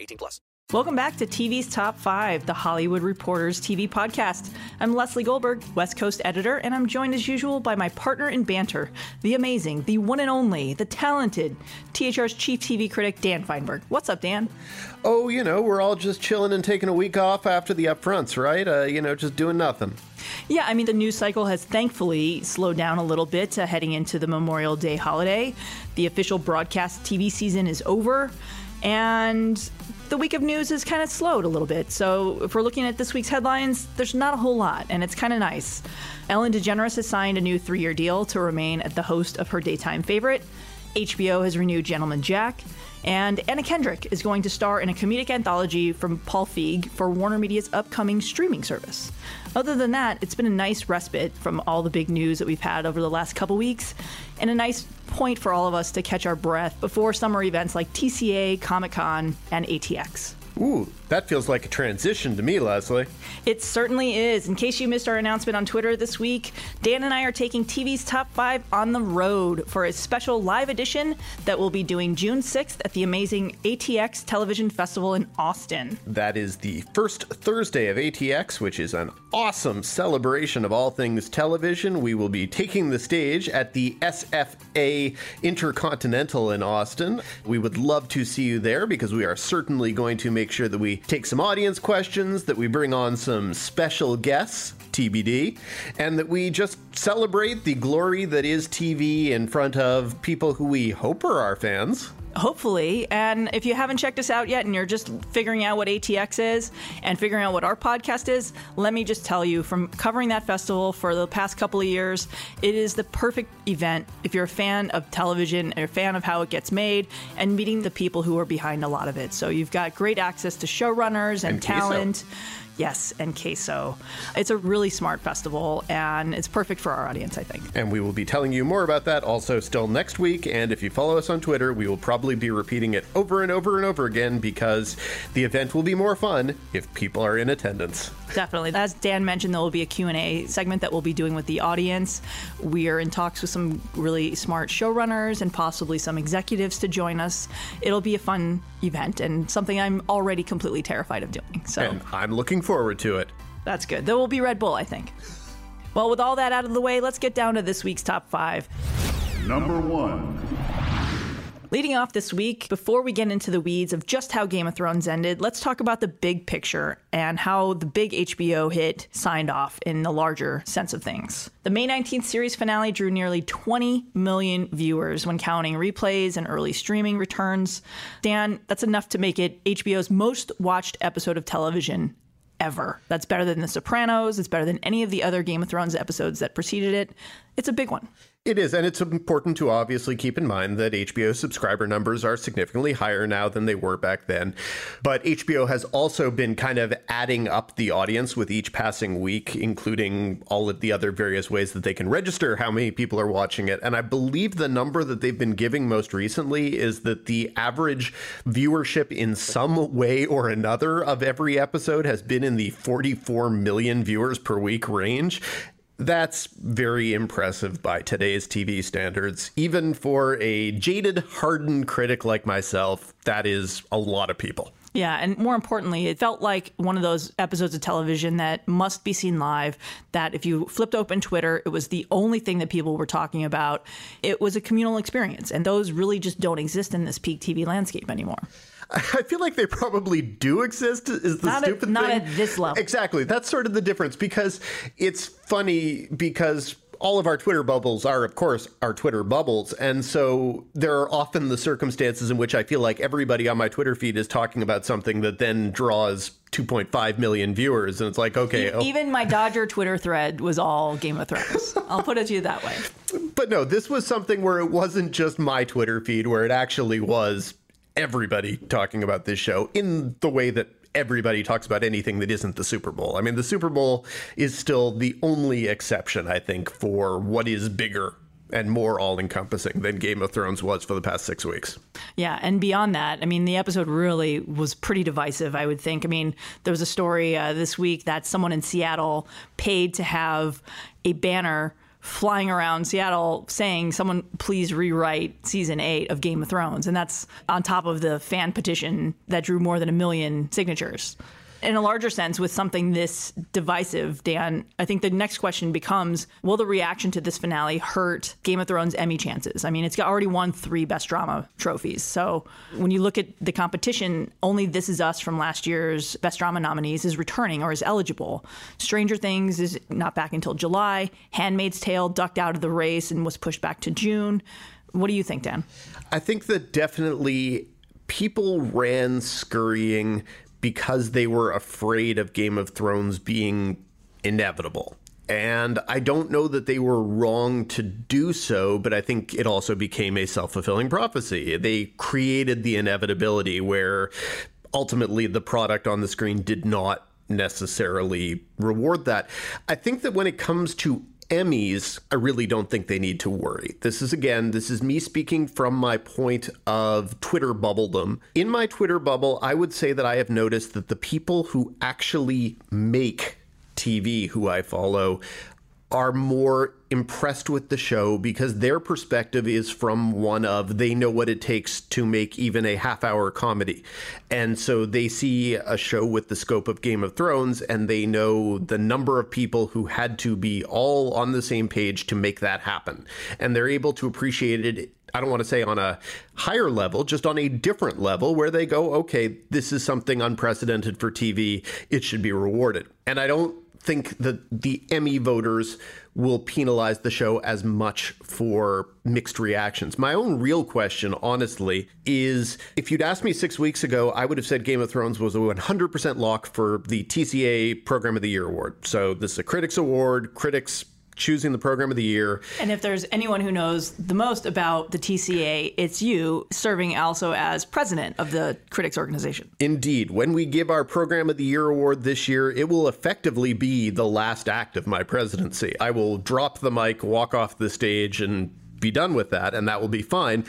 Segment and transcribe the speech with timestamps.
[0.00, 0.40] 18 plus.
[0.70, 4.50] Welcome back to TV's Top 5, the Hollywood Reporters TV podcast.
[4.80, 8.44] I'm Leslie Goldberg, West Coast editor, and I'm joined as usual by my partner in
[8.44, 8.90] banter,
[9.22, 11.56] the amazing, the one and only, the talented
[11.94, 13.80] THR's chief TV critic, Dan Feinberg.
[13.88, 14.50] What's up, Dan?
[15.06, 18.36] Oh, you know, we're all just chilling and taking a week off after the upfronts,
[18.36, 18.68] right?
[18.68, 19.94] Uh, you know, just doing nothing.
[20.48, 23.92] Yeah, I mean, the news cycle has thankfully slowed down a little bit uh, heading
[23.92, 25.54] into the Memorial Day holiday.
[25.94, 28.30] The official broadcast TV season is over,
[28.82, 29.70] and
[30.08, 31.90] the week of news is kind of slowed a little bit.
[31.90, 35.14] So if we're looking at this week's headlines, there's not a whole lot, and it's
[35.14, 35.82] kind of nice.
[36.28, 39.48] Ellen DeGeneres has signed a new three year deal to remain at the host of
[39.48, 40.42] her daytime favorite.
[40.94, 42.62] HBO has renewed Gentleman Jack.
[43.04, 47.08] And Anna Kendrick is going to star in a comedic anthology from Paul Feig for
[47.08, 49.12] Warner Media's upcoming streaming service.
[49.54, 52.60] Other than that, it's been a nice respite from all the big news that we've
[52.60, 53.94] had over the last couple weeks,
[54.40, 57.74] and a nice point for all of us to catch our breath before summer events
[57.74, 60.34] like TCA, Comic Con, and ATX.
[60.60, 63.06] Ooh, that feels like a transition to me, Leslie.
[63.46, 64.48] It certainly is.
[64.48, 67.64] In case you missed our announcement on Twitter this week, Dan and I are taking
[67.64, 72.16] TV's Top 5 on the road for a special live edition that we'll be doing
[72.16, 75.96] June 6th at the amazing ATX Television Festival in Austin.
[76.06, 81.28] That is the first Thursday of ATX, which is an awesome celebration of all things
[81.28, 82.00] television.
[82.00, 87.22] We will be taking the stage at the SFA Intercontinental in Austin.
[87.46, 90.68] We would love to see you there because we are certainly going to make sure
[90.68, 95.58] that we take some audience questions, that we bring on some special guests, TBD,
[95.98, 100.64] and that we just celebrate the glory that is TV in front of people who
[100.64, 102.10] we hope are our fans.
[102.36, 103.06] Hopefully.
[103.10, 106.38] And if you haven't checked us out yet and you're just figuring out what ATX
[106.38, 106.70] is
[107.02, 110.46] and figuring out what our podcast is, let me just tell you from covering that
[110.46, 112.28] festival for the past couple of years,
[112.62, 116.22] it is the perfect event if you're a fan of television and a fan of
[116.22, 117.06] how it gets made
[117.36, 119.32] and meeting the people who are behind a lot of it.
[119.32, 122.24] So you've got great access to showrunners and, And talent.
[122.78, 123.98] Yes, and queso.
[124.36, 127.64] It's a really smart festival and it's perfect for our audience, I think.
[127.74, 130.46] And we will be telling you more about that also still next week.
[130.46, 133.50] And if you follow us on Twitter, we will probably be repeating it over and
[133.50, 134.96] over and over again because
[135.34, 138.10] the event will be more fun if people are in attendance.
[138.34, 138.72] Definitely.
[138.74, 141.60] As Dan mentioned, there will be a Q&A segment that we'll be doing with the
[141.60, 142.22] audience.
[142.62, 147.20] We are in talks with some really smart showrunners and possibly some executives to join
[147.20, 147.48] us.
[147.80, 151.62] It'll be a fun event and something I'm already completely terrified of doing.
[151.66, 153.30] So And I'm looking forward to it.
[153.64, 154.04] that's good.
[154.04, 155.14] There will be Red Bull, I think.
[155.94, 158.28] Well, with all that out of the way, let's get down to this week's top
[158.28, 158.68] five.
[159.46, 160.38] Number one.
[161.70, 164.74] Leading off this week, before we get into the weeds of just how Game of
[164.74, 169.50] Thrones ended, let's talk about the big picture and how the big HBO hit signed
[169.50, 171.48] off in the larger sense of things.
[171.62, 176.74] The May 19th series finale drew nearly 20 million viewers when counting replays and early
[176.74, 177.80] streaming returns.
[178.20, 182.14] Dan, that's enough to make it HBO's most watched episode of television
[182.60, 183.00] ever.
[183.08, 184.38] That's better than The Sopranos.
[184.38, 187.10] It's better than any of the other Game of Thrones episodes that preceded it.
[187.56, 188.08] It's a big one.
[188.48, 192.34] It is, and it's important to obviously keep in mind that HBO subscriber numbers are
[192.34, 194.54] significantly higher now than they were back then.
[195.02, 199.54] But HBO has also been kind of adding up the audience with each passing week,
[199.54, 203.26] including all of the other various ways that they can register how many people are
[203.26, 203.80] watching it.
[203.82, 208.14] And I believe the number that they've been giving most recently is that the average
[208.46, 214.02] viewership in some way or another of every episode has been in the 44 million
[214.02, 215.42] viewers per week range.
[215.98, 219.50] That's very impressive by today's TV standards.
[219.56, 224.72] Even for a jaded, hardened critic like myself, that is a lot of people.
[224.94, 229.02] Yeah, and more importantly, it felt like one of those episodes of television that must
[229.02, 229.76] be seen live.
[230.12, 233.44] That if you flipped open Twitter, it was the only thing that people were talking
[233.44, 233.84] about.
[234.22, 237.66] It was a communal experience, and those really just don't exist in this peak TV
[237.66, 238.38] landscape anymore.
[238.90, 241.08] I feel like they probably do exist.
[241.10, 242.80] Is the Not at- stupid not thing at this level.
[242.80, 243.24] Exactly.
[243.24, 244.60] That's sort of the difference because
[244.96, 249.72] it's funny because all of our Twitter bubbles are, of course, our Twitter bubbles.
[249.74, 253.68] And so there are often the circumstances in which I feel like everybody on my
[253.68, 258.00] Twitter feed is talking about something that then draws 2.5 million viewers.
[258.00, 258.72] And it's like, okay.
[258.72, 261.74] oh- Even my Dodger Twitter thread was all Game of Thrones.
[261.88, 262.74] I'll put it to you that way.
[263.36, 266.98] But no, this was something where it wasn't just my Twitter feed, where it actually
[267.00, 267.54] was
[267.98, 272.56] everybody talking about this show in the way that everybody talks about anything that isn't
[272.56, 273.16] the Super Bowl.
[273.16, 274.06] I mean, the Super Bowl
[274.36, 278.14] is still the only exception, I think, for what is bigger
[278.50, 281.78] and more all encompassing than Game of Thrones was for the past six weeks.
[282.16, 286.04] Yeah, and beyond that, I mean, the episode really was pretty divisive, I would think.
[286.04, 286.34] I mean,
[286.64, 290.62] there was a story uh, this week that someone in Seattle paid to have
[291.04, 296.86] a banner flying around Seattle saying, someone please rewrite season eight of Game of Thrones.
[296.86, 301.16] And that's on top of the fan petition that drew more than a million signatures.
[301.60, 306.28] In a larger sense, with something this divisive, Dan, I think the next question becomes
[306.42, 309.64] Will the reaction to this finale hurt Game of Thrones Emmy chances?
[309.64, 312.04] I mean, it's already won three Best Drama trophies.
[312.04, 312.44] So
[312.76, 316.60] when you look at the competition, only This Is Us from last year's Best Drama
[316.60, 318.44] nominees is returning or is eligible.
[318.78, 321.10] Stranger Things is not back until July.
[321.32, 324.42] Handmaid's Tale ducked out of the race and was pushed back to June.
[324.92, 325.64] What do you think, Dan?
[326.12, 327.66] I think that definitely
[328.06, 330.22] people ran scurrying
[330.60, 333.84] because they were afraid of Game of Thrones being
[334.24, 334.96] inevitable.
[335.28, 339.46] And I don't know that they were wrong to do so, but I think it
[339.46, 341.56] also became a self fulfilling prophecy.
[341.56, 344.10] They created the inevitability where
[344.72, 349.28] ultimately the product on the screen did not necessarily reward that.
[349.68, 353.30] I think that when it comes to Emmys, I really don't think they need to
[353.30, 353.76] worry.
[353.82, 358.20] This is again, this is me speaking from my point of Twitter bubbledom.
[358.34, 361.74] In my Twitter bubble, I would say that I have noticed that the people who
[361.82, 363.38] actually make
[363.76, 365.20] TV, who I follow,
[365.90, 371.10] are more impressed with the show because their perspective is from one of they know
[371.10, 373.84] what it takes to make even a half hour comedy.
[374.30, 378.06] And so they see a show with the scope of Game of Thrones and they
[378.06, 382.14] know the number of people who had to be all on the same page to
[382.14, 383.06] make that happen.
[383.38, 385.98] And they're able to appreciate it I don't want to say on a
[386.34, 391.00] higher level, just on a different level where they go, okay, this is something unprecedented
[391.00, 391.64] for TV.
[391.88, 392.88] It should be rewarded.
[393.06, 395.78] And I don't think that the Emmy voters
[396.18, 399.98] will penalize the show as much for mixed reactions.
[399.98, 404.36] My own real question, honestly, is if you'd asked me six weeks ago, I would
[404.36, 408.28] have said Game of Thrones was a 100% lock for the TCA Program of the
[408.28, 408.84] Year award.
[408.84, 410.34] So this is a critics award.
[410.34, 410.84] Critics
[411.18, 412.40] choosing the program of the year.
[412.60, 417.32] And if there's anyone who knows the most about the TCA, it's you serving also
[417.32, 419.50] as president of the critics organization.
[419.60, 420.10] Indeed.
[420.10, 423.90] When we give our Program of the Year award this year, it will effectively be
[423.90, 425.78] the last act of my presidency.
[425.80, 428.50] I will drop the mic, walk off the stage, and
[428.80, 430.44] be done with that, and that will be fine.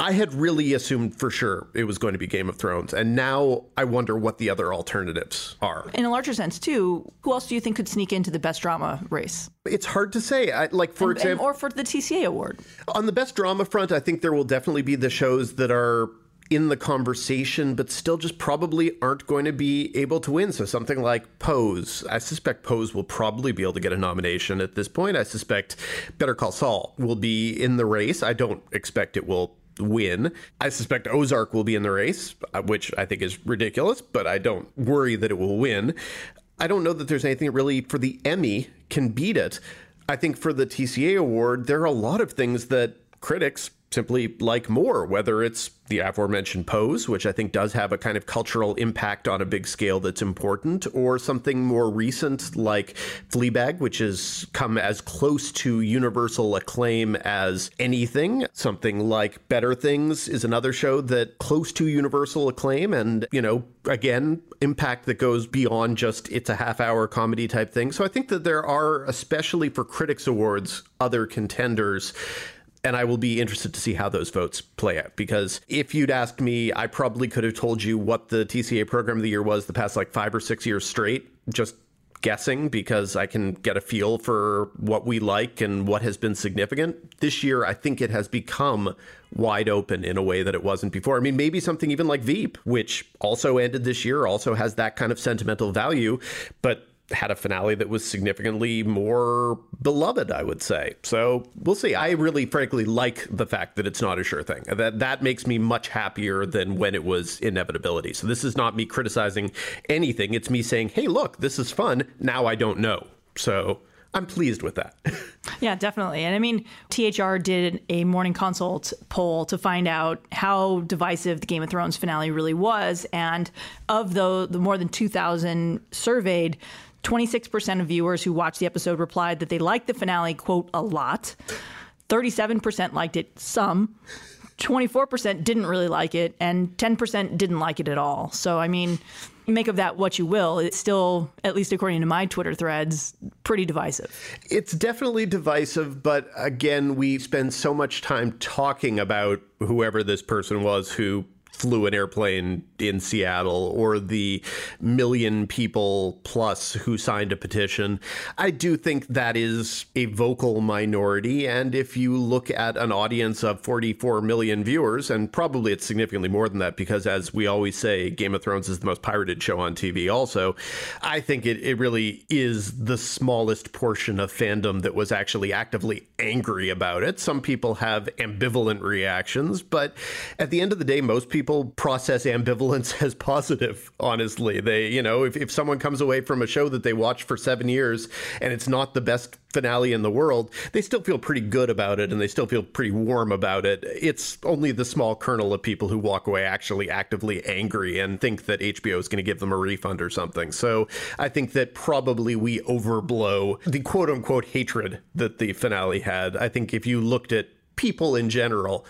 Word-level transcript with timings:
I 0.00 0.12
had 0.12 0.32
really 0.32 0.74
assumed 0.74 1.18
for 1.18 1.28
sure 1.30 1.68
it 1.74 1.82
was 1.84 1.98
going 1.98 2.12
to 2.12 2.18
be 2.18 2.26
Game 2.28 2.48
of 2.48 2.56
Thrones, 2.56 2.94
and 2.94 3.16
now 3.16 3.64
I 3.76 3.82
wonder 3.84 4.16
what 4.16 4.38
the 4.38 4.48
other 4.48 4.72
alternatives 4.72 5.56
are. 5.60 5.90
In 5.92 6.04
a 6.04 6.10
larger 6.10 6.32
sense, 6.34 6.58
too, 6.60 7.10
who 7.22 7.32
else 7.32 7.48
do 7.48 7.56
you 7.56 7.60
think 7.60 7.76
could 7.76 7.88
sneak 7.88 8.12
into 8.12 8.30
the 8.30 8.38
best 8.38 8.62
drama 8.62 9.04
race? 9.10 9.50
It's 9.66 9.86
hard 9.86 10.12
to 10.12 10.20
say. 10.20 10.52
I, 10.52 10.68
like, 10.70 10.92
for 10.94 11.10
And- 11.10 11.18
example, 11.18 11.46
or 11.46 11.52
for 11.54 11.68
the 11.68 11.82
TCA 11.82 12.24
award. 12.24 12.60
on 12.94 13.06
the 13.06 13.12
best 13.12 13.34
drama 13.34 13.64
front, 13.64 13.90
I 13.90 13.98
think 13.98 14.22
there 14.22 14.32
will 14.32 14.44
definitely 14.44 14.82
be 14.82 14.94
the 14.94 15.10
shows 15.10 15.54
that 15.54 15.70
are 15.72 16.08
in 16.48 16.68
the 16.68 16.76
conversation, 16.78 17.74
but 17.74 17.90
still 17.90 18.16
just 18.16 18.38
probably 18.38 18.92
aren't 19.02 19.26
going 19.26 19.44
to 19.44 19.52
be 19.52 19.94
able 19.94 20.18
to 20.20 20.30
win. 20.30 20.50
So 20.50 20.64
something 20.64 21.02
like 21.02 21.38
Pose. 21.40 22.04
I 22.08 22.16
suspect 22.18 22.62
Pose 22.62 22.94
will 22.94 23.04
probably 23.04 23.52
be 23.52 23.62
able 23.64 23.74
to 23.74 23.80
get 23.80 23.92
a 23.92 23.98
nomination 23.98 24.62
at 24.62 24.74
this 24.74 24.88
point. 24.88 25.14
I 25.16 25.24
suspect 25.24 25.76
Better 26.16 26.34
Call 26.34 26.50
Saul 26.52 26.94
will 26.96 27.16
be 27.16 27.50
in 27.52 27.76
the 27.76 27.84
race. 27.84 28.22
I 28.22 28.32
don't 28.32 28.62
expect 28.72 29.18
it 29.18 29.26
will 29.26 29.56
win. 29.80 30.32
I 30.60 30.68
suspect 30.68 31.06
Ozark 31.08 31.54
will 31.54 31.64
be 31.64 31.74
in 31.74 31.82
the 31.82 31.90
race, 31.90 32.34
uh, 32.54 32.62
which 32.62 32.92
I 32.96 33.04
think 33.04 33.22
is 33.22 33.44
ridiculous, 33.46 34.00
but 34.00 34.26
I 34.26 34.38
don't 34.38 34.68
worry 34.76 35.16
that 35.16 35.30
it 35.30 35.38
will 35.38 35.58
win. 35.58 35.94
I 36.58 36.66
don't 36.66 36.82
know 36.82 36.92
that 36.92 37.08
there's 37.08 37.24
anything 37.24 37.52
really 37.52 37.82
for 37.82 37.98
the 37.98 38.20
Emmy 38.24 38.68
can 38.90 39.08
beat 39.10 39.36
it. 39.36 39.60
I 40.08 40.16
think 40.16 40.36
for 40.36 40.52
the 40.52 40.66
TCA 40.66 41.18
award, 41.18 41.66
there 41.66 41.80
are 41.80 41.86
a 41.86 41.90
lot 41.90 42.20
of 42.20 42.32
things 42.32 42.66
that 42.66 42.96
critics 43.20 43.70
simply 43.90 44.36
like 44.38 44.68
more, 44.68 45.06
whether 45.06 45.42
it's 45.42 45.70
the 45.88 46.00
aforementioned 46.00 46.66
pose, 46.66 47.08
which 47.08 47.24
I 47.24 47.32
think 47.32 47.52
does 47.52 47.72
have 47.72 47.92
a 47.92 47.98
kind 47.98 48.16
of 48.16 48.26
cultural 48.26 48.74
impact 48.74 49.26
on 49.26 49.40
a 49.40 49.46
big 49.46 49.66
scale 49.66 50.00
that's 50.00 50.20
important, 50.20 50.86
or 50.92 51.18
something 51.18 51.64
more 51.64 51.90
recent 51.90 52.54
like 52.56 52.94
Fleabag, 53.30 53.78
which 53.78 53.98
has 53.98 54.46
come 54.52 54.76
as 54.76 55.00
close 55.00 55.50
to 55.52 55.80
universal 55.80 56.54
acclaim 56.56 57.16
as 57.16 57.70
anything. 57.78 58.46
Something 58.52 59.08
like 59.08 59.48
Better 59.48 59.74
Things 59.74 60.28
is 60.28 60.44
another 60.44 60.72
show 60.72 61.00
that 61.00 61.38
close 61.38 61.72
to 61.72 61.86
universal 61.86 62.48
acclaim 62.48 62.92
and, 62.92 63.26
you 63.32 63.40
know, 63.40 63.64
again, 63.86 64.42
impact 64.60 65.06
that 65.06 65.14
goes 65.14 65.46
beyond 65.46 65.96
just 65.96 66.30
it's 66.30 66.50
a 66.50 66.56
half 66.56 66.80
hour 66.80 67.06
comedy 67.06 67.48
type 67.48 67.72
thing. 67.72 67.92
So 67.92 68.04
I 68.04 68.08
think 68.08 68.28
that 68.28 68.44
there 68.44 68.64
are, 68.64 69.04
especially 69.04 69.70
for 69.70 69.84
Critics 69.84 70.26
Awards, 70.26 70.82
other 71.00 71.26
contenders 71.26 72.12
and 72.84 72.96
I 72.96 73.04
will 73.04 73.18
be 73.18 73.40
interested 73.40 73.74
to 73.74 73.80
see 73.80 73.94
how 73.94 74.08
those 74.08 74.30
votes 74.30 74.60
play 74.60 74.98
out. 74.98 75.16
Because 75.16 75.60
if 75.68 75.94
you'd 75.94 76.10
asked 76.10 76.40
me, 76.40 76.72
I 76.72 76.86
probably 76.86 77.28
could 77.28 77.44
have 77.44 77.54
told 77.54 77.82
you 77.82 77.98
what 77.98 78.28
the 78.28 78.44
TCA 78.44 78.86
program 78.86 79.18
of 79.18 79.22
the 79.22 79.28
year 79.28 79.42
was 79.42 79.66
the 79.66 79.72
past 79.72 79.96
like 79.96 80.12
five 80.12 80.34
or 80.34 80.40
six 80.40 80.64
years 80.64 80.86
straight, 80.86 81.28
just 81.48 81.74
guessing 82.20 82.68
because 82.68 83.16
I 83.16 83.26
can 83.26 83.52
get 83.52 83.76
a 83.76 83.80
feel 83.80 84.18
for 84.18 84.70
what 84.76 85.06
we 85.06 85.20
like 85.20 85.60
and 85.60 85.86
what 85.86 86.02
has 86.02 86.16
been 86.16 86.34
significant. 86.34 87.20
This 87.20 87.42
year, 87.42 87.64
I 87.64 87.74
think 87.74 88.00
it 88.00 88.10
has 88.10 88.28
become 88.28 88.94
wide 89.34 89.68
open 89.68 90.04
in 90.04 90.16
a 90.16 90.22
way 90.22 90.42
that 90.42 90.54
it 90.54 90.64
wasn't 90.64 90.92
before. 90.92 91.16
I 91.16 91.20
mean, 91.20 91.36
maybe 91.36 91.60
something 91.60 91.90
even 91.90 92.08
like 92.08 92.22
Veep, 92.22 92.58
which 92.64 93.08
also 93.20 93.58
ended 93.58 93.84
this 93.84 94.04
year, 94.04 94.26
also 94.26 94.54
has 94.54 94.74
that 94.76 94.96
kind 94.96 95.12
of 95.12 95.18
sentimental 95.20 95.70
value, 95.70 96.18
but 96.62 96.87
had 97.10 97.30
a 97.30 97.36
finale 97.36 97.74
that 97.74 97.88
was 97.88 98.04
significantly 98.04 98.82
more 98.82 99.58
beloved, 99.80 100.30
I 100.30 100.42
would 100.42 100.62
say. 100.62 100.94
So 101.02 101.48
we'll 101.56 101.74
see. 101.74 101.94
I 101.94 102.10
really, 102.10 102.46
frankly, 102.46 102.84
like 102.84 103.26
the 103.30 103.46
fact 103.46 103.76
that 103.76 103.86
it's 103.86 104.02
not 104.02 104.18
a 104.18 104.24
sure 104.24 104.42
thing. 104.42 104.64
That 104.66 104.98
that 104.98 105.22
makes 105.22 105.46
me 105.46 105.58
much 105.58 105.88
happier 105.88 106.44
than 106.44 106.76
when 106.76 106.94
it 106.94 107.04
was 107.04 107.40
inevitability. 107.40 108.12
So 108.12 108.26
this 108.26 108.44
is 108.44 108.56
not 108.56 108.76
me 108.76 108.84
criticizing 108.84 109.52
anything. 109.88 110.34
It's 110.34 110.50
me 110.50 110.62
saying, 110.62 110.90
"Hey, 110.90 111.06
look, 111.06 111.38
this 111.38 111.58
is 111.58 111.70
fun. 111.70 112.04
Now 112.20 112.46
I 112.46 112.54
don't 112.54 112.78
know." 112.78 113.06
So 113.36 113.80
I'm 114.14 114.26
pleased 114.26 114.62
with 114.62 114.74
that. 114.76 114.94
yeah, 115.60 115.74
definitely. 115.74 116.24
And 116.24 116.34
I 116.34 116.38
mean, 116.38 116.64
THR 116.90 117.36
did 117.36 117.82
a 117.88 118.04
morning 118.04 118.32
consult 118.32 118.92
poll 119.10 119.44
to 119.46 119.58
find 119.58 119.86
out 119.86 120.24
how 120.32 120.80
divisive 120.80 121.40
the 121.40 121.46
Game 121.46 121.62
of 121.62 121.68
Thrones 121.68 121.96
finale 121.96 122.30
really 122.30 122.54
was. 122.54 123.06
And 123.12 123.50
of 123.88 124.14
the, 124.14 124.48
the 124.50 124.58
more 124.58 124.78
than 124.78 124.88
2,000 124.88 125.80
surveyed, 125.90 126.56
26% 127.08 127.80
of 127.80 127.86
viewers 127.86 128.22
who 128.22 128.34
watched 128.34 128.60
the 128.60 128.66
episode 128.66 128.98
replied 128.98 129.40
that 129.40 129.48
they 129.48 129.58
liked 129.58 129.86
the 129.86 129.94
finale, 129.94 130.34
quote, 130.34 130.68
a 130.74 130.82
lot. 130.82 131.34
37% 132.10 132.92
liked 132.92 133.16
it 133.16 133.38
some. 133.38 133.94
24% 134.58 135.42
didn't 135.42 135.64
really 135.64 135.88
like 135.88 136.14
it, 136.14 136.36
and 136.38 136.76
10% 136.76 137.38
didn't 137.38 137.60
like 137.60 137.80
it 137.80 137.88
at 137.88 137.96
all. 137.96 138.30
So, 138.32 138.58
I 138.58 138.68
mean, 138.68 138.98
make 139.46 139.68
of 139.68 139.76
that 139.76 139.96
what 139.96 140.18
you 140.18 140.26
will. 140.26 140.58
It's 140.58 140.76
still, 140.76 141.30
at 141.44 141.56
least 141.56 141.72
according 141.72 142.00
to 142.00 142.06
my 142.06 142.26
Twitter 142.26 142.54
threads, 142.54 143.16
pretty 143.42 143.64
divisive. 143.64 144.14
It's 144.50 144.72
definitely 144.72 145.24
divisive, 145.24 146.02
but 146.02 146.28
again, 146.36 146.94
we 146.96 147.18
spend 147.18 147.54
so 147.54 147.72
much 147.72 148.02
time 148.02 148.32
talking 148.32 149.00
about 149.00 149.40
whoever 149.60 150.02
this 150.02 150.20
person 150.20 150.62
was 150.62 150.92
who 150.92 151.24
flew 151.58 151.86
an 151.86 151.94
airplane 151.94 152.62
in 152.78 153.00
Seattle 153.00 153.72
or 153.74 153.98
the 153.98 154.42
million 154.80 155.46
people 155.46 156.20
plus 156.22 156.74
who 156.74 156.96
signed 156.96 157.32
a 157.32 157.36
petition. 157.36 157.98
I 158.36 158.50
do 158.50 158.76
think 158.76 159.08
that 159.08 159.36
is 159.36 159.86
a 159.96 160.04
vocal 160.06 160.60
minority. 160.60 161.48
And 161.48 161.74
if 161.74 161.96
you 161.96 162.16
look 162.16 162.50
at 162.50 162.76
an 162.76 162.92
audience 162.92 163.42
of 163.42 163.60
44 163.60 164.20
million 164.20 164.62
viewers, 164.62 165.10
and 165.10 165.32
probably 165.32 165.72
it's 165.72 165.84
significantly 165.84 166.28
more 166.28 166.48
than 166.48 166.58
that 166.60 166.76
because, 166.76 167.06
as 167.06 167.34
we 167.34 167.46
always 167.46 167.76
say, 167.76 168.10
Game 168.10 168.34
of 168.34 168.42
Thrones 168.42 168.68
is 168.68 168.78
the 168.78 168.86
most 168.86 169.02
pirated 169.02 169.42
show 169.42 169.58
on 169.58 169.74
TV, 169.74 170.12
also, 170.12 170.54
I 171.02 171.20
think 171.20 171.44
it, 171.44 171.60
it 171.60 171.78
really 171.78 172.24
is 172.28 172.84
the 172.84 172.98
smallest 172.98 173.72
portion 173.72 174.20
of 174.20 174.32
fandom 174.32 174.82
that 174.82 174.94
was 174.94 175.10
actually 175.10 175.52
actively 175.52 176.06
angry 176.20 176.68
about 176.68 177.02
it. 177.02 177.18
Some 177.18 177.40
people 177.40 177.76
have 177.76 178.08
ambivalent 178.18 178.80
reactions, 178.80 179.62
but 179.62 179.96
at 180.38 180.50
the 180.50 180.60
end 180.60 180.72
of 180.72 180.78
the 180.78 180.84
day, 180.84 181.00
most 181.00 181.28
people 181.28 181.37
people 181.38 181.66
process 181.76 182.24
ambivalence 182.24 183.00
as 183.06 183.14
positive, 183.14 183.92
honestly. 184.00 184.60
They, 184.60 184.88
you 184.88 185.00
know, 185.00 185.22
if, 185.22 185.36
if 185.36 185.52
someone 185.52 185.78
comes 185.78 186.00
away 186.00 186.20
from 186.20 186.42
a 186.42 186.48
show 186.48 186.68
that 186.68 186.82
they 186.82 186.92
watched 186.92 187.22
for 187.22 187.36
seven 187.36 187.68
years 187.68 188.08
and 188.40 188.52
it's 188.52 188.66
not 188.66 188.92
the 188.92 189.00
best 189.00 189.36
finale 189.52 189.92
in 189.92 190.02
the 190.02 190.10
world, 190.10 190.52
they 190.72 190.82
still 190.82 191.00
feel 191.00 191.16
pretty 191.16 191.40
good 191.40 191.70
about 191.70 192.00
it 192.00 192.10
and 192.10 192.20
they 192.20 192.26
still 192.26 192.46
feel 192.46 192.64
pretty 192.64 192.90
warm 192.90 193.30
about 193.30 193.64
it. 193.64 193.84
It's 193.84 194.36
only 194.42 194.72
the 194.72 194.84
small 194.84 195.14
kernel 195.14 195.54
of 195.54 195.62
people 195.62 195.86
who 195.86 195.98
walk 195.98 196.26
away 196.26 196.42
actually 196.42 196.90
actively 196.90 197.44
angry 197.46 198.00
and 198.00 198.20
think 198.20 198.46
that 198.46 198.58
HBO 198.58 198.98
is 198.98 199.06
going 199.06 199.18
to 199.18 199.22
give 199.22 199.38
them 199.38 199.52
a 199.52 199.56
refund 199.56 200.02
or 200.02 200.10
something. 200.10 200.50
So 200.50 200.88
I 201.20 201.28
think 201.28 201.52
that 201.52 201.72
probably 201.72 202.34
we 202.34 202.58
overblow 202.62 203.62
the 203.62 203.78
quote 203.80 204.10
unquote 204.10 204.46
hatred 204.46 205.02
that 205.14 205.38
the 205.38 205.52
finale 205.52 206.00
had. 206.00 206.36
I 206.36 206.48
think 206.48 206.74
if 206.74 206.84
you 206.84 207.00
looked 207.00 207.30
at 207.30 207.46
people 207.78 208.16
in 208.16 208.28
general, 208.28 208.84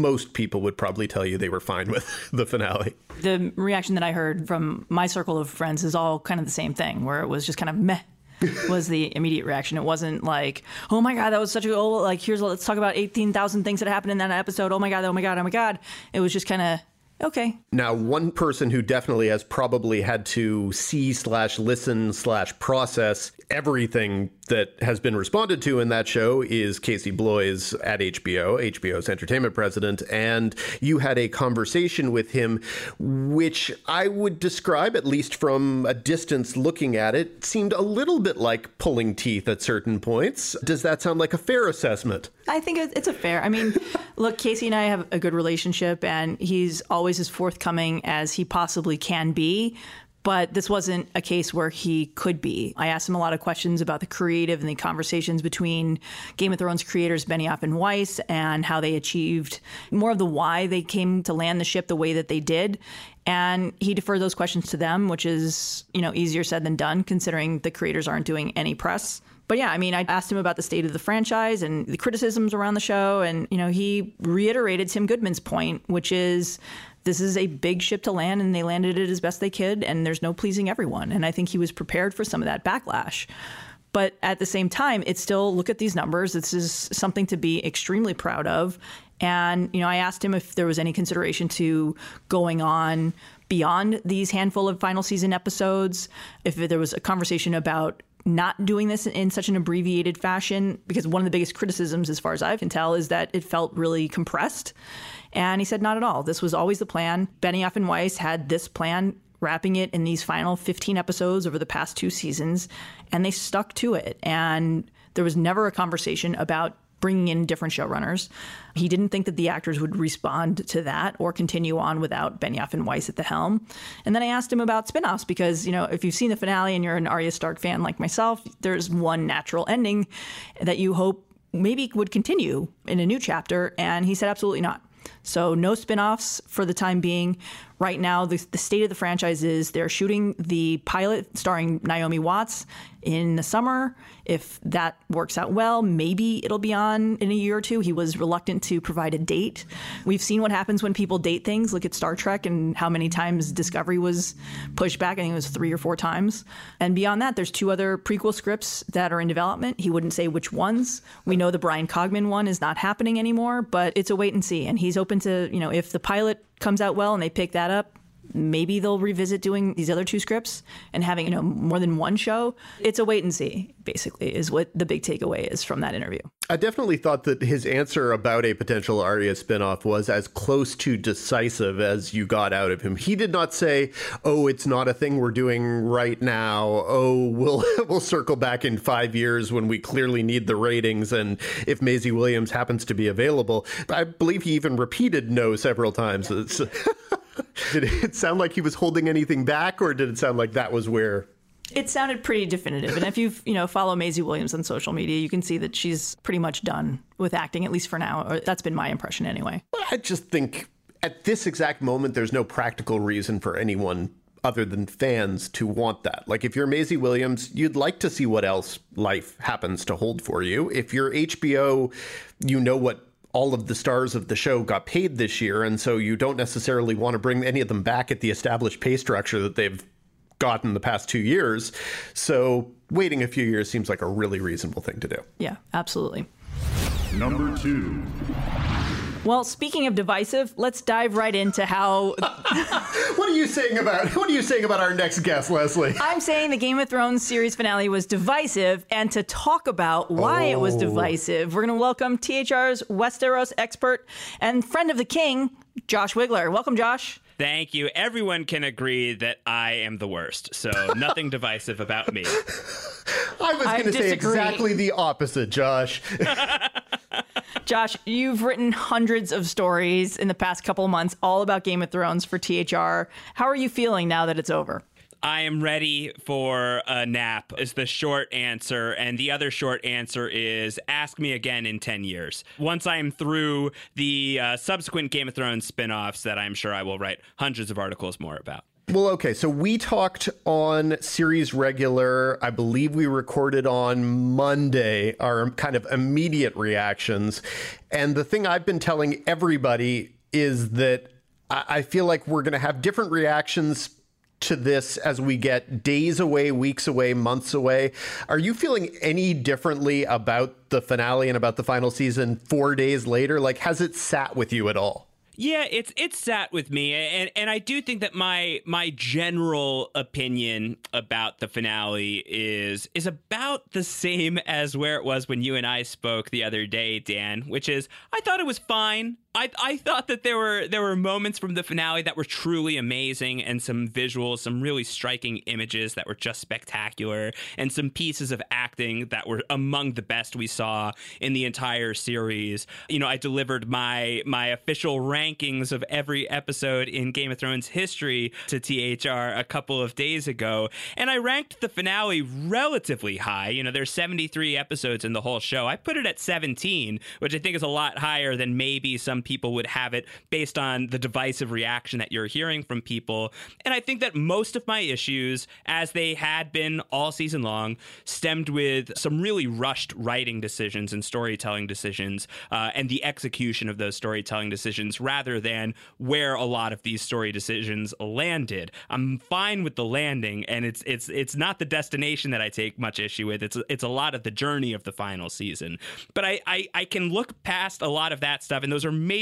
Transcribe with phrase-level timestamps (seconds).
[0.00, 2.94] most people would probably tell you they were fine with the finale.
[3.22, 6.52] The reaction that I heard from my circle of friends is all kind of the
[6.52, 8.00] same thing, where it was just kind of meh.
[8.68, 9.78] was the immediate reaction.
[9.78, 12.76] It wasn't like, oh my god, that was such a oh, like here's let's talk
[12.76, 14.72] about eighteen thousand things that happened in that episode.
[14.72, 15.78] Oh my god, oh my god, oh my god.
[16.12, 16.80] It was just kind of
[17.22, 17.56] Okay.
[17.72, 24.30] Now, one person who definitely has probably had to see slash listen slash process everything
[24.48, 29.54] that has been responded to in that show is Casey Bloys at HBO, HBO's entertainment
[29.54, 30.02] president.
[30.10, 32.60] And you had a conversation with him,
[32.98, 38.20] which I would describe, at least from a distance looking at it, seemed a little
[38.20, 40.56] bit like pulling teeth at certain points.
[40.64, 42.30] Does that sound like a fair assessment?
[42.48, 43.42] I think it's a fair.
[43.42, 43.74] I mean,
[44.16, 48.44] look, Casey and I have a good relationship, and he's always as forthcoming as he
[48.44, 49.76] possibly can be.
[50.22, 52.74] But this wasn't a case where he could be.
[52.76, 56.00] I asked him a lot of questions about the creative and the conversations between
[56.36, 59.60] Game of Thrones creators Benioff and Weiss and how they achieved
[59.92, 62.80] more of the why they came to land the ship the way that they did.
[63.24, 67.04] And he deferred those questions to them, which is, you know, easier said than done
[67.04, 70.56] considering the creators aren't doing any press but yeah, I mean, I asked him about
[70.56, 73.20] the state of the franchise and the criticisms around the show.
[73.20, 76.58] And, you know, he reiterated Tim Goodman's point, which is
[77.06, 79.82] this is a big ship to land and they landed it as best they could.
[79.82, 81.12] And there's no pleasing everyone.
[81.12, 83.26] And I think he was prepared for some of that backlash.
[83.92, 86.34] But at the same time, it's still look at these numbers.
[86.34, 88.78] This is something to be extremely proud of.
[89.20, 91.94] And, you know, I asked him if there was any consideration to
[92.28, 93.14] going on
[93.48, 96.10] beyond these handful of final season episodes,
[96.44, 101.06] if there was a conversation about not doing this in such an abbreviated fashion because
[101.06, 103.72] one of the biggest criticisms, as far as I can tell, is that it felt
[103.74, 104.74] really compressed.
[105.36, 106.22] And he said, not at all.
[106.22, 107.28] This was always the plan.
[107.40, 111.66] Benioff and Weiss had this plan, wrapping it in these final 15 episodes over the
[111.66, 112.68] past two seasons,
[113.12, 114.18] and they stuck to it.
[114.22, 118.30] And there was never a conversation about bringing in different showrunners.
[118.74, 122.72] He didn't think that the actors would respond to that or continue on without Benioff
[122.72, 123.66] and Weiss at the helm.
[124.06, 126.74] And then I asked him about spin-offs because, you know, if you've seen the finale
[126.74, 130.06] and you're an Arya Stark fan like myself, there's one natural ending
[130.62, 133.74] that you hope maybe would continue in a new chapter.
[133.76, 134.80] And he said absolutely not.
[135.26, 137.36] So no spin-offs for the time being.
[137.78, 142.18] Right now, the, the state of the franchise is they're shooting the pilot starring Naomi
[142.18, 142.64] Watts
[143.02, 143.94] in the summer.
[144.24, 147.80] If that works out well, maybe it'll be on in a year or two.
[147.80, 149.66] He was reluctant to provide a date.
[150.06, 151.74] We've seen what happens when people date things.
[151.74, 154.34] Look at Star Trek and how many times Discovery was
[154.74, 155.18] pushed back.
[155.18, 156.46] I think it was three or four times.
[156.80, 159.78] And beyond that, there's two other prequel scripts that are in development.
[159.78, 161.02] He wouldn't say which ones.
[161.26, 164.44] We know the Brian Cogman one is not happening anymore, but it's a wait and
[164.44, 164.66] see.
[164.66, 167.52] And he's open to, you know, if the pilot comes out well and they pick
[167.52, 167.95] that up,
[168.34, 172.16] maybe they'll revisit doing these other two scripts and having you know more than one
[172.16, 172.54] show.
[172.80, 176.20] It's a wait and see, basically, is what the big takeaway is from that interview.
[176.48, 180.96] I definitely thought that his answer about a potential Arya spinoff was as close to
[180.96, 182.94] decisive as you got out of him.
[182.96, 183.90] He did not say,
[184.24, 186.84] "Oh, it's not a thing we're doing right now.
[186.86, 191.38] Oh, we'll we'll circle back in 5 years when we clearly need the ratings and
[191.66, 196.30] if Maisie Williams happens to be available." I believe he even repeated no several times.
[196.30, 196.66] Yeah.
[197.72, 200.72] did it sound like he was holding anything back or did it sound like that
[200.72, 201.28] was where
[201.72, 202.96] it sounded pretty definitive.
[202.96, 205.74] And if you you know follow Maisie Williams on social media, you can see that
[205.74, 208.26] she's pretty much done with acting, at least for now.
[208.28, 209.62] Or that's been my impression anyway.
[209.90, 210.68] I just think
[211.02, 214.14] at this exact moment, there's no practical reason for anyone
[214.44, 216.24] other than fans to want that.
[216.28, 220.22] Like if you're Maisie Williams, you'd like to see what else life happens to hold
[220.22, 220.70] for you.
[220.70, 221.92] If you're HBO,
[222.40, 225.78] you know what all of the stars of the show got paid this year, and
[225.78, 228.96] so you don't necessarily want to bring any of them back at the established pay
[228.96, 229.84] structure that they've
[230.38, 231.70] gotten the past two years.
[232.14, 235.22] So waiting a few years seems like a really reasonable thing to do.
[235.36, 236.24] Yeah, absolutely.
[237.12, 238.02] Number two.
[239.26, 242.14] Well, speaking of divisive, let's dive right into how.
[243.16, 245.94] what are you saying about what are you saying about our next guest, Leslie?
[246.00, 250.48] I'm saying the Game of Thrones series finale was divisive, and to talk about why
[250.48, 250.52] oh.
[250.52, 250.80] it was oh.
[250.80, 254.06] divisive, we're going to welcome THR's Westeros expert
[254.40, 255.50] and friend of the king,
[255.86, 256.50] Josh Wigler.
[256.52, 257.20] Welcome, Josh.
[257.38, 257.90] Thank you.
[257.94, 262.24] Everyone can agree that I am the worst, so nothing divisive about me.
[263.40, 266.00] I was going to say exactly the opposite, Josh.
[267.64, 271.90] Josh, you've written hundreds of stories in the past couple months all about Game of
[271.90, 273.10] Thrones for THR.
[273.34, 274.82] How are you feeling now that it's over?
[275.22, 278.92] I am ready for a nap, is the short answer.
[278.92, 282.44] And the other short answer is ask me again in 10 years.
[282.58, 286.72] Once I am through the uh, subsequent Game of Thrones spin offs that I'm sure
[286.72, 288.64] I will write hundreds of articles more about.
[288.92, 289.34] Well, okay.
[289.34, 292.38] So we talked on series regular.
[292.40, 297.42] I believe we recorded on Monday our kind of immediate reactions.
[297.90, 301.08] And the thing I've been telling everybody is that
[301.50, 303.90] I feel like we're going to have different reactions
[304.40, 307.90] to this as we get days away, weeks away, months away.
[308.28, 313.04] Are you feeling any differently about the finale and about the final season four days
[313.04, 313.40] later?
[313.40, 315.08] Like, has it sat with you at all?
[315.36, 319.90] Yeah, it's it's sat with me, and and I do think that my my general
[319.94, 325.54] opinion about the finale is is about the same as where it was when you
[325.54, 327.42] and I spoke the other day, Dan.
[327.42, 329.18] Which is, I thought it was fine.
[329.36, 332.78] I, I thought that there were there were moments from the finale that were truly
[332.78, 338.32] amazing and some visuals, some really striking images that were just spectacular, and some pieces
[338.32, 342.66] of acting that were among the best we saw in the entire series.
[342.88, 347.68] You know, I delivered my my official rankings of every episode in Game of Thrones
[347.68, 353.50] history to THR a couple of days ago, and I ranked the finale relatively high.
[353.50, 355.66] You know, there's 73 episodes in the whole show.
[355.66, 359.22] I put it at 17, which I think is a lot higher than maybe some
[359.26, 363.34] people would have it based on the divisive reaction that you're hearing from people.
[363.64, 367.76] And I think that most of my issues, as they had been all season long,
[368.04, 373.78] stemmed with some really rushed writing decisions and storytelling decisions uh, and the execution of
[373.78, 378.70] those storytelling decisions rather than where a lot of these story decisions landed.
[378.88, 382.78] I'm fine with the landing, and it's it's it's not the destination that I take
[382.78, 383.42] much issue with.
[383.42, 385.78] It's it's a lot of the journey of the final season.
[386.14, 388.92] But I I, I can look past a lot of that stuff, and those are
[388.92, 389.15] major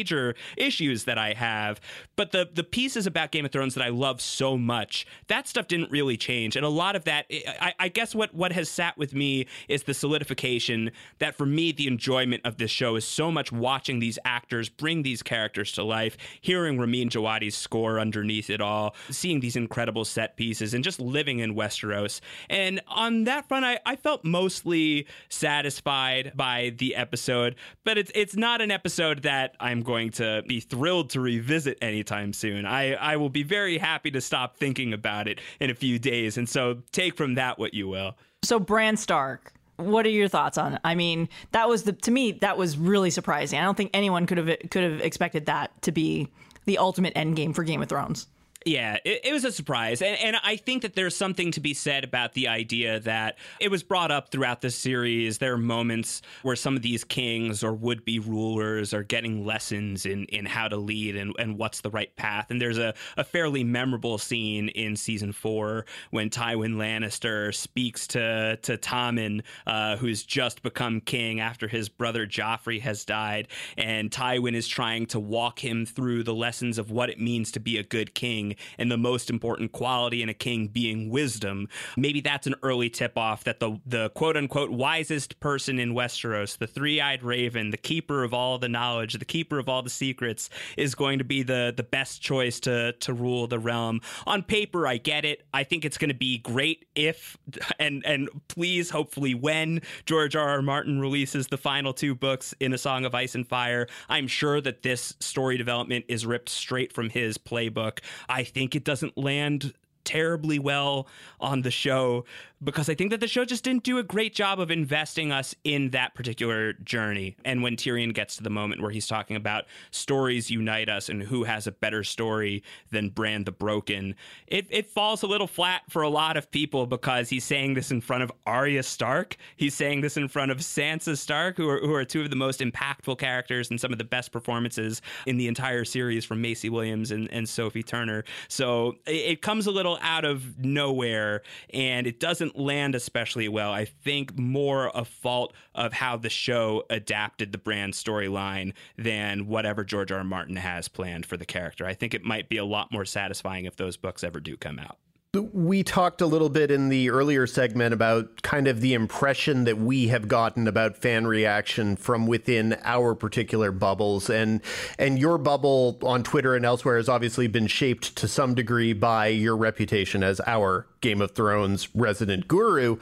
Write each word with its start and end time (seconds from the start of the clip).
issues 0.57 1.05
that 1.05 1.19
I 1.19 1.33
have. 1.33 1.81
But 2.17 2.33
the 2.33 2.49
the 2.53 2.65
pieces 2.65 3.07
about 3.07 3.31
Game 3.31 3.45
of 3.45 3.53
Thrones 3.53 3.75
that 3.75 3.85
I 3.85 3.89
love 3.89 4.21
so 4.21 4.57
much, 4.57 5.07
that 5.29 5.49
stuff 5.49 5.69
didn't 5.69 5.91
really 5.91 6.17
change, 6.17 6.57
and 6.57 6.65
a 6.65 6.69
lot 6.69 6.97
of 6.97 7.05
that, 7.05 7.27
I, 7.31 7.75
I 7.79 7.89
guess 7.89 8.15
what 8.15 8.35
what 8.35 8.53
has 8.53 8.69
sat 8.69 8.97
with 8.97 9.15
me 9.15 9.47
is 9.69 9.85
the 9.85 9.95
solidification 9.95 10.91
that 11.19 11.35
for 11.35 11.47
me 11.47 11.73
the 11.73 11.87
enjoyment 11.87 12.43
of 12.45 12.57
this 12.57 12.71
show 12.71 12.97
is 12.97 13.05
so 13.05 13.31
much 13.31 13.53
watching 13.53 13.99
these 13.99 14.19
actors 14.25 14.69
bring 14.69 15.03
these 15.03 15.23
characters 15.23 15.73
to 15.73 15.83
life, 15.83 16.17
hearing 16.41 16.79
Ramin 16.79 17.09
Djawadi's 17.09 17.57
score 17.57 17.99
underneath 18.01 18.51
it 18.51 18.61
all, 18.61 18.95
seeing 19.11 19.41
these 19.41 19.57
incredible 19.57 20.05
set 20.05 20.37
pieces, 20.37 20.75
and 20.75 20.85
just 20.85 21.01
living 21.01 21.39
in 21.41 21.55
Westeros. 21.55 22.21
And 22.49 22.81
on 22.89 23.25
that 23.25 23.49
front, 23.49 23.65
I, 23.65 23.81
I 23.87 23.97
felt 23.97 24.25
mostly 24.25 25.07
satisfied 25.29 26.33
by 26.35 26.73
the 26.79 26.95
episode, 26.95 27.57
but 27.85 27.99
it's 27.99 28.11
it's 28.15 28.37
not 28.37 28.61
an 28.61 28.71
episode 28.71 29.23
that 29.23 29.55
I'm 29.61 29.74
going 29.83 30.11
to 30.13 30.43
be 30.47 30.61
thrilled 30.61 31.11
to 31.11 31.21
revisit 31.21 31.79
anytime 31.83 32.33
soon. 32.33 32.67
I, 32.67 32.95
I 32.95 33.17
will 33.17 33.29
be 33.29 33.43
very 33.43 33.79
happy 33.79 34.11
to 34.13 34.21
stop 34.21 34.57
thinking 34.57 34.93
about 34.93 35.29
it 35.29 35.41
in 35.61 35.71
a 35.71 35.75
few 35.75 35.99
days. 35.99 36.37
And 36.37 36.49
so 36.49 36.83
take 36.93 37.17
from 37.17 37.35
that 37.35 37.59
what 37.59 37.75
you 37.75 37.89
will. 37.89 38.17
So, 38.43 38.59
Bran 38.59 38.97
Stark, 38.97 39.55
what 39.77 40.07
are 40.07 40.11
your 40.11 40.29
thoughts 40.29 40.59
on 40.59 40.75
it? 40.75 40.81
I 40.85 40.95
mean, 40.95 41.29
that 41.53 41.69
was 41.69 41.85
the 41.85 41.93
to 41.93 42.11
me 42.11 42.33
that 42.33 42.59
was 42.59 42.77
really 42.77 43.11
surprising. 43.11 43.59
I 43.59 43.65
don't 43.65 43.77
think 43.77 43.91
anyone 43.95 44.27
could 44.27 44.39
have 44.39 44.57
could 44.71 44.83
have 44.85 45.01
expected 45.01 45.47
that 45.47 45.81
to 45.83 45.93
be 45.93 46.29
the 46.67 46.79
ultimate 46.79 47.13
end 47.17 47.37
game 47.37 47.53
for 47.53 47.65
Game 47.65 47.83
of 47.83 47.89
Thrones. 47.89 48.27
Yeah, 48.65 48.97
it, 49.05 49.21
it, 49.25 49.33
was 49.33 49.45
a 49.45 49.53
surprise. 49.53 50.01
And, 50.01 50.19
and 50.19 50.37
I 50.43 50.57
think 50.57 50.83
that 50.83 50.95
there's 50.95 51.15
something 51.15 51.51
to 51.51 51.61
be 51.61 51.75
said 51.75 52.03
about 52.03 52.33
the 52.33 52.49
idea 52.49 52.99
that 53.01 53.37
it 53.61 53.71
was 53.71 53.83
brought 53.83 54.11
up 54.11 54.31
throughout 54.31 54.63
the 54.63 54.71
series. 54.71 55.37
There 55.37 55.53
are 55.53 55.59
moments 55.59 56.23
where 56.43 56.57
some 56.57 56.75
of 56.75 56.81
these 56.81 57.05
kings 57.05 57.63
or 57.63 57.75
would 57.75 58.07
be 58.07 58.19
rulers 58.21 58.95
are 58.95 59.03
getting 59.03 59.45
lessons 59.45 60.07
in, 60.07 60.25
in 60.27 60.47
how 60.47 60.69
to 60.69 60.79
lead 60.79 61.15
and, 61.15 61.35
and 61.39 61.59
what's 61.59 61.83
the 61.83 61.91
right 61.91 62.15
path. 62.17 62.51
And 62.51 62.59
there's 62.59 62.79
a, 62.79 62.95
a 63.19 63.25
fairly 63.25 63.65
memorable 63.65 64.17
scene 64.17 64.69
in 64.71 64.97
season 64.97 65.33
four 65.33 65.85
when 66.11 66.31
Tywin 66.31 66.77
Lannister 66.77 67.55
speaks 67.55 68.07
to, 68.09 68.59
to 68.63 68.79
Tommen, 68.79 69.43
uh, 69.67 69.97
who's 69.97 70.23
just 70.23 70.63
become 70.63 71.03
king 71.03 71.39
after 71.39 71.69
his 71.69 71.91
brother 71.91 72.27
Joffrey 72.27 72.81
has 72.81 73.05
died. 73.05 73.49
And 73.77 74.11
Tywin 74.11 74.55
is 74.55 74.67
trying 74.67 75.05
to 75.07 75.21
walk 75.21 75.63
him 75.63 75.85
through 75.85 76.23
the 76.23 76.35
lessons 76.35 76.79
of 76.79 76.91
what 76.91 77.11
it 77.11 77.21
means 77.21 77.53
to 77.53 77.61
be 77.61 77.77
a 77.77 77.83
good 77.83 78.15
king 78.15 78.54
and 78.79 78.91
the 78.91 78.97
most 78.97 79.31
important 79.31 79.73
quality 79.73 80.23
in 80.23 80.29
a 80.29 80.35
king 80.35 80.69
being 80.69 81.11
wisdom. 81.11 81.69
Maybe 81.97 82.21
that's 82.21 82.47
an 82.47 82.55
early 82.63 82.91
tip 82.91 83.17
off 83.17 83.45
that 83.45 83.61
the 83.61 83.79
the 83.87 84.11
quote 84.11 84.37
unquote 84.37 84.71
wisest 84.71 85.41
person 85.41 85.79
in 85.79 85.95
Westeros, 85.95 86.59
the 86.59 86.67
three 86.67 87.01
eyed 87.01 87.23
raven, 87.23 87.71
the 87.71 87.77
keeper 87.77 88.25
of 88.25 88.35
all 88.35 88.59
the 88.59 88.69
knowledge, 88.69 89.15
the 89.15 89.25
keeper 89.25 89.59
of 89.59 89.69
all 89.69 89.83
the 89.83 89.91
secrets, 89.91 90.51
is 90.77 90.95
going 90.95 91.19
to 91.19 91.25
be 91.25 91.43
the 91.43 91.73
the 91.77 91.83
best 91.83 92.23
choice 92.23 92.61
to 92.61 92.93
to 92.93 93.13
rule 93.13 93.47
the 93.47 93.59
realm. 93.59 94.01
On 94.27 94.43
paper, 94.43 94.87
I 94.87 94.97
get 94.97 95.25
it. 95.25 95.43
I 95.53 95.65
think 95.65 95.85
it's 95.85 95.99
going 95.99 96.09
to 96.09 96.15
be 96.15 96.39
great 96.39 96.87
if 96.95 97.37
and 97.79 98.05
and 98.05 98.29
please, 98.49 98.91
hopefully, 98.91 99.35
when 99.35 99.83
George 100.07 100.37
R. 100.37 100.49
R. 100.49 100.63
Martin 100.63 101.01
releases 101.01 101.49
the 101.49 101.57
final 101.57 101.93
two 101.93 102.15
books 102.15 102.55
in 102.61 102.73
A 102.73 102.79
Song 102.79 103.05
of 103.05 103.15
Ice 103.15 103.35
and 103.35 103.47
Fire, 103.47 103.87
I'm 104.09 104.29
sure 104.29 104.61
that 104.61 104.83
this 104.83 105.15
story 105.21 105.57
development 105.57 106.05
is 106.09 106.27
ripped 106.27 106.49
straight 106.49 106.93
from 106.93 107.11
his 107.11 107.39
playbook. 107.39 108.01
I 108.29 108.44
think 108.45 108.75
it 108.77 108.85
doesn't 108.85 109.17
land 109.17 109.75
terribly 110.05 110.59
well 110.59 111.07
on 111.41 111.63
the 111.63 111.71
show 111.71 112.25
because 112.65 112.89
I 112.89 112.95
think 112.95 113.11
that 113.11 113.21
the 113.21 113.29
show 113.29 113.45
just 113.45 113.63
didn't 113.63 113.85
do 113.85 113.99
a 113.99 114.03
great 114.03 114.35
job 114.35 114.59
of 114.59 114.71
investing 114.71 115.31
us 115.31 115.55
in 115.65 115.91
that 115.91 116.15
particular 116.15 116.73
journey. 116.73 117.37
And 117.45 117.63
when 117.63 117.77
Tyrion 117.77 118.15
gets 118.15 118.37
to 118.37 118.43
the 118.43 118.51
moment 118.51 118.81
where 118.81 118.91
he's 118.91 119.07
talking 119.07 119.37
about 119.37 119.65
stories 119.91 120.51
unite 120.51 120.89
us 120.89 121.09
and 121.09 121.23
who 121.23 121.45
has 121.45 121.67
a 121.67 121.73
better 121.73 122.03
story 122.03 122.63
than 122.91 123.11
Bran 123.11 123.45
the 123.45 123.53
Broken, 123.53 124.15
it, 124.47 124.67
it 124.71 124.87
falls 124.87 125.23
a 125.23 125.27
little 125.27 125.47
flat 125.47 125.83
for 125.91 126.03
a 126.03 126.09
lot 126.09 126.37
of 126.37 126.51
people 126.51 126.87
because 126.87 127.29
he's 127.29 127.45
saying 127.45 127.75
this 127.75 127.91
in 127.91 128.01
front 128.01 128.23
of 128.23 128.33
Arya 128.47 128.83
Stark. 128.83 129.37
He's 129.57 129.75
saying 129.75 130.01
this 130.01 130.17
in 130.17 130.29
front 130.29 130.51
of 130.51 130.59
Sansa 130.59 131.17
Stark, 131.19 131.57
who 131.57 131.69
are, 131.69 131.79
who 131.79 131.93
are 131.95 132.05
two 132.05 132.23
of 132.23 132.31
the 132.31 132.37
most 132.37 132.61
impactful 132.61 133.19
characters 133.19 133.71
and 133.71 133.81
some 133.81 133.93
of 133.93 133.99
the 133.99 134.05
best 134.05 134.33
performances 134.33 135.03
in 135.27 135.37
the 135.37 135.49
entire 135.49 135.85
series 135.85 136.25
from 136.25 136.41
Maisie 136.41 136.71
Williams 136.71 137.11
and, 137.11 137.31
and 137.31 137.49
Sophie 137.49 137.83
Turner. 137.83 138.25
So 138.49 138.97
it, 139.07 139.13
it 139.13 139.43
comes 139.43 139.67
a 139.67 139.71
little 139.71 139.94
out 140.01 140.25
of 140.25 140.59
nowhere 140.65 141.43
and 141.71 142.07
it 142.07 142.21
doesn't 142.21 142.59
land 142.59 142.95
especially 142.95 143.49
well. 143.49 143.73
I 143.73 143.85
think 143.85 144.39
more 144.39 144.91
a 144.95 145.05
fault 145.05 145.55
of 145.75 145.93
how 145.93 146.17
the 146.17 146.31
show 146.31 146.85
adapted 146.91 147.53
the 147.53 147.59
Bran 147.59 147.93
storyline 147.93 148.73
than 148.97 149.47
whatever 149.47 149.85
George 149.85 150.13
R. 150.13 150.19
R. 150.19 150.25
Martin 150.25 150.57
has 150.57 150.89
planned 150.89 151.27
for 151.27 151.37
the 151.37 151.47
character. 151.47 151.87
I 151.87 151.95
think 151.95 152.15
it 152.15 152.25
might 152.25 152.49
be 152.49 152.57
a 152.57 152.65
lot 152.65 152.93
more 152.93 153.05
satisfying 153.05 153.65
if 153.65 153.77
those 153.77 153.97
books 153.97 154.25
ever 154.25 154.41
do 154.41 154.57
come 154.57 154.79
out. 154.79 154.99
We 155.35 155.83
talked 155.83 156.21
a 156.21 156.27
little 156.27 156.49
bit 156.49 156.71
in 156.71 156.89
the 156.89 157.11
earlier 157.11 157.47
segment 157.47 157.93
about 157.93 158.43
kind 158.43 158.69
of 158.69 158.81
the 158.81 158.95
impression 158.95 159.65
that 159.65 159.79
we 159.79 160.09
have 160.09 160.29
gotten 160.29 160.69
about 160.69 160.97
fan 160.97 161.27
reaction 161.27 161.97
from 161.97 162.27
within 162.27 162.79
our 162.85 163.15
particular 163.15 163.73
bubbles 163.73 164.31
and 164.31 164.61
and 164.99 165.19
your 165.19 165.39
bubble 165.39 165.99
on 166.03 166.23
Twitter 166.23 166.55
and 166.55 166.65
elsewhere 166.65 166.97
has 166.97 167.09
obviously 167.09 167.49
been 167.49 167.67
shaped 167.67 168.15
to 168.17 168.29
some 168.29 168.55
degree 168.55 168.93
by 168.93 169.27
your 169.27 169.57
reputation 169.57 170.23
as 170.23 170.41
our 170.47 170.87
Game 171.01 171.21
of 171.21 171.33
Thrones 171.33 171.89
resident 171.95 172.47
guru. 172.47 172.99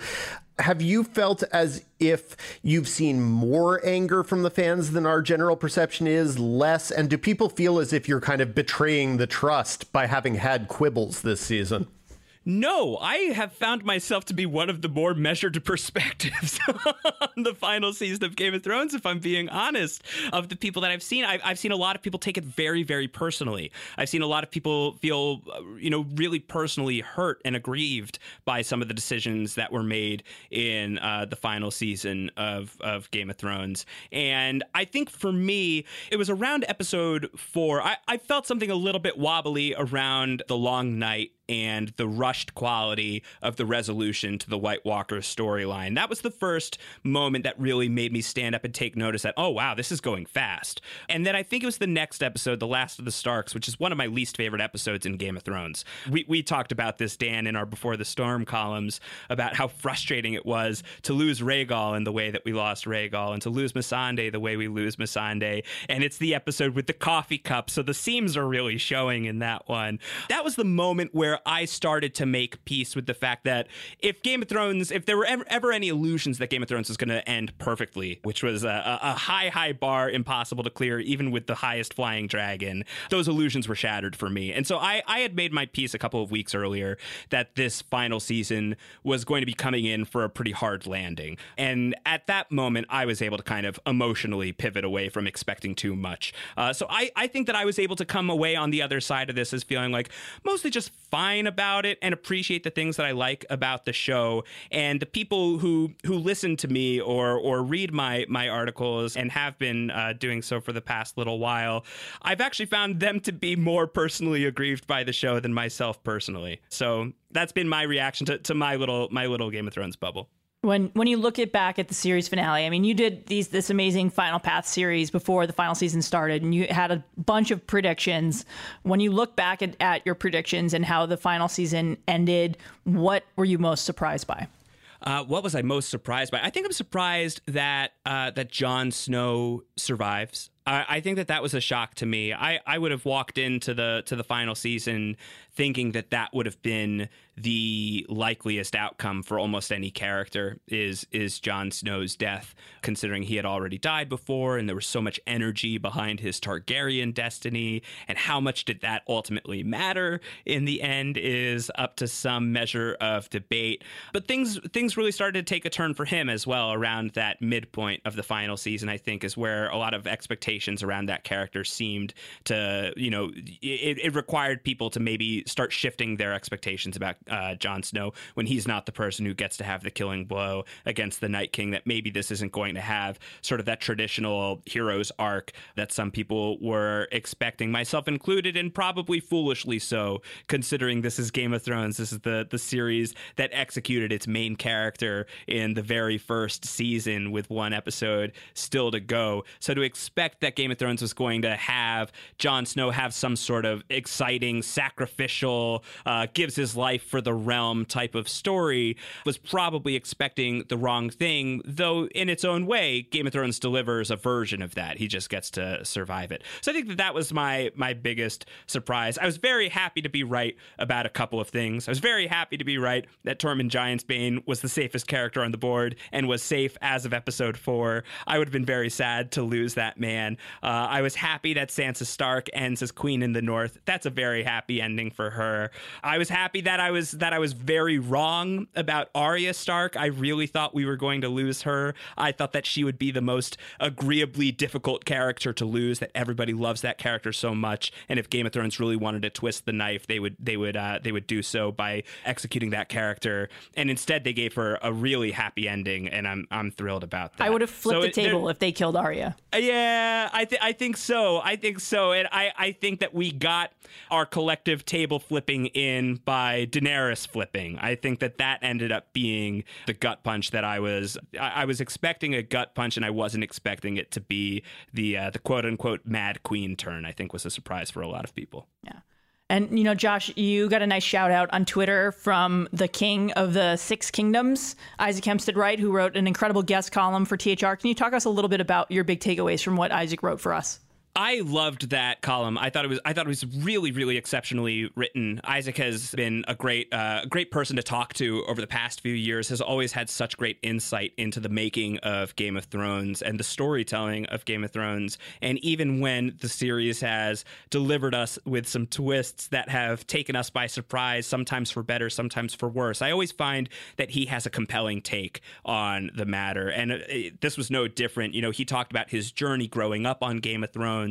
Have 0.58 0.80
you 0.80 1.04
felt 1.04 1.42
as 1.52 1.84
if 1.98 2.36
you've 2.62 2.88
seen 2.88 3.20
more 3.20 3.84
anger 3.84 4.22
from 4.22 4.42
the 4.42 4.50
fans 4.50 4.92
than 4.92 5.06
our 5.06 5.22
general 5.22 5.56
perception 5.56 6.06
is, 6.06 6.38
less? 6.38 6.90
And 6.90 7.08
do 7.08 7.18
people 7.18 7.48
feel 7.48 7.78
as 7.78 7.92
if 7.92 8.06
you're 8.06 8.20
kind 8.20 8.40
of 8.40 8.54
betraying 8.54 9.16
the 9.16 9.26
trust 9.26 9.92
by 9.92 10.06
having 10.06 10.36
had 10.36 10.68
quibbles 10.68 11.22
this 11.22 11.40
season? 11.40 11.88
No, 12.44 12.96
I 12.96 13.16
have 13.34 13.52
found 13.52 13.84
myself 13.84 14.24
to 14.26 14.34
be 14.34 14.46
one 14.46 14.68
of 14.68 14.82
the 14.82 14.88
more 14.88 15.14
measured 15.14 15.64
perspectives 15.64 16.58
on 16.66 17.44
the 17.44 17.54
final 17.54 17.92
season 17.92 18.24
of 18.24 18.34
Game 18.34 18.52
of 18.52 18.64
Thrones, 18.64 18.94
if 18.94 19.06
I'm 19.06 19.20
being 19.20 19.48
honest. 19.48 20.02
Of 20.32 20.48
the 20.48 20.56
people 20.56 20.82
that 20.82 20.90
I've 20.90 21.02
seen, 21.02 21.24
I've, 21.24 21.40
I've, 21.44 21.58
seen 21.58 21.70
a 21.70 21.76
lot 21.76 21.94
of 21.94 22.02
people 22.02 22.18
take 22.18 22.36
it 22.36 22.44
very, 22.44 22.82
very 22.82 23.06
personally. 23.06 23.70
I've 23.96 24.08
seen 24.08 24.22
a 24.22 24.26
lot 24.26 24.42
of 24.42 24.50
people 24.50 24.94
feel, 24.94 25.42
you 25.78 25.90
know, 25.90 26.04
really 26.14 26.40
personally 26.40 27.00
hurt 27.00 27.40
and 27.44 27.54
aggrieved 27.54 28.18
by 28.44 28.62
some 28.62 28.82
of 28.82 28.88
the 28.88 28.94
decisions 28.94 29.54
that 29.54 29.70
were 29.70 29.84
made 29.84 30.24
in 30.50 30.98
uh, 30.98 31.26
the 31.26 31.36
final 31.36 31.70
season 31.70 32.30
of, 32.36 32.76
of 32.80 33.08
Game 33.12 33.30
of 33.30 33.36
Thrones. 33.36 33.86
And 34.10 34.64
I 34.74 34.84
think 34.84 35.10
for 35.10 35.32
me, 35.32 35.84
it 36.10 36.16
was 36.16 36.28
around 36.28 36.64
episode 36.66 37.30
four, 37.36 37.80
I, 37.80 37.98
I 38.08 38.16
felt 38.16 38.48
something 38.48 38.70
a 38.70 38.74
little 38.74 39.00
bit 39.00 39.16
wobbly 39.16 39.74
around 39.76 40.42
the 40.48 40.56
long 40.56 40.98
night 40.98 41.30
and 41.52 41.92
the 41.96 42.08
rushed 42.08 42.54
quality 42.54 43.22
of 43.42 43.56
the 43.56 43.66
resolution 43.66 44.38
to 44.38 44.48
the 44.48 44.56
White 44.56 44.84
Walker 44.86 45.18
storyline. 45.18 45.94
That 45.96 46.08
was 46.08 46.22
the 46.22 46.30
first 46.30 46.78
moment 47.02 47.44
that 47.44 47.60
really 47.60 47.90
made 47.90 48.10
me 48.12 48.22
stand 48.22 48.54
up 48.54 48.64
and 48.64 48.74
take 48.74 48.96
notice 48.96 49.22
that, 49.22 49.34
oh, 49.36 49.50
wow, 49.50 49.74
this 49.74 49.92
is 49.92 50.00
going 50.00 50.24
fast. 50.24 50.80
And 51.10 51.26
then 51.26 51.36
I 51.36 51.42
think 51.42 51.62
it 51.62 51.66
was 51.66 51.76
the 51.76 51.86
next 51.86 52.22
episode, 52.22 52.58
The 52.58 52.66
Last 52.66 52.98
of 52.98 53.04
the 53.04 53.12
Starks, 53.12 53.54
which 53.54 53.68
is 53.68 53.78
one 53.78 53.92
of 53.92 53.98
my 53.98 54.06
least 54.06 54.36
favorite 54.36 54.62
episodes 54.62 55.04
in 55.04 55.18
Game 55.18 55.36
of 55.36 55.42
Thrones. 55.42 55.84
We, 56.10 56.24
we 56.26 56.42
talked 56.42 56.72
about 56.72 56.96
this, 56.96 57.16
Dan, 57.16 57.46
in 57.46 57.54
our 57.54 57.66
Before 57.66 57.96
the 57.96 58.04
Storm 58.04 58.46
columns 58.46 59.00
about 59.28 59.54
how 59.54 59.68
frustrating 59.68 60.32
it 60.32 60.46
was 60.46 60.82
to 61.02 61.12
lose 61.12 61.40
Rhaegal 61.40 61.98
in 61.98 62.04
the 62.04 62.12
way 62.12 62.30
that 62.30 62.46
we 62.46 62.54
lost 62.54 62.86
Rhaegal 62.86 63.34
and 63.34 63.42
to 63.42 63.50
lose 63.50 63.74
Missandei 63.74 64.32
the 64.32 64.40
way 64.40 64.56
we 64.56 64.68
lose 64.68 64.96
Missandei. 64.96 65.64
And 65.88 66.02
it's 66.02 66.16
the 66.16 66.34
episode 66.34 66.74
with 66.74 66.86
the 66.86 66.92
coffee 66.94 67.38
cup, 67.38 67.68
so 67.68 67.82
the 67.82 67.92
seams 67.92 68.38
are 68.38 68.48
really 68.48 68.78
showing 68.78 69.26
in 69.26 69.40
that 69.40 69.68
one. 69.68 69.98
That 70.30 70.44
was 70.44 70.56
the 70.56 70.64
moment 70.64 71.14
where 71.14 71.32
where 71.32 71.41
I 71.46 71.64
started 71.64 72.14
to 72.16 72.26
make 72.26 72.64
peace 72.64 72.94
with 72.94 73.06
the 73.06 73.14
fact 73.14 73.44
that 73.44 73.68
if 73.98 74.22
Game 74.22 74.42
of 74.42 74.48
Thrones, 74.48 74.90
if 74.90 75.06
there 75.06 75.16
were 75.16 75.24
ever, 75.24 75.44
ever 75.48 75.72
any 75.72 75.88
illusions 75.88 76.38
that 76.38 76.50
Game 76.50 76.62
of 76.62 76.68
Thrones 76.68 76.88
was 76.88 76.96
going 76.96 77.08
to 77.08 77.26
end 77.28 77.56
perfectly, 77.58 78.20
which 78.22 78.42
was 78.42 78.64
a, 78.64 78.98
a, 79.02 79.12
high, 79.12 79.48
high 79.48 79.72
bar, 79.72 80.10
impossible 80.10 80.64
to 80.64 80.70
clear, 80.70 80.98
even 81.00 81.30
with 81.30 81.46
the 81.46 81.54
highest 81.54 81.94
flying 81.94 82.26
dragon, 82.26 82.84
those 83.10 83.28
illusions 83.28 83.68
were 83.68 83.74
shattered 83.74 84.14
for 84.14 84.30
me. 84.30 84.52
And 84.52 84.66
so 84.66 84.78
I, 84.78 85.02
I 85.06 85.20
had 85.20 85.34
made 85.34 85.52
my 85.52 85.66
peace 85.66 85.94
a 85.94 85.98
couple 85.98 86.22
of 86.22 86.30
weeks 86.30 86.54
earlier 86.54 86.98
that 87.30 87.54
this 87.56 87.82
final 87.82 88.20
season 88.20 88.76
was 89.02 89.24
going 89.24 89.42
to 89.42 89.46
be 89.46 89.54
coming 89.54 89.84
in 89.84 90.04
for 90.04 90.24
a 90.24 90.28
pretty 90.28 90.52
hard 90.52 90.86
landing. 90.86 91.36
And 91.56 91.94
at 92.06 92.26
that 92.26 92.50
moment, 92.50 92.86
I 92.90 93.06
was 93.06 93.22
able 93.22 93.36
to 93.36 93.42
kind 93.42 93.66
of 93.66 93.78
emotionally 93.86 94.52
pivot 94.52 94.84
away 94.84 95.08
from 95.08 95.26
expecting 95.26 95.74
too 95.74 95.96
much. 95.96 96.32
Uh, 96.56 96.72
so 96.72 96.86
I, 96.88 97.10
I 97.16 97.26
think 97.26 97.46
that 97.46 97.56
I 97.56 97.64
was 97.64 97.78
able 97.78 97.96
to 97.96 98.04
come 98.04 98.30
away 98.30 98.56
on 98.56 98.70
the 98.70 98.82
other 98.82 99.00
side 99.00 99.30
of 99.30 99.36
this 99.36 99.52
as 99.52 99.62
feeling 99.62 99.92
like 99.92 100.10
mostly 100.44 100.70
just 100.70 100.90
fine 101.10 101.31
about 101.40 101.86
it 101.86 101.98
and 102.02 102.12
appreciate 102.12 102.62
the 102.62 102.70
things 102.70 102.96
that 102.96 103.06
I 103.06 103.12
like 103.12 103.44
about 103.50 103.84
the 103.84 103.92
show. 103.92 104.44
And 104.70 105.00
the 105.00 105.06
people 105.06 105.58
who 105.58 105.92
who 106.04 106.14
listen 106.14 106.56
to 106.58 106.68
me 106.68 107.00
or 107.00 107.38
or 107.38 107.62
read 107.62 107.92
my 107.92 108.26
my 108.28 108.48
articles 108.48 109.16
and 109.16 109.30
have 109.32 109.58
been 109.58 109.90
uh, 109.90 110.14
doing 110.18 110.42
so 110.42 110.60
for 110.60 110.72
the 110.72 110.80
past 110.80 111.18
little 111.18 111.38
while, 111.38 111.84
I've 112.22 112.40
actually 112.40 112.66
found 112.66 113.00
them 113.00 113.20
to 113.20 113.32
be 113.32 113.56
more 113.56 113.86
personally 113.86 114.44
aggrieved 114.44 114.86
by 114.86 115.04
the 115.04 115.12
show 115.12 115.40
than 115.40 115.54
myself 115.54 116.02
personally. 116.04 116.60
So 116.68 117.12
that's 117.30 117.52
been 117.52 117.68
my 117.68 117.82
reaction 117.82 118.26
to, 118.26 118.38
to 118.38 118.54
my 118.54 118.76
little 118.76 119.08
my 119.10 119.26
little 119.26 119.50
Game 119.50 119.66
of 119.66 119.74
Thrones 119.74 119.96
bubble 119.96 120.28
when 120.62 120.90
when 120.94 121.08
you 121.08 121.16
look 121.16 121.38
at 121.38 121.52
back 121.52 121.78
at 121.78 121.88
the 121.88 121.94
series 121.94 122.28
finale, 122.28 122.64
I 122.64 122.70
mean, 122.70 122.84
you 122.84 122.94
did 122.94 123.26
these 123.26 123.48
this 123.48 123.68
amazing 123.68 124.10
Final 124.10 124.38
Path 124.38 124.66
series 124.66 125.10
before 125.10 125.46
the 125.46 125.52
final 125.52 125.74
season 125.74 126.00
started, 126.02 126.42
and 126.42 126.54
you 126.54 126.66
had 126.70 126.90
a 126.90 127.04
bunch 127.16 127.50
of 127.50 127.66
predictions. 127.66 128.46
When 128.82 129.00
you 129.00 129.10
look 129.10 129.36
back 129.36 129.60
at, 129.60 129.76
at 129.80 130.06
your 130.06 130.14
predictions 130.14 130.72
and 130.72 130.84
how 130.84 131.04
the 131.06 131.16
final 131.16 131.48
season 131.48 131.98
ended, 132.06 132.58
what 132.84 133.24
were 133.36 133.44
you 133.44 133.58
most 133.58 133.84
surprised 133.84 134.26
by? 134.26 134.46
Uh, 135.02 135.24
what 135.24 135.42
was 135.42 135.56
I 135.56 135.62
most 135.62 135.90
surprised 135.90 136.30
by? 136.30 136.40
I 136.40 136.50
think 136.50 136.64
I'm 136.64 136.72
surprised 136.72 137.40
that 137.46 137.94
uh, 138.06 138.30
that 138.30 138.48
Jon 138.50 138.92
Snow 138.92 139.64
survives. 139.76 140.50
I, 140.64 140.86
I, 140.88 141.00
think 141.00 141.16
that 141.16 141.26
that 141.26 141.42
was 141.42 141.54
a 141.54 141.60
shock 141.60 141.96
to 141.96 142.06
me. 142.06 142.32
I, 142.32 142.60
I 142.64 142.78
would 142.78 142.92
have 142.92 143.04
walked 143.04 143.36
into 143.36 143.74
the 143.74 144.04
to 144.06 144.14
the 144.14 144.22
final 144.22 144.54
season 144.54 145.16
thinking 145.54 145.92
that 145.92 146.10
that 146.10 146.30
would 146.32 146.46
have 146.46 146.60
been 146.62 147.08
the 147.36 148.04
likeliest 148.10 148.74
outcome 148.74 149.22
for 149.22 149.38
almost 149.38 149.72
any 149.72 149.90
character 149.90 150.58
is 150.68 151.06
is 151.12 151.40
Jon 151.40 151.70
Snow's 151.70 152.14
death, 152.14 152.54
considering 152.82 153.22
he 153.22 153.36
had 153.36 153.46
already 153.46 153.78
died 153.78 154.08
before, 154.08 154.58
and 154.58 154.68
there 154.68 154.76
was 154.76 154.86
so 154.86 155.00
much 155.00 155.18
energy 155.26 155.78
behind 155.78 156.20
his 156.20 156.38
Targaryen 156.38 157.14
destiny, 157.14 157.82
and 158.06 158.18
how 158.18 158.38
much 158.38 158.66
did 158.66 158.82
that 158.82 159.02
ultimately 159.08 159.62
matter 159.62 160.20
in 160.44 160.66
the 160.66 160.82
end 160.82 161.16
is 161.16 161.70
up 161.76 161.96
to 161.96 162.06
some 162.06 162.52
measure 162.52 162.96
of 163.00 163.30
debate. 163.30 163.82
But 164.12 164.28
things 164.28 164.58
things 164.72 164.96
really 164.96 165.12
started 165.12 165.46
to 165.46 165.54
take 165.54 165.64
a 165.64 165.70
turn 165.70 165.94
for 165.94 166.04
him 166.04 166.28
as 166.28 166.46
well 166.46 166.72
around 166.72 167.12
that 167.12 167.40
midpoint 167.40 168.02
of 168.04 168.14
the 168.14 168.22
final 168.22 168.58
season. 168.58 168.90
I 168.90 168.98
think 168.98 169.24
is 169.24 169.38
where 169.38 169.68
a 169.70 169.78
lot 169.78 169.94
of 169.94 170.06
expectations 170.06 170.82
around 170.82 171.06
that 171.06 171.24
character 171.24 171.64
seemed 171.64 172.12
to 172.44 172.92
you 172.94 173.10
know 173.10 173.30
it, 173.34 173.98
it 173.98 174.14
required 174.14 174.62
people 174.64 174.90
to 174.90 175.00
maybe 175.00 175.41
start 175.46 175.72
shifting 175.72 176.16
their 176.16 176.32
expectations 176.32 176.96
about 176.96 177.16
uh, 177.30 177.54
Jon 177.54 177.82
Snow 177.82 178.12
when 178.34 178.46
he's 178.46 178.66
not 178.66 178.86
the 178.86 178.92
person 178.92 179.26
who 179.26 179.34
gets 179.34 179.56
to 179.58 179.64
have 179.64 179.82
the 179.82 179.90
killing 179.90 180.24
blow 180.24 180.64
against 180.86 181.20
the 181.20 181.28
Night 181.28 181.52
King. 181.52 181.70
That 181.70 181.86
maybe 181.86 182.10
this 182.10 182.30
isn't 182.30 182.52
going 182.52 182.74
to 182.74 182.80
have 182.80 183.18
sort 183.40 183.60
of 183.60 183.66
that 183.66 183.80
traditional 183.80 184.62
hero's 184.66 185.12
arc 185.18 185.52
that 185.76 185.92
some 185.92 186.10
people 186.10 186.58
were 186.60 187.08
expecting, 187.12 187.70
myself 187.70 188.08
included, 188.08 188.56
and 188.56 188.74
probably 188.74 189.20
foolishly 189.20 189.78
so, 189.78 190.22
considering 190.48 191.02
this 191.02 191.18
is 191.18 191.30
Game 191.30 191.52
of 191.52 191.62
Thrones. 191.62 191.96
This 191.96 192.12
is 192.12 192.20
the 192.20 192.46
the 192.50 192.58
series 192.58 193.14
that 193.36 193.50
executed 193.52 194.12
its 194.12 194.26
main 194.26 194.56
character 194.56 195.26
in 195.46 195.74
the 195.74 195.82
very 195.82 196.18
first 196.18 196.64
season 196.64 197.32
with 197.32 197.50
one 197.50 197.72
episode 197.72 198.32
still 198.54 198.90
to 198.90 199.00
go. 199.00 199.44
So 199.60 199.74
to 199.74 199.82
expect 199.82 200.40
that 200.40 200.56
Game 200.56 200.70
of 200.70 200.78
Thrones 200.78 201.02
was 201.02 201.12
going 201.12 201.42
to 201.42 201.56
have 201.56 202.12
Jon 202.38 202.66
Snow 202.66 202.90
have 202.90 203.14
some 203.14 203.36
sort 203.36 203.64
of 203.64 203.82
exciting 203.90 204.62
sacrificial 204.62 205.31
uh, 206.06 206.26
gives 206.34 206.56
his 206.56 206.76
life 206.76 207.02
for 207.02 207.20
the 207.20 207.34
realm 207.34 207.84
type 207.84 208.14
of 208.14 208.28
story, 208.28 208.96
was 209.24 209.38
probably 209.38 209.96
expecting 209.96 210.64
the 210.68 210.76
wrong 210.76 211.10
thing. 211.10 211.62
Though 211.64 212.06
in 212.08 212.28
its 212.28 212.44
own 212.44 212.66
way, 212.66 213.02
Game 213.02 213.26
of 213.26 213.32
Thrones 213.32 213.58
delivers 213.58 214.10
a 214.10 214.16
version 214.16 214.62
of 214.62 214.74
that. 214.74 214.98
He 214.98 215.08
just 215.08 215.30
gets 215.30 215.50
to 215.52 215.84
survive 215.84 216.32
it. 216.32 216.42
So 216.60 216.70
I 216.70 216.74
think 216.74 216.88
that 216.88 216.98
that 216.98 217.14
was 217.14 217.32
my 217.32 217.70
my 217.74 217.92
biggest 217.92 218.46
surprise. 218.66 219.18
I 219.18 219.26
was 219.26 219.36
very 219.36 219.68
happy 219.68 220.02
to 220.02 220.08
be 220.08 220.24
right 220.24 220.56
about 220.78 221.06
a 221.06 221.10
couple 221.10 221.40
of 221.40 221.48
things. 221.48 221.88
I 221.88 221.90
was 221.90 221.98
very 221.98 222.26
happy 222.26 222.56
to 222.56 222.64
be 222.64 222.78
right 222.78 223.06
that 223.24 223.38
Tormund 223.38 223.70
Giantsbane 223.70 224.46
was 224.46 224.60
the 224.60 224.68
safest 224.68 225.06
character 225.06 225.42
on 225.42 225.52
the 225.52 225.58
board 225.58 225.96
and 226.10 226.28
was 226.28 226.42
safe 226.42 226.76
as 226.82 227.04
of 227.04 227.12
episode 227.12 227.56
four. 227.56 228.04
I 228.26 228.38
would 228.38 228.48
have 228.48 228.52
been 228.52 228.64
very 228.64 228.90
sad 228.90 229.32
to 229.32 229.42
lose 229.42 229.74
that 229.74 229.98
man. 229.98 230.36
Uh, 230.62 230.86
I 230.90 231.02
was 231.02 231.14
happy 231.14 231.54
that 231.54 231.68
Sansa 231.68 232.04
Stark 232.04 232.48
ends 232.52 232.82
as 232.82 232.90
queen 232.90 233.22
in 233.22 233.32
the 233.32 233.42
North. 233.42 233.78
That's 233.84 234.06
a 234.06 234.10
very 234.10 234.42
happy 234.42 234.80
ending 234.80 235.10
for 235.10 235.21
her. 235.30 235.70
I 236.02 236.18
was 236.18 236.28
happy 236.28 236.60
that 236.62 236.80
I 236.80 236.90
was 236.90 237.12
that 237.12 237.32
I 237.32 237.38
was 237.38 237.52
very 237.52 237.98
wrong 237.98 238.66
about 238.74 239.08
Arya 239.14 239.54
Stark. 239.54 239.96
I 239.96 240.06
really 240.06 240.46
thought 240.46 240.74
we 240.74 240.84
were 240.84 240.96
going 240.96 241.20
to 241.22 241.28
lose 241.28 241.62
her. 241.62 241.94
I 242.16 242.32
thought 242.32 242.52
that 242.52 242.66
she 242.66 242.84
would 242.84 242.98
be 242.98 243.10
the 243.10 243.20
most 243.20 243.56
agreeably 243.80 244.52
difficult 244.52 245.04
character 245.04 245.52
to 245.52 245.64
lose. 245.64 245.98
That 245.98 246.10
everybody 246.14 246.52
loves 246.52 246.80
that 246.82 246.98
character 246.98 247.32
so 247.32 247.54
much, 247.54 247.92
and 248.08 248.18
if 248.18 248.30
Game 248.30 248.46
of 248.46 248.52
Thrones 248.52 248.78
really 248.80 248.96
wanted 248.96 249.22
to 249.22 249.30
twist 249.30 249.66
the 249.66 249.72
knife, 249.72 250.06
they 250.06 250.18
would 250.18 250.36
they 250.38 250.56
would 250.56 250.76
uh, 250.76 250.98
they 251.02 251.12
would 251.12 251.26
do 251.26 251.42
so 251.42 251.72
by 251.72 252.02
executing 252.24 252.70
that 252.70 252.88
character. 252.88 253.48
And 253.76 253.90
instead, 253.90 254.24
they 254.24 254.32
gave 254.32 254.54
her 254.54 254.78
a 254.82 254.92
really 254.92 255.30
happy 255.32 255.68
ending, 255.68 256.08
and 256.08 256.26
I'm 256.26 256.46
I'm 256.50 256.70
thrilled 256.70 257.04
about 257.04 257.36
that. 257.36 257.44
I 257.44 257.50
would 257.50 257.60
have 257.60 257.70
flipped 257.70 257.96
So 257.96 258.02
the 258.02 258.10
table 258.10 258.48
if 258.48 258.58
they 258.58 258.72
killed 258.72 258.96
Arya. 258.96 259.36
yeah, 259.54 260.30
I 260.32 260.44
th- 260.44 260.60
I 260.62 260.72
think 260.72 260.96
so. 260.96 261.40
I 261.42 261.56
think 261.56 261.80
so, 261.80 262.12
and 262.12 262.28
I 262.32 262.52
I 262.56 262.72
think 262.72 263.00
that 263.00 263.14
we 263.14 263.32
got 263.32 263.72
our 264.10 264.24
collective 264.26 264.84
table 264.84 265.11
flipping 265.18 265.66
in 265.66 266.16
by 266.24 266.66
Daenerys 266.66 267.26
flipping. 267.26 267.78
I 267.78 267.94
think 267.94 268.20
that 268.20 268.38
that 268.38 268.58
ended 268.62 268.92
up 268.92 269.12
being 269.12 269.64
the 269.86 269.92
gut 269.92 270.22
punch 270.22 270.50
that 270.50 270.64
I 270.64 270.80
was 270.80 271.18
I, 271.38 271.62
I 271.62 271.64
was 271.64 271.80
expecting 271.80 272.34
a 272.34 272.42
gut 272.42 272.74
punch, 272.74 272.96
and 272.96 273.06
I 273.06 273.10
wasn't 273.10 273.44
expecting 273.44 273.96
it 273.96 274.10
to 274.12 274.20
be 274.20 274.62
the 274.92 275.16
uh, 275.16 275.30
the 275.30 275.38
quote 275.38 275.64
unquote 275.64 276.00
Mad 276.04 276.42
Queen 276.42 276.76
turn. 276.76 277.04
I 277.04 277.12
think 277.12 277.32
was 277.32 277.46
a 277.46 277.50
surprise 277.50 277.90
for 277.90 278.02
a 278.02 278.08
lot 278.08 278.24
of 278.24 278.34
people. 278.34 278.68
Yeah. 278.82 279.00
And 279.52 279.76
you 279.76 279.84
know, 279.84 279.94
Josh, 279.94 280.34
you 280.34 280.68
got 280.70 280.80
a 280.80 280.86
nice 280.86 281.02
shout 281.02 281.30
out 281.30 281.52
on 281.52 281.66
Twitter 281.66 282.12
from 282.12 282.68
the 282.72 282.88
king 282.88 283.32
of 283.32 283.52
the 283.52 283.76
Six 283.76 284.10
Kingdoms, 284.10 284.76
Isaac 284.98 285.24
Hempstead 285.26 285.58
Wright, 285.58 285.78
who 285.78 285.92
wrote 285.92 286.16
an 286.16 286.26
incredible 286.26 286.62
guest 286.62 286.90
column 286.90 287.26
for 287.26 287.36
THR. 287.36 287.74
Can 287.74 287.88
you 287.88 287.94
talk 287.94 288.14
us 288.14 288.24
a 288.24 288.30
little 288.30 288.48
bit 288.48 288.62
about 288.62 288.90
your 288.90 289.04
big 289.04 289.20
takeaways 289.20 289.62
from 289.62 289.76
what 289.76 289.92
Isaac 289.92 290.22
wrote 290.22 290.40
for 290.40 290.54
us? 290.54 290.80
I 291.14 291.42
loved 291.44 291.90
that 291.90 292.22
column. 292.22 292.56
I 292.56 292.70
thought 292.70 292.86
it 292.86 292.88
was 292.88 293.00
I 293.04 293.12
thought 293.12 293.26
it 293.26 293.28
was 293.28 293.44
really 293.44 293.92
really 293.92 294.16
exceptionally 294.16 294.90
written. 294.94 295.42
Isaac 295.44 295.76
has 295.76 296.12
been 296.12 296.42
a 296.48 296.54
great 296.54 296.92
uh, 296.92 297.26
great 297.26 297.50
person 297.50 297.76
to 297.76 297.82
talk 297.82 298.14
to 298.14 298.42
over 298.46 298.62
the 298.62 298.66
past 298.66 299.02
few 299.02 299.12
years. 299.12 299.50
Has 299.50 299.60
always 299.60 299.92
had 299.92 300.08
such 300.08 300.38
great 300.38 300.58
insight 300.62 301.12
into 301.18 301.38
the 301.38 301.50
making 301.50 301.98
of 301.98 302.34
Game 302.36 302.56
of 302.56 302.64
Thrones 302.64 303.20
and 303.20 303.38
the 303.38 303.44
storytelling 303.44 304.24
of 304.26 304.46
Game 304.46 304.64
of 304.64 304.70
Thrones. 304.70 305.18
And 305.42 305.58
even 305.58 306.00
when 306.00 306.38
the 306.40 306.48
series 306.48 307.02
has 307.02 307.44
delivered 307.68 308.14
us 308.14 308.38
with 308.46 308.66
some 308.66 308.86
twists 308.86 309.48
that 309.48 309.68
have 309.68 310.06
taken 310.06 310.34
us 310.34 310.48
by 310.48 310.66
surprise, 310.66 311.26
sometimes 311.26 311.70
for 311.70 311.82
better, 311.82 312.08
sometimes 312.08 312.54
for 312.54 312.70
worse, 312.70 313.02
I 313.02 313.10
always 313.10 313.32
find 313.32 313.68
that 313.96 314.10
he 314.10 314.26
has 314.26 314.46
a 314.46 314.50
compelling 314.50 315.02
take 315.02 315.42
on 315.66 316.10
the 316.16 316.24
matter. 316.24 316.70
And 316.70 316.92
uh, 316.92 316.96
this 317.42 317.58
was 317.58 317.70
no 317.70 317.86
different. 317.86 318.32
You 318.32 318.40
know, 318.40 318.50
he 318.50 318.64
talked 318.64 318.92
about 318.92 319.10
his 319.10 319.30
journey 319.30 319.68
growing 319.68 320.06
up 320.06 320.22
on 320.22 320.38
Game 320.38 320.64
of 320.64 320.72
Thrones, 320.72 321.01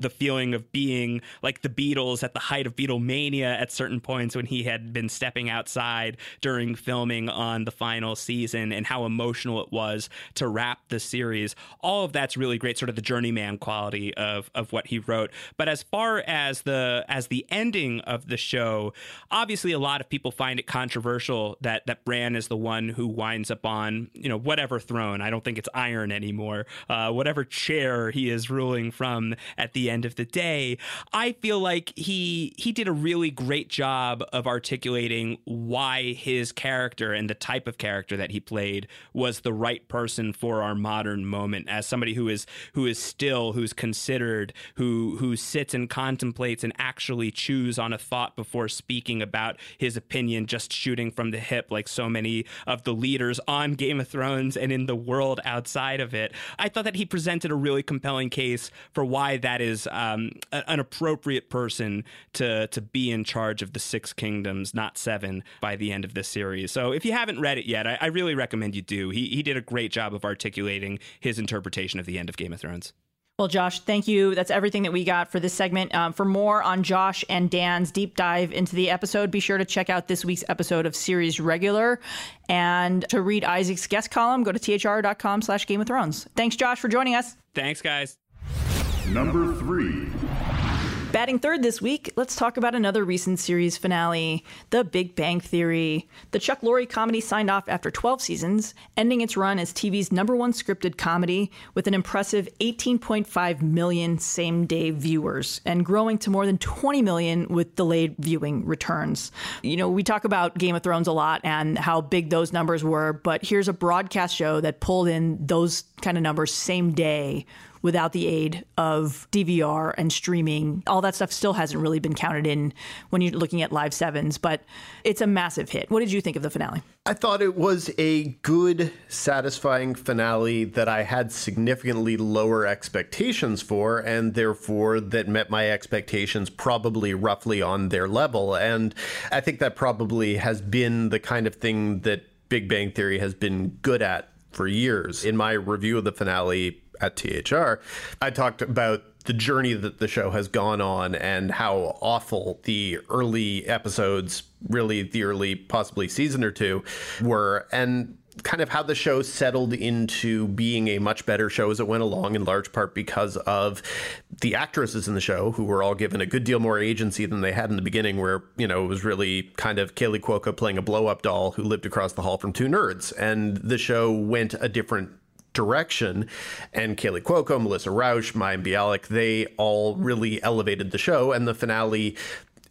the 0.00 0.10
feeling 0.10 0.54
of 0.54 0.70
being 0.72 1.20
like 1.42 1.62
the 1.62 1.68
Beatles 1.68 2.22
at 2.22 2.34
the 2.34 2.40
height 2.40 2.66
of 2.66 2.76
Beatlemania 2.76 3.60
at 3.60 3.72
certain 3.72 4.00
points 4.00 4.36
when 4.36 4.46
he 4.46 4.64
had 4.64 4.92
been 4.92 5.08
stepping 5.08 5.50
outside 5.50 6.16
during 6.40 6.74
filming 6.74 7.28
on 7.28 7.64
the 7.64 7.70
final 7.70 8.16
season, 8.16 8.72
and 8.72 8.86
how 8.86 9.04
emotional 9.04 9.60
it 9.62 9.72
was 9.72 10.08
to 10.34 10.48
wrap 10.48 10.88
the 10.88 11.00
series. 11.00 11.54
All 11.80 12.04
of 12.04 12.12
that's 12.12 12.36
really 12.36 12.58
great, 12.58 12.78
sort 12.78 12.88
of 12.88 12.96
the 12.96 13.02
journeyman 13.02 13.58
quality 13.58 14.14
of 14.14 14.50
of 14.54 14.72
what 14.72 14.86
he 14.88 14.98
wrote. 14.98 15.30
But 15.56 15.68
as 15.68 15.82
far 15.82 16.18
as 16.26 16.62
the 16.62 17.04
as 17.08 17.28
the 17.28 17.46
ending 17.50 18.00
of 18.00 18.28
the 18.28 18.36
show, 18.36 18.92
obviously 19.30 19.72
a 19.72 19.78
lot 19.78 20.00
of 20.00 20.08
people 20.08 20.30
find 20.30 20.58
it 20.58 20.66
controversial 20.66 21.56
that 21.60 21.86
that 21.86 22.04
Bran 22.04 22.36
is 22.36 22.48
the 22.48 22.56
one 22.56 22.88
who 22.88 23.06
winds 23.06 23.50
up 23.50 23.64
on 23.66 24.10
you 24.14 24.28
know 24.28 24.38
whatever 24.38 24.80
throne. 24.80 25.20
I 25.20 25.30
don't 25.30 25.44
think 25.44 25.58
it's 25.58 25.68
iron 25.74 26.12
anymore. 26.12 26.66
Uh, 26.88 27.10
whatever 27.10 27.44
chair 27.44 28.10
he 28.10 28.30
is 28.30 28.50
ruling 28.50 28.90
from 28.90 29.34
at 29.56 29.72
the 29.72 29.90
end 29.90 30.04
of 30.04 30.16
the 30.16 30.24
day, 30.24 30.78
I 31.12 31.32
feel 31.32 31.60
like 31.60 31.92
he 31.96 32.54
he 32.56 32.72
did 32.72 32.88
a 32.88 32.92
really 32.92 33.30
great 33.30 33.68
job 33.68 34.22
of 34.32 34.46
articulating 34.46 35.38
why 35.44 36.12
his 36.12 36.52
character 36.52 37.12
and 37.12 37.28
the 37.28 37.34
type 37.34 37.66
of 37.66 37.78
character 37.78 38.16
that 38.16 38.30
he 38.30 38.40
played 38.40 38.86
was 39.12 39.40
the 39.40 39.52
right 39.52 39.86
person 39.88 40.32
for 40.32 40.62
our 40.62 40.74
modern 40.74 41.24
moment. 41.26 41.68
As 41.68 41.86
somebody 41.86 42.14
who 42.14 42.28
is 42.28 42.46
who 42.74 42.86
is 42.86 42.98
still 42.98 43.52
who's 43.52 43.72
considered 43.72 44.52
who 44.76 45.16
who 45.18 45.36
sits 45.36 45.74
and 45.74 45.88
contemplates 45.88 46.64
and 46.64 46.72
actually 46.78 47.30
chews 47.30 47.78
on 47.78 47.92
a 47.92 47.98
thought 47.98 48.36
before 48.36 48.68
speaking 48.68 49.22
about 49.22 49.56
his 49.78 49.96
opinion 49.96 50.46
just 50.46 50.72
shooting 50.72 51.10
from 51.10 51.30
the 51.30 51.38
hip 51.38 51.70
like 51.70 51.88
so 51.88 52.08
many 52.08 52.44
of 52.66 52.84
the 52.84 52.92
leaders 52.92 53.40
on 53.46 53.74
Game 53.74 54.00
of 54.00 54.08
Thrones 54.08 54.56
and 54.56 54.72
in 54.72 54.86
the 54.86 54.96
world 54.96 55.40
outside 55.44 56.00
of 56.00 56.14
it. 56.14 56.32
I 56.58 56.68
thought 56.68 56.84
that 56.84 56.96
he 56.96 57.04
presented 57.04 57.50
a 57.50 57.54
really 57.54 57.82
compelling 57.82 58.30
case 58.30 58.70
for 58.92 59.04
why 59.04 59.29
that 59.36 59.60
is 59.60 59.88
um, 59.90 60.30
an 60.52 60.80
appropriate 60.80 61.50
person 61.50 62.04
to 62.34 62.66
to 62.68 62.80
be 62.80 63.10
in 63.10 63.24
charge 63.24 63.62
of 63.62 63.72
the 63.72 63.80
six 63.80 64.12
kingdoms 64.12 64.74
not 64.74 64.96
seven 64.98 65.42
by 65.60 65.76
the 65.76 65.92
end 65.92 66.04
of 66.04 66.14
this 66.14 66.28
series 66.28 66.70
so 66.72 66.92
if 66.92 67.04
you 67.04 67.12
haven't 67.12 67.40
read 67.40 67.58
it 67.58 67.66
yet 67.66 67.86
I, 67.86 67.98
I 68.00 68.06
really 68.06 68.34
recommend 68.34 68.74
you 68.74 68.82
do 68.82 69.10
he, 69.10 69.26
he 69.28 69.42
did 69.42 69.56
a 69.56 69.60
great 69.60 69.92
job 69.92 70.14
of 70.14 70.24
articulating 70.24 70.98
his 71.20 71.38
interpretation 71.38 72.00
of 72.00 72.06
the 72.06 72.18
end 72.18 72.28
of 72.28 72.36
Game 72.36 72.52
of 72.52 72.60
Thrones 72.60 72.92
Well, 73.38 73.48
Josh, 73.48 73.80
thank 73.80 74.06
you. 74.06 74.34
That's 74.34 74.50
everything 74.50 74.82
that 74.82 74.92
we 74.92 75.02
got 75.02 75.32
for 75.32 75.40
this 75.40 75.54
segment. 75.54 75.94
Um, 75.94 76.12
for 76.12 76.26
more 76.26 76.62
on 76.62 76.82
Josh 76.82 77.24
and 77.30 77.48
Dan's 77.50 77.90
deep 77.90 78.14
dive 78.14 78.52
into 78.52 78.76
the 78.76 78.90
episode, 78.90 79.30
be 79.30 79.40
sure 79.40 79.56
to 79.56 79.64
check 79.64 79.88
out 79.88 80.08
this 80.08 80.26
week's 80.26 80.44
episode 80.50 80.84
of 80.84 80.94
Series 80.94 81.40
Regular. 81.40 82.00
And 82.50 83.08
to 83.08 83.22
read 83.22 83.44
Isaac's 83.44 83.86
guest 83.86 84.10
column, 84.10 84.42
go 84.42 84.52
to 84.52 84.58
thr.com 84.78 85.40
slash 85.40 85.66
Game 85.66 85.80
of 85.80 85.86
Thrones. 85.86 86.28
Thanks, 86.36 86.54
Josh, 86.56 86.80
for 86.80 86.88
joining 86.88 87.14
us. 87.14 87.34
thanks 87.54 87.80
guys 87.80 88.19
Number 89.08 89.54
three. 89.54 90.06
Batting 91.12 91.40
third 91.40 91.60
this 91.64 91.82
week, 91.82 92.12
let's 92.14 92.36
talk 92.36 92.56
about 92.56 92.76
another 92.76 93.04
recent 93.04 93.40
series 93.40 93.76
finale, 93.76 94.44
The 94.70 94.84
Big 94.84 95.16
Bang 95.16 95.40
Theory. 95.40 96.08
The 96.30 96.38
Chuck 96.38 96.60
Lorre 96.60 96.88
comedy 96.88 97.20
signed 97.20 97.50
off 97.50 97.68
after 97.68 97.90
12 97.90 98.22
seasons, 98.22 98.74
ending 98.96 99.20
its 99.20 99.36
run 99.36 99.58
as 99.58 99.72
TV's 99.72 100.12
number 100.12 100.36
one 100.36 100.52
scripted 100.52 100.96
comedy 100.96 101.50
with 101.74 101.88
an 101.88 101.94
impressive 101.94 102.48
18.5 102.60 103.60
million 103.60 104.18
same 104.20 104.66
day 104.66 104.92
viewers 104.92 105.60
and 105.66 105.84
growing 105.84 106.16
to 106.18 106.30
more 106.30 106.46
than 106.46 106.58
20 106.58 107.02
million 107.02 107.48
with 107.48 107.74
delayed 107.74 108.14
viewing 108.20 108.64
returns. 108.64 109.32
You 109.64 109.76
know, 109.78 109.90
we 109.90 110.04
talk 110.04 110.24
about 110.24 110.58
Game 110.58 110.76
of 110.76 110.84
Thrones 110.84 111.08
a 111.08 111.12
lot 111.12 111.40
and 111.42 111.76
how 111.76 112.02
big 112.02 112.30
those 112.30 112.52
numbers 112.52 112.84
were, 112.84 113.14
but 113.14 113.44
here's 113.44 113.66
a 113.66 113.72
broadcast 113.72 114.36
show 114.36 114.60
that 114.60 114.78
pulled 114.78 115.08
in 115.08 115.44
those 115.44 115.82
kind 116.02 116.16
of 116.16 116.22
numbers 116.22 116.54
same 116.54 116.92
day 116.92 117.46
without 117.82 118.12
the 118.12 118.26
aid 118.26 118.64
of 118.76 119.26
DVR 119.32 119.94
and 119.96 120.12
streaming. 120.12 120.82
All 120.86 121.00
that 121.00 121.14
stuff 121.14 121.32
still 121.32 121.54
hasn't 121.54 121.80
really 121.82 121.98
been 121.98 122.14
counted 122.14 122.46
in 122.46 122.72
when 123.10 123.22
you're 123.22 123.32
looking 123.32 123.62
at 123.62 123.72
live 123.72 123.94
sevens, 123.94 124.38
but 124.38 124.62
it's 125.04 125.20
a 125.20 125.26
massive 125.26 125.70
hit. 125.70 125.90
What 125.90 126.00
did 126.00 126.12
you 126.12 126.20
think 126.20 126.36
of 126.36 126.42
the 126.42 126.50
finale? 126.50 126.82
I 127.06 127.14
thought 127.14 127.40
it 127.40 127.56
was 127.56 127.90
a 127.96 128.24
good, 128.42 128.92
satisfying 129.08 129.94
finale 129.94 130.64
that 130.64 130.88
I 130.88 131.02
had 131.02 131.32
significantly 131.32 132.16
lower 132.16 132.66
expectations 132.66 133.62
for, 133.62 133.98
and 133.98 134.34
therefore 134.34 135.00
that 135.00 135.26
met 135.26 135.48
my 135.48 135.70
expectations 135.70 136.50
probably 136.50 137.14
roughly 137.14 137.62
on 137.62 137.88
their 137.88 138.06
level. 138.06 138.54
And 138.54 138.94
I 139.32 139.40
think 139.40 139.60
that 139.60 139.76
probably 139.76 140.36
has 140.36 140.60
been 140.60 141.08
the 141.08 141.18
kind 141.18 141.46
of 141.46 141.54
thing 141.54 142.00
that 142.00 142.24
Big 142.50 142.68
Bang 142.68 142.90
Theory 142.92 143.18
has 143.18 143.32
been 143.32 143.78
good 143.80 144.02
at 144.02 144.28
for 144.50 144.66
years. 144.66 145.24
In 145.24 145.36
my 145.36 145.52
review 145.52 145.96
of 145.96 146.04
the 146.04 146.12
finale 146.12 146.82
at 147.00 147.16
THR, 147.16 147.74
I 148.20 148.30
talked 148.30 148.62
about 148.62 149.02
the 149.24 149.32
journey 149.32 149.74
that 149.74 149.98
the 149.98 150.08
show 150.08 150.30
has 150.30 150.48
gone 150.48 150.80
on 150.80 151.14
and 151.14 151.50
how 151.50 151.98
awful 152.00 152.60
the 152.64 152.98
early 153.10 153.66
episodes, 153.66 154.44
really 154.68 155.02
the 155.02 155.24
early 155.24 155.54
possibly 155.54 156.08
season 156.08 156.42
or 156.42 156.50
two, 156.50 156.82
were. 157.20 157.66
And 157.70 158.16
kind 158.42 158.62
of 158.62 158.70
how 158.70 158.82
the 158.82 158.94
show 158.94 159.22
settled 159.22 159.74
into 159.74 160.48
being 160.48 160.88
a 160.88 160.98
much 160.98 161.26
better 161.26 161.50
show 161.50 161.70
as 161.70 161.80
it 161.80 161.86
went 161.86 162.02
along, 162.02 162.34
in 162.34 162.44
large 162.44 162.72
part 162.72 162.94
because 162.94 163.36
of 163.38 163.82
the 164.40 164.54
actresses 164.54 165.08
in 165.08 165.14
the 165.14 165.20
show, 165.20 165.50
who 165.52 165.64
were 165.64 165.82
all 165.82 165.94
given 165.94 166.20
a 166.20 166.26
good 166.26 166.44
deal 166.44 166.58
more 166.58 166.78
agency 166.78 167.26
than 167.26 167.40
they 167.40 167.52
had 167.52 167.70
in 167.70 167.76
the 167.76 167.82
beginning, 167.82 168.18
where, 168.18 168.44
you 168.56 168.66
know, 168.66 168.84
it 168.84 168.88
was 168.88 169.04
really 169.04 169.42
kind 169.56 169.78
of 169.78 169.94
Kaley 169.94 170.20
Cuoco 170.20 170.56
playing 170.56 170.78
a 170.78 170.82
blow 170.82 171.06
up 171.06 171.22
doll 171.22 171.52
who 171.52 171.62
lived 171.62 171.84
across 171.84 172.12
the 172.12 172.22
hall 172.22 172.38
from 172.38 172.52
two 172.52 172.66
nerds. 172.66 173.12
And 173.18 173.58
the 173.58 173.78
show 173.78 174.10
went 174.10 174.54
a 174.60 174.68
different 174.68 175.10
direction. 175.52 176.28
And 176.72 176.96
Kaley 176.96 177.22
Cuoco, 177.22 177.60
Melissa 177.60 177.90
Rauch, 177.90 178.32
Mayim 178.34 178.64
Bialik, 178.64 179.08
they 179.08 179.46
all 179.56 179.96
really 179.96 180.42
elevated 180.42 180.90
the 180.90 180.98
show. 180.98 181.32
And 181.32 181.46
the 181.46 181.54
finale 181.54 182.16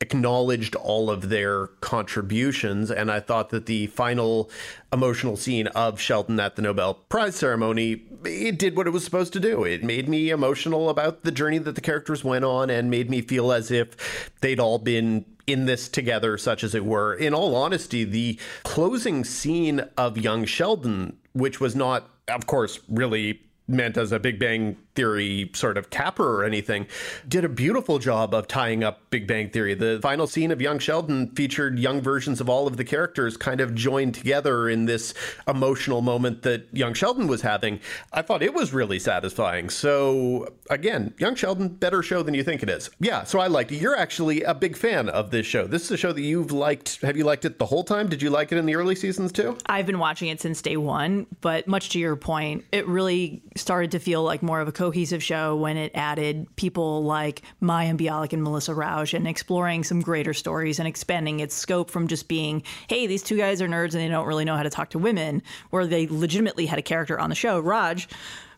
acknowledged 0.01 0.75
all 0.75 1.09
of 1.09 1.29
their 1.29 1.67
contributions. 1.81 2.89
And 2.89 3.11
I 3.11 3.19
thought 3.19 3.49
that 3.49 3.65
the 3.65 3.87
final 3.87 4.49
emotional 4.93 5.35
scene 5.35 5.67
of 5.67 5.99
Sheldon 5.99 6.39
at 6.39 6.55
the 6.55 6.61
Nobel 6.61 6.93
Prize 6.93 7.35
ceremony, 7.35 8.03
it 8.23 8.57
did 8.57 8.75
what 8.77 8.87
it 8.87 8.91
was 8.91 9.03
supposed 9.03 9.33
to 9.33 9.39
do. 9.39 9.63
It 9.63 9.83
made 9.83 10.07
me 10.07 10.29
emotional 10.29 10.89
about 10.89 11.23
the 11.23 11.31
journey 11.31 11.57
that 11.59 11.75
the 11.75 11.81
characters 11.81 12.23
went 12.23 12.45
on 12.45 12.69
and 12.69 12.89
made 12.89 13.09
me 13.09 13.21
feel 13.21 13.51
as 13.51 13.71
if 13.71 14.31
they'd 14.41 14.59
all 14.59 14.79
been 14.79 15.25
in 15.51 15.65
this 15.65 15.89
together, 15.89 16.37
such 16.37 16.63
as 16.63 16.75
it 16.75 16.85
were. 16.85 17.13
In 17.13 17.33
all 17.33 17.55
honesty, 17.55 18.03
the 18.03 18.39
closing 18.63 19.23
scene 19.23 19.81
of 19.97 20.17
young 20.17 20.45
Sheldon, 20.45 21.17
which 21.33 21.59
was 21.59 21.75
not, 21.75 22.09
of 22.27 22.45
course, 22.45 22.79
really 22.87 23.41
meant 23.69 23.97
as 23.97 24.11
a 24.11 24.19
Big 24.19 24.39
Bang 24.39 24.77
Theory 24.95 25.49
sort 25.53 25.77
of 25.77 25.89
capper 25.89 26.41
or 26.41 26.43
anything, 26.43 26.87
did 27.27 27.45
a 27.45 27.49
beautiful 27.49 27.99
job 27.99 28.33
of 28.33 28.47
tying 28.47 28.83
up 28.83 29.09
Big 29.09 29.27
Bang 29.27 29.49
Theory. 29.49 29.73
The 29.73 29.99
final 30.01 30.27
scene 30.27 30.51
of 30.51 30.61
Young 30.61 30.79
Sheldon 30.79 31.31
featured 31.35 31.79
young 31.79 32.01
versions 32.01 32.41
of 32.41 32.49
all 32.49 32.67
of 32.67 32.75
the 32.77 32.83
characters 32.83 33.37
kind 33.37 33.61
of 33.61 33.73
joined 33.75 34.15
together 34.15 34.67
in 34.67 34.85
this 34.85 35.13
emotional 35.47 36.01
moment 36.01 36.41
that 36.41 36.67
Young 36.73 36.93
Sheldon 36.93 37.27
was 37.27 37.41
having. 37.41 37.79
I 38.11 38.21
thought 38.21 38.43
it 38.43 38.53
was 38.53 38.73
really 38.73 38.99
satisfying. 38.99 39.69
So, 39.69 40.53
again, 40.69 41.13
Young 41.17 41.35
Sheldon, 41.35 41.69
better 41.69 42.03
show 42.03 42.23
than 42.23 42.33
you 42.33 42.43
think 42.43 42.63
it 42.63 42.69
is. 42.69 42.89
Yeah, 42.99 43.23
so 43.23 43.39
I 43.39 43.47
liked 43.47 43.71
it. 43.71 43.77
You're 43.77 43.97
actually 43.97 44.43
a 44.43 44.53
big 44.53 44.75
fan 44.75 45.07
of 45.07 45.31
this 45.31 45.45
show. 45.45 45.65
This 45.67 45.83
is 45.83 45.91
a 45.91 45.97
show 45.97 46.11
that 46.11 46.21
you've 46.21 46.51
liked. 46.51 47.01
Have 47.01 47.15
you 47.15 47.23
liked 47.23 47.45
it 47.45 47.59
the 47.59 47.65
whole 47.65 47.83
time? 47.83 48.09
Did 48.09 48.21
you 48.21 48.29
like 48.29 48.51
it 48.51 48.57
in 48.57 48.65
the 48.65 48.75
early 48.75 48.95
seasons 48.95 49.31
too? 49.31 49.57
I've 49.67 49.85
been 49.85 49.99
watching 49.99 50.27
it 50.27 50.41
since 50.41 50.61
day 50.61 50.77
one, 50.77 51.27
but 51.41 51.67
much 51.67 51.89
to 51.89 51.99
your 51.99 52.15
point, 52.15 52.65
it 52.71 52.87
really 52.87 53.41
started 53.59 53.91
to 53.91 53.99
feel 53.99 54.23
like 54.23 54.41
more 54.41 54.61
of 54.61 54.67
a 54.67 54.71
cohesive 54.71 55.23
show 55.23 55.55
when 55.55 55.77
it 55.77 55.91
added 55.95 56.47
people 56.55 57.03
like 57.03 57.41
Mayim 57.61 57.97
Bialik 57.97 58.33
and 58.33 58.43
Melissa 58.43 58.73
Rauch 58.73 59.13
and 59.13 59.27
exploring 59.27 59.83
some 59.83 60.01
greater 60.01 60.33
stories 60.33 60.79
and 60.79 60.87
expanding 60.87 61.39
its 61.39 61.55
scope 61.55 61.91
from 61.91 62.07
just 62.07 62.27
being, 62.27 62.63
hey, 62.87 63.07
these 63.07 63.23
two 63.23 63.37
guys 63.37 63.61
are 63.61 63.67
nerds 63.67 63.93
and 63.93 64.01
they 64.01 64.07
don't 64.07 64.27
really 64.27 64.45
know 64.45 64.55
how 64.55 64.63
to 64.63 64.69
talk 64.69 64.89
to 64.91 64.99
women, 64.99 65.43
where 65.69 65.85
they 65.85 66.07
legitimately 66.07 66.65
had 66.65 66.79
a 66.79 66.83
character 66.83 67.19
on 67.19 67.29
the 67.29 67.35
show, 67.35 67.59
Raj, 67.59 68.07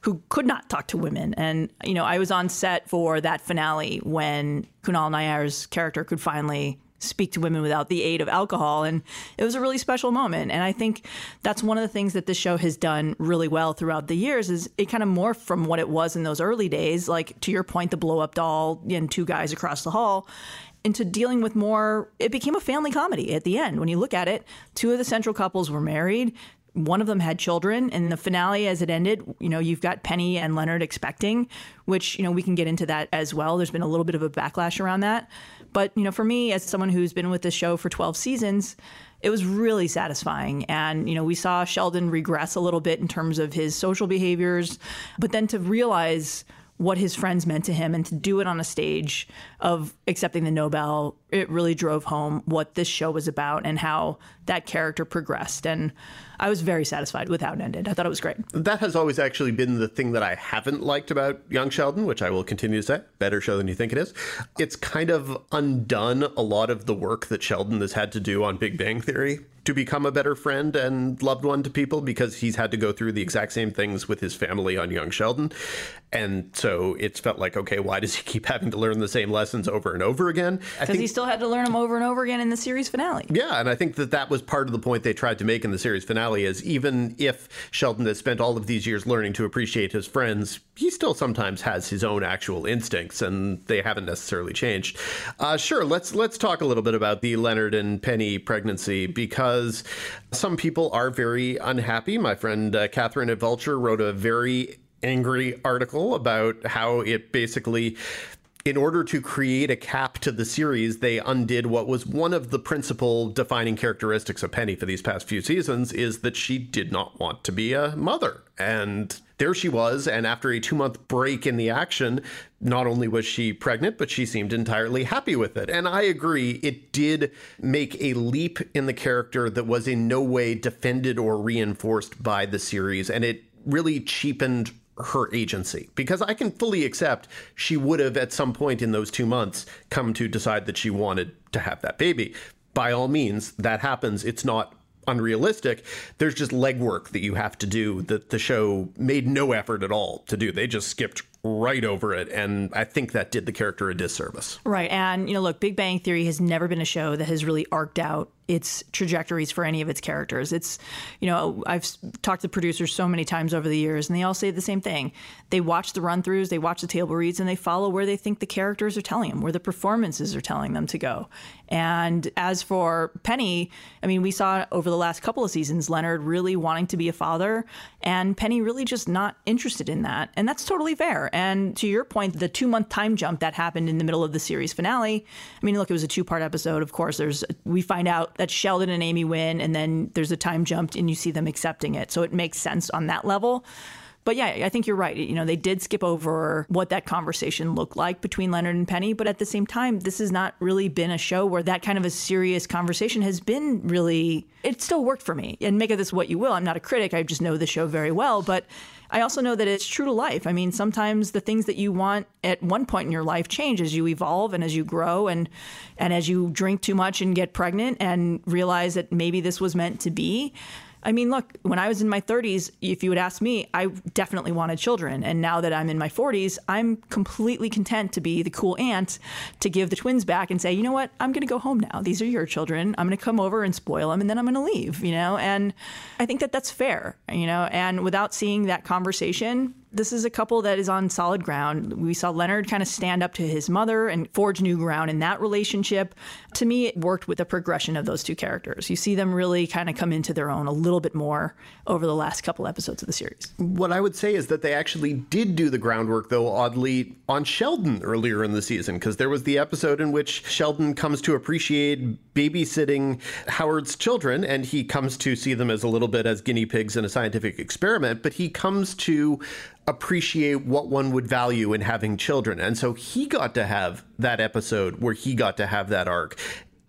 who 0.02 0.22
could 0.30 0.46
not 0.46 0.70
talk 0.70 0.88
to 0.88 0.98
women. 0.98 1.34
And, 1.36 1.72
you 1.84 1.94
know, 1.94 2.06
I 2.06 2.18
was 2.18 2.32
on 2.32 2.50
set 2.50 2.90
for 2.90 3.22
that 3.22 3.42
finale 3.42 4.00
when 4.04 4.66
Kunal 4.84 5.10
Nayyar's 5.12 5.68
character 5.68 6.04
could 6.04 6.20
finally 6.20 6.80
speak 7.04 7.32
to 7.34 7.40
women 7.40 7.62
without 7.62 7.90
the 7.90 8.04
aid 8.04 8.22
of 8.22 8.30
alcohol. 8.30 8.84
And 8.84 9.02
it 9.38 9.44
was 9.44 9.56
a 9.56 9.62
really 9.62 9.78
special 9.78 10.12
moment. 10.12 10.52
And 10.52 10.64
I 10.64 10.72
think 10.72 11.06
that's 11.44 11.64
one 11.64 11.78
of 11.78 11.82
the 11.82 11.88
things 11.88 12.14
that 12.14 12.26
this 12.26 12.38
show 12.38 12.58
has 12.58 12.78
done 12.78 13.16
really 13.20 13.48
well 13.48 13.74
throughout 13.74 14.08
the 14.08 14.16
years 14.16 14.50
is 14.50 14.70
it 14.78 14.86
kind 14.86 15.04
of 15.04 15.10
morphed 15.10 15.42
from 15.42 15.66
what 15.66 15.80
it 15.80 15.90
was 15.90 16.16
in 16.16 16.24
those 16.24 16.42
early 16.42 16.70
days, 16.70 17.08
like 17.08 17.40
to 17.42 17.52
your 17.52 17.64
point, 17.64 17.92
the 17.92 17.98
blow 17.98 18.20
up 18.20 18.36
doll 18.36 18.82
and 18.90 19.12
two 19.12 19.26
guys 19.26 19.52
across 19.52 19.84
the 19.84 19.92
hall 19.92 20.28
into 20.84 21.06
dealing 21.06 21.42
with 21.42 21.56
more 21.56 22.10
it 22.20 22.32
became 22.32 22.56
a 22.56 22.60
family 22.60 22.92
comedy 22.92 23.34
at 23.34 23.44
the 23.44 23.58
end. 23.58 23.80
When 23.80 23.88
you 23.88 24.00
look 24.00 24.14
at 24.14 24.28
it 24.28 24.46
two 24.76 24.92
of 24.92 24.98
the 24.98 25.04
central 25.04 25.34
couples 25.34 25.70
were 25.70 25.82
married. 25.82 26.34
One 26.74 27.02
of 27.02 27.08
them 27.08 27.20
had 27.20 27.38
children. 27.38 27.90
And 27.90 28.12
the 28.12 28.18
finale 28.18 28.68
as 28.68 28.82
it 28.82 28.90
ended 28.90 29.24
you 29.40 29.50
know 29.50 29.60
you've 29.60 29.82
got 29.82 30.04
penny 30.04 30.38
and 30.38 30.56
leonard 30.56 30.82
expecting 30.82 31.48
which 31.86 32.18
you 32.18 32.24
know 32.24 32.32
we 32.32 32.42
can 32.42 32.56
get 32.56 32.68
into 32.68 32.86
that 32.88 33.10
as 33.14 33.34
well. 33.34 33.58
There's 33.58 33.72
been 33.72 33.82
a 33.82 33.88
little 33.88 34.06
bit 34.06 34.16
of 34.16 34.24
a 34.24 34.30
backlash 34.30 34.80
around 34.80 35.02
that 35.02 35.30
but 35.74 35.92
you 35.96 36.04
know 36.04 36.12
for 36.12 36.24
me 36.24 36.52
as 36.52 36.64
someone 36.64 36.90
who's 36.90 37.14
been 37.14 37.30
with 37.30 37.42
this 37.42 37.54
show 37.54 37.78
for 37.78 37.90
12 37.90 38.18
seasons 38.18 38.76
it 39.22 39.30
was 39.30 39.46
really 39.46 39.88
satisfying. 39.88 40.66
And 40.66 41.08
you 41.08 41.16
know 41.16 41.24
we 41.24 41.36
saw 41.36 41.64
sheldon 41.64 42.10
regress 42.10 42.56
a 42.56 42.60
little 42.60 42.82
bit 42.82 43.00
in 43.00 43.08
terms 43.08 43.40
of 43.40 43.54
his 43.54 43.76
social 43.76 44.08
behaviors. 44.08 44.80
But 45.20 45.32
then 45.32 45.48
to 45.48 45.60
realize 45.60 46.44
what 46.78 46.98
his 46.98 47.14
friends 47.14 47.46
meant 47.46 47.64
to 47.66 47.74
him 47.74 47.94
and 47.94 48.04
to 48.08 48.16
do 48.16 48.40
it 48.40 48.48
on 48.48 48.60
a 48.60 48.64
stage 48.64 49.28
of 49.60 49.94
accepting 50.08 50.46
the 50.46 50.52
Nobel, 50.52 51.16
it 51.30 51.48
really 51.48 51.76
drove 51.76 52.06
home 52.06 52.42
what 52.46 52.74
this 52.74 52.88
show 52.88 53.12
was 53.12 53.28
about 53.28 53.68
and 53.68 53.78
how 53.78 54.18
that 54.52 54.66
character 54.66 55.06
progressed. 55.06 55.66
And 55.66 55.94
I 56.38 56.50
was 56.50 56.62
very 56.62 56.84
satisfied 56.84 57.30
with 57.30 57.42
how 57.42 57.54
it 57.54 57.62
ended. 57.62 57.88
I 57.88 57.94
thought 57.94 58.06
it 58.06 58.10
was 58.10 58.20
great. 58.20 58.36
That 58.52 58.80
has 58.82 58.98
always 58.98 59.18
actually 59.18 59.52
been 59.52 59.80
the 59.80 59.88
thing 59.88 60.12
that 60.12 60.24
I 60.24 60.36
haven't 60.36 60.84
liked 60.84 61.10
about 61.10 61.40
Young 61.50 61.70
Sheldon, 61.70 62.06
which 62.06 62.22
I 62.22 62.30
will 62.32 62.44
continue 62.44 62.82
to 62.82 62.86
say. 62.86 63.02
Better 63.18 63.40
show 63.40 63.58
than 63.58 63.70
you 63.70 63.76
think 63.76 63.94
it 63.94 63.98
is. 63.98 64.14
It's 64.60 64.76
kind 64.76 65.10
of 65.10 65.42
undone 65.54 66.24
a 66.36 66.42
lot 66.42 66.70
of 66.70 66.86
the 66.86 66.94
work 66.94 67.28
that 67.28 67.42
Sheldon 67.42 67.80
has 67.80 67.94
had 67.94 68.12
to 68.12 68.20
do 68.20 68.44
on 68.44 68.58
Big 68.58 68.78
Bang 68.78 69.00
Theory 69.00 69.40
to 69.64 69.74
become 69.74 70.06
a 70.06 70.12
better 70.12 70.36
friend 70.36 70.76
and 70.76 71.22
loved 71.22 71.46
one 71.46 71.62
to 71.64 71.70
people 71.70 72.02
because 72.02 72.38
he's 72.38 72.56
had 72.56 72.72
to 72.72 72.78
go 72.78 72.92
through 72.92 73.12
the 73.12 73.22
exact 73.22 73.52
same 73.54 73.72
things 73.72 74.08
with 74.08 74.20
his 74.20 74.34
family 74.34 74.76
on 74.76 74.90
Young 74.90 75.12
Sheldon. 75.12 75.52
And 76.12 76.50
so 76.54 76.96
it's 77.00 77.20
felt 77.20 77.38
like, 77.38 77.56
okay, 77.56 77.80
why 77.80 78.00
does 78.00 78.16
he 78.16 78.24
keep 78.24 78.48
having 78.48 78.72
to 78.72 78.78
learn 78.78 79.00
the 79.00 79.08
same 79.08 79.30
lessons 79.30 79.68
over 79.68 79.94
and 79.94 80.02
over 80.02 80.30
again? 80.30 80.60
Because 80.80 80.98
he 80.98 81.08
still 81.08 81.26
had 81.26 81.40
to 81.42 81.48
learn 81.48 81.66
them 81.66 81.76
over 81.76 81.96
and 81.96 82.04
over 82.04 82.24
again 82.24 82.42
in 82.42 82.50
the 82.50 82.58
series 82.58 82.90
finale. 82.90 83.26
Yeah, 83.30 83.60
and 83.60 83.70
I 83.70 83.76
think 83.76 83.96
that 83.96 84.12
that 84.12 84.30
was 84.30 84.41
part 84.46 84.68
of 84.68 84.74
the 84.74 84.80
point 84.80 85.04
they 85.04 85.14
tried 85.14 85.40
to 85.40 85.46
make 85.46 85.64
in 85.64 85.72
the 85.72 85.80
series 85.80 86.04
finale 86.04 86.46
is 86.46 86.64
even 86.64 87.16
if 87.18 87.48
Sheldon 87.72 88.06
has 88.06 88.20
spent 88.20 88.42
all 88.42 88.58
of 88.58 88.68
these 88.68 88.86
years 88.86 89.06
learning 89.06 89.34
to 89.34 89.46
appreciate 89.46 89.92
his 89.92 90.08
friends, 90.08 90.60
he 90.76 90.90
still 90.90 91.14
sometimes 91.14 91.62
has 91.62 91.90
his 91.90 92.04
own 92.04 92.24
actual 92.24 92.66
instincts, 92.66 93.22
and 93.22 93.66
they 93.68 93.82
haven't 93.82 94.06
necessarily 94.06 94.54
changed. 94.54 94.98
Uh, 95.40 95.58
sure, 95.58 95.86
let's 95.86 96.14
let's 96.16 96.38
talk 96.38 96.62
a 96.62 96.66
little 96.66 96.84
bit 96.84 96.96
about 96.96 97.22
the 97.22 97.36
Leonard 97.36 97.74
and 97.74 98.02
Penny 98.02 98.38
pregnancy 98.38 99.08
because 99.08 99.84
some 100.32 100.58
people 100.58 100.90
are 100.92 101.10
very 101.10 101.58
unhappy. 101.58 102.18
My 102.18 102.36
friend 102.36 102.76
uh, 102.76 102.88
Catherine 102.88 103.30
at 103.30 103.40
Vulture 103.40 103.80
wrote 103.80 104.02
a 104.02 104.14
very 104.14 104.78
angry 105.04 105.60
article 105.66 106.16
about 106.16 106.66
how 106.66 107.02
it 107.02 107.32
basically 107.32 107.98
in 108.64 108.78
order 108.78 109.04
to 109.04 109.22
create 109.22 109.72
a 109.72 109.76
cap 109.76 110.20
to 110.20 110.32
the 110.32 110.46
series, 110.46 111.00
they 111.00 111.20
undid 111.20 111.66
what 111.66 111.88
was 111.88 112.06
one 112.06 112.34
of 112.34 112.52
the 112.52 112.60
principal 112.60 113.30
defining 113.30 113.76
characteristics 113.76 114.44
of 114.44 114.52
Penny 114.52 114.76
for 114.76 114.86
these 114.86 115.02
past 115.02 115.28
few 115.28 115.42
seasons 115.42 115.92
is 115.92 116.20
that 116.20 116.36
she 116.36 116.58
did 116.58 116.92
not 116.92 117.20
want 117.20 117.44
to 117.44 117.52
be 117.52 117.74
a 117.74 117.96
mother. 117.96 118.44
And 118.60 119.20
there 119.40 119.56
she 119.56 119.70
was, 119.70 120.08
and 120.08 120.28
after 120.28 120.52
a 120.52 120.60
two 120.60 120.76
month 120.76 121.08
break 121.08 121.48
in 121.48 121.58
the 121.58 121.72
action, 121.72 122.22
not 122.60 122.86
only 122.86 123.08
was 123.08 123.26
she 123.26 123.52
pregnant, 123.52 123.98
but 123.98 124.12
she 124.12 124.28
seemed 124.28 124.54
entirely 124.54 125.06
happy 125.06 125.36
with 125.36 125.58
it. 125.58 125.70
And 125.70 125.88
I 125.88 126.04
agree, 126.04 126.60
it 126.62 126.92
did 126.92 127.32
make 127.60 128.00
a 128.00 128.14
leap 128.14 128.60
in 128.76 128.86
the 128.86 128.94
character 128.94 129.50
that 129.50 129.66
was 129.66 129.88
in 129.88 130.08
no 130.08 130.22
way 130.22 130.54
defended 130.54 131.18
or 131.18 131.38
reinforced 131.40 132.22
by 132.22 132.46
the 132.46 132.60
series, 132.60 133.10
and 133.10 133.26
it 133.26 133.44
really 133.66 134.00
cheapened 134.00 134.72
her 135.04 135.34
agency 135.34 135.90
because 135.96 136.22
I 136.22 136.34
can 136.34 136.52
fully 136.52 136.86
accept 136.86 137.28
she 137.56 137.78
would 137.78 138.00
have 138.00 138.18
at 138.18 138.34
some 138.34 138.54
point 138.54 138.82
in 138.82 138.92
those 138.92 139.12
two 139.12 139.26
months 139.26 139.66
come 139.90 140.14
to 140.16 140.28
decide 140.28 140.66
that 140.66 140.78
she 140.78 140.90
wanted 140.90 141.36
to 141.52 141.60
have 141.60 141.82
that 141.82 141.98
baby. 141.98 142.34
By 142.74 142.92
all 142.92 143.08
means, 143.08 143.52
that 143.54 143.82
happens. 143.82 144.24
It's 144.24 144.46
not 144.46 144.76
unrealistic. 145.08 145.84
There's 146.18 146.36
just 146.36 146.52
legwork 146.52 147.10
that 147.10 147.22
you 147.22 147.36
have 147.36 147.58
to 147.60 147.68
do 147.68 148.02
that 148.04 148.30
the 148.30 148.40
show 148.40 148.90
made 148.98 149.28
no 149.28 149.52
effort 149.52 149.84
at 149.84 149.92
all 149.92 150.20
to 150.28 150.38
do. 150.38 150.52
They 150.52 150.68
just 150.68 150.88
skipped 150.88 151.24
right 151.44 151.84
over 151.84 152.14
it. 152.14 152.30
And 152.30 152.72
I 152.74 152.84
think 152.84 153.14
that 153.14 153.32
did 153.32 153.46
the 153.46 153.52
character 153.52 153.90
a 153.90 153.96
disservice. 153.96 154.60
Right. 154.64 154.92
And, 154.92 155.28
you 155.28 155.34
know, 155.34 155.42
look, 155.42 155.60
Big 155.60 155.76
Bang 155.76 156.00
Theory 156.00 156.26
has 156.26 156.40
never 156.40 156.68
been 156.68 156.82
a 156.82 156.86
show 156.86 157.16
that 157.16 157.26
has 157.26 157.44
really 157.44 157.66
arced 157.72 158.00
out 158.00 158.32
its 158.52 158.84
trajectories 158.92 159.50
for 159.50 159.64
any 159.64 159.82
of 159.82 159.88
its 159.88 160.02
characters. 160.02 160.52
It's, 160.52 160.78
you 161.22 161.28
know, 161.28 161.64
I've 161.66 161.88
talked 162.22 162.42
to 162.42 162.50
producers 162.50 162.94
so 162.94 163.08
many 163.08 163.24
times 163.24 163.54
over 163.54 163.70
the 163.70 163.78
years, 163.78 164.10
and 164.10 164.18
they 164.18 164.24
all 164.24 164.34
say 164.34 164.52
the 164.52 164.62
same 164.62 164.82
thing. 164.82 165.14
They 165.52 165.62
watch 165.62 165.94
the 165.94 166.02
run 166.02 166.22
throughs, 166.22 166.50
they 166.50 166.58
watch 166.58 166.82
the 166.82 166.88
table 166.88 167.16
reads, 167.16 167.40
and 167.40 167.48
they 167.48 167.56
follow 167.56 167.88
where 167.88 168.06
they 168.06 168.18
think 168.18 168.40
the 168.40 168.46
characters 168.46 168.98
are 168.98 169.02
telling 169.02 169.30
them, 169.30 169.42
where 169.42 169.54
the 169.54 169.60
performances 169.60 170.36
are 170.36 170.42
telling 170.42 170.74
them 170.74 170.86
to 170.88 170.98
go. 170.98 171.30
And 171.70 172.30
as 172.36 172.62
for 172.62 173.12
Penny, 173.24 173.72
I 174.04 174.08
mean, 174.08 174.22
we 174.22 174.32
saw 174.32 174.66
over 174.74 174.90
the 174.90 174.98
last 174.98 175.22
couple 175.22 175.46
of 175.46 175.52
seasons 175.52 175.90
Leonard 175.90 176.22
really 176.22 176.58
wanting 176.58 176.88
to 176.88 176.98
be 176.98 177.08
a 177.08 177.14
father, 177.14 177.66
and 178.02 178.36
Penny 178.36 178.62
really 178.62 178.84
just 178.84 179.08
not 179.08 179.38
interested 179.46 179.88
in 179.88 180.02
that. 180.02 180.30
And 180.36 180.48
that's 180.48 180.66
totally 180.66 180.96
fair. 180.96 181.30
And 181.32 181.78
to 181.78 181.88
your 181.88 182.04
point, 182.04 182.38
the 182.38 182.50
two 182.50 182.68
month 182.68 182.90
time 182.90 183.16
jump 183.16 183.40
that 183.40 183.54
happened 183.54 183.88
in 183.88 183.98
the 183.98 184.04
middle 184.04 184.26
of 184.26 184.34
the 184.34 184.40
series 184.40 184.74
finale, 184.74 185.26
I 185.62 185.66
mean, 185.66 185.78
look, 185.78 185.90
it 185.90 185.94
was 185.94 186.04
a 186.04 186.08
two 186.10 186.26
part 186.26 186.42
episode. 186.42 186.84
Of 186.84 186.92
course, 186.92 187.16
there's 187.16 187.46
we 187.64 187.82
find 187.82 188.10
out 188.10 188.36
that 188.42 188.50
Sheldon 188.50 188.90
and 188.90 189.04
Amy 189.04 189.24
win, 189.24 189.62
and 189.62 189.76
then 189.76 190.10
there's 190.16 190.32
a 190.32 190.36
time 190.36 190.66
jump 190.66 190.96
and 190.96 191.08
you 191.08 191.16
see 191.16 191.30
them 191.30 191.46
accepting 191.46 191.94
it. 191.94 192.12
So 192.12 192.24
it 192.24 192.34
makes 192.34 192.58
sense 192.58 192.90
on 192.90 193.06
that 193.06 193.24
level. 193.24 193.64
But 194.24 194.36
yeah, 194.36 194.48
I 194.48 194.70
think 194.70 194.88
you're 194.88 194.96
right. 194.96 195.16
You 195.16 195.36
know, 195.36 195.46
they 195.46 195.56
did 195.56 195.80
skip 195.80 196.04
over 196.04 196.66
what 196.68 196.90
that 196.90 197.06
conversation 197.06 197.76
looked 197.76 197.96
like 197.96 198.20
between 198.20 198.50
Leonard 198.50 198.76
and 198.76 198.88
Penny, 198.88 199.14
but 199.14 199.28
at 199.28 199.38
the 199.38 199.46
same 199.46 199.68
time, 199.68 200.00
this 200.00 200.18
has 200.18 200.32
not 200.32 200.56
really 200.60 200.90
been 200.90 201.12
a 201.12 201.20
show 201.20 201.46
where 201.46 201.62
that 201.62 201.84
kind 201.84 202.00
of 202.00 202.06
a 202.06 202.10
serious 202.10 202.66
conversation 202.66 203.22
has 203.22 203.40
been 203.40 203.88
really 203.88 204.48
it 204.64 204.82
still 204.82 205.06
worked 205.06 205.22
for 205.22 205.36
me. 205.36 205.60
And 205.62 205.78
make 205.78 205.92
of 205.92 206.00
this 206.00 206.12
what 206.12 206.28
you 206.28 206.40
will. 206.40 206.54
I'm 206.54 206.64
not 206.64 206.78
a 206.78 206.80
critic. 206.80 207.14
I 207.14 207.22
just 207.22 207.44
know 207.44 207.58
the 207.58 207.68
show 207.68 207.86
very 207.86 208.12
well, 208.12 208.42
but 208.42 208.66
I 209.12 209.22
also 209.22 209.42
know 209.42 209.56
that 209.56 209.68
it's 209.68 209.86
true 209.86 210.06
to 210.06 210.12
life. 210.12 210.48
I 210.48 210.54
mean, 210.54 210.72
sometimes 210.72 211.32
the 211.32 211.42
things 211.42 211.66
that 211.66 211.76
you 211.76 211.92
want 211.92 212.28
at 212.44 212.64
one 212.64 212.86
point 212.86 213.08
in 213.08 213.12
your 213.12 213.24
life 213.24 213.50
change 213.50 213.82
as 213.82 213.94
you 213.94 214.08
evolve 214.08 214.54
and 214.54 214.64
as 214.64 214.76
you 214.76 214.86
grow 214.86 215.28
and 215.28 215.50
and 215.98 216.14
as 216.14 216.30
you 216.30 216.50
drink 216.52 216.82
too 216.82 216.96
much 216.96 217.22
and 217.22 217.36
get 217.36 217.54
pregnant 217.54 217.98
and 218.00 218.42
realize 218.46 218.94
that 218.94 219.12
maybe 219.12 219.42
this 219.42 219.60
was 219.60 219.76
meant 219.76 220.00
to 220.02 220.12
be 220.12 220.54
I 221.04 221.12
mean, 221.12 221.30
look, 221.30 221.58
when 221.64 221.80
I 221.80 221.88
was 221.88 222.02
in 222.02 222.10
my 222.10 222.22
30s, 222.22 222.72
if 222.82 223.04
you 223.04 223.10
would 223.10 223.18
ask 223.18 223.42
me, 223.42 223.68
I 223.74 223.88
definitely 224.14 224.52
wanted 224.52 224.78
children. 224.78 225.24
And 225.24 225.42
now 225.42 225.62
that 225.62 225.74
I'm 225.74 225.90
in 225.90 225.98
my 225.98 226.10
40s, 226.10 226.60
I'm 226.68 226.98
completely 227.10 227.70
content 227.70 228.14
to 228.14 228.22
be 228.22 228.44
the 228.44 228.50
cool 228.50 228.78
aunt 228.80 229.18
to 229.62 229.70
give 229.70 229.90
the 229.90 229.96
twins 229.96 230.26
back 230.26 230.52
and 230.52 230.62
say, 230.62 230.72
you 230.72 230.84
know 230.84 230.92
what, 230.92 231.12
I'm 231.20 231.32
going 231.32 231.42
to 231.42 231.48
go 231.48 231.60
home 231.60 231.80
now. 231.80 232.02
These 232.02 232.22
are 232.22 232.26
your 232.26 232.46
children. 232.46 232.94
I'm 232.98 233.08
going 233.08 233.18
to 233.18 233.24
come 233.24 233.40
over 233.40 233.64
and 233.64 233.74
spoil 233.74 234.12
them 234.12 234.22
and 234.22 234.30
then 234.30 234.38
I'm 234.38 234.46
going 234.46 234.56
to 234.56 234.62
leave, 234.62 235.04
you 235.04 235.12
know? 235.12 235.38
And 235.38 235.74
I 236.20 236.26
think 236.26 236.40
that 236.42 236.52
that's 236.52 236.70
fair, 236.70 237.18
you 237.32 237.48
know? 237.48 237.68
And 237.72 238.04
without 238.04 238.34
seeing 238.34 238.68
that 238.68 238.84
conversation, 238.84 239.74
this 239.92 240.14
is 240.14 240.26
a 240.26 240.30
couple 240.30 240.62
that 240.62 240.80
is 240.80 240.88
on 240.88 241.10
solid 241.10 241.44
ground. 241.44 241.94
We 241.94 242.14
saw 242.14 242.30
Leonard 242.30 242.70
kind 242.70 242.82
of 242.82 242.88
stand 242.88 243.22
up 243.22 243.34
to 243.36 243.48
his 243.48 243.70
mother 243.70 244.08
and 244.08 244.30
forge 244.34 244.62
new 244.62 244.78
ground 244.78 245.10
in 245.10 245.20
that 245.20 245.42
relationship. 245.42 246.16
To 246.56 246.66
me, 246.66 246.88
it 246.88 246.98
worked 246.98 247.28
with 247.28 247.38
the 247.38 247.46
progression 247.46 247.98
of 247.98 248.06
those 248.06 248.24
two 248.24 248.36
characters. 248.36 248.90
You 248.90 248.96
see 248.96 249.16
them 249.16 249.34
really 249.34 249.68
kind 249.68 249.90
of 249.90 249.96
come 249.96 250.14
into 250.14 250.34
their 250.34 250.50
own 250.50 250.68
a 250.68 250.72
little 250.72 251.00
bit 251.02 251.14
more 251.14 251.56
over 251.88 252.06
the 252.06 252.16
last 252.16 252.42
couple 252.42 252.68
episodes 252.68 253.04
of 253.04 253.08
the 253.08 253.14
series. 253.14 253.54
What 253.58 253.92
I 253.92 254.00
would 254.00 254.16
say 254.16 254.34
is 254.34 254.48
that 254.48 254.62
they 254.62 254.74
actually 254.74 255.14
did 255.14 255.56
do 255.56 255.70
the 255.70 255.78
groundwork, 255.78 256.30
though, 256.30 256.48
oddly, 256.48 257.16
on 257.28 257.44
Sheldon 257.44 258.02
earlier 258.04 258.44
in 258.44 258.54
the 258.54 258.62
season, 258.62 258.96
because 258.96 259.18
there 259.18 259.30
was 259.30 259.44
the 259.44 259.58
episode 259.58 260.00
in 260.00 260.12
which 260.12 260.46
Sheldon 260.46 260.94
comes 260.94 261.22
to 261.24 261.36
appreciate 261.36 262.34
babysitting 262.34 263.20
Howard's 263.48 263.96
children, 263.96 264.46
and 264.46 264.66
he 264.66 264.84
comes 264.84 265.18
to 265.18 265.36
see 265.36 265.54
them 265.54 265.70
as 265.70 265.84
a 265.84 265.88
little 265.88 266.08
bit 266.08 266.26
as 266.26 266.42
guinea 266.42 266.66
pigs 266.66 266.96
in 266.96 267.04
a 267.04 267.10
scientific 267.10 267.60
experiment, 267.60 268.24
but 268.24 268.34
he 268.34 268.50
comes 268.50 268.96
to 268.96 269.40
appreciate 269.88 270.66
what 270.66 270.88
one 270.88 271.12
would 271.12 271.28
value 271.28 271.74
in 271.74 271.82
having 271.82 272.18
children. 272.18 272.60
And 272.60 272.78
so 272.78 272.94
he 272.94 273.26
got 273.26 273.56
to 273.56 273.66
have 273.66 274.04
that 274.20 274.40
episode 274.40 275.02
where 275.02 275.14
he 275.14 275.34
got 275.34 275.58
to 275.58 275.68
have 275.68 275.90
that 275.90 276.08
arc. 276.08 276.40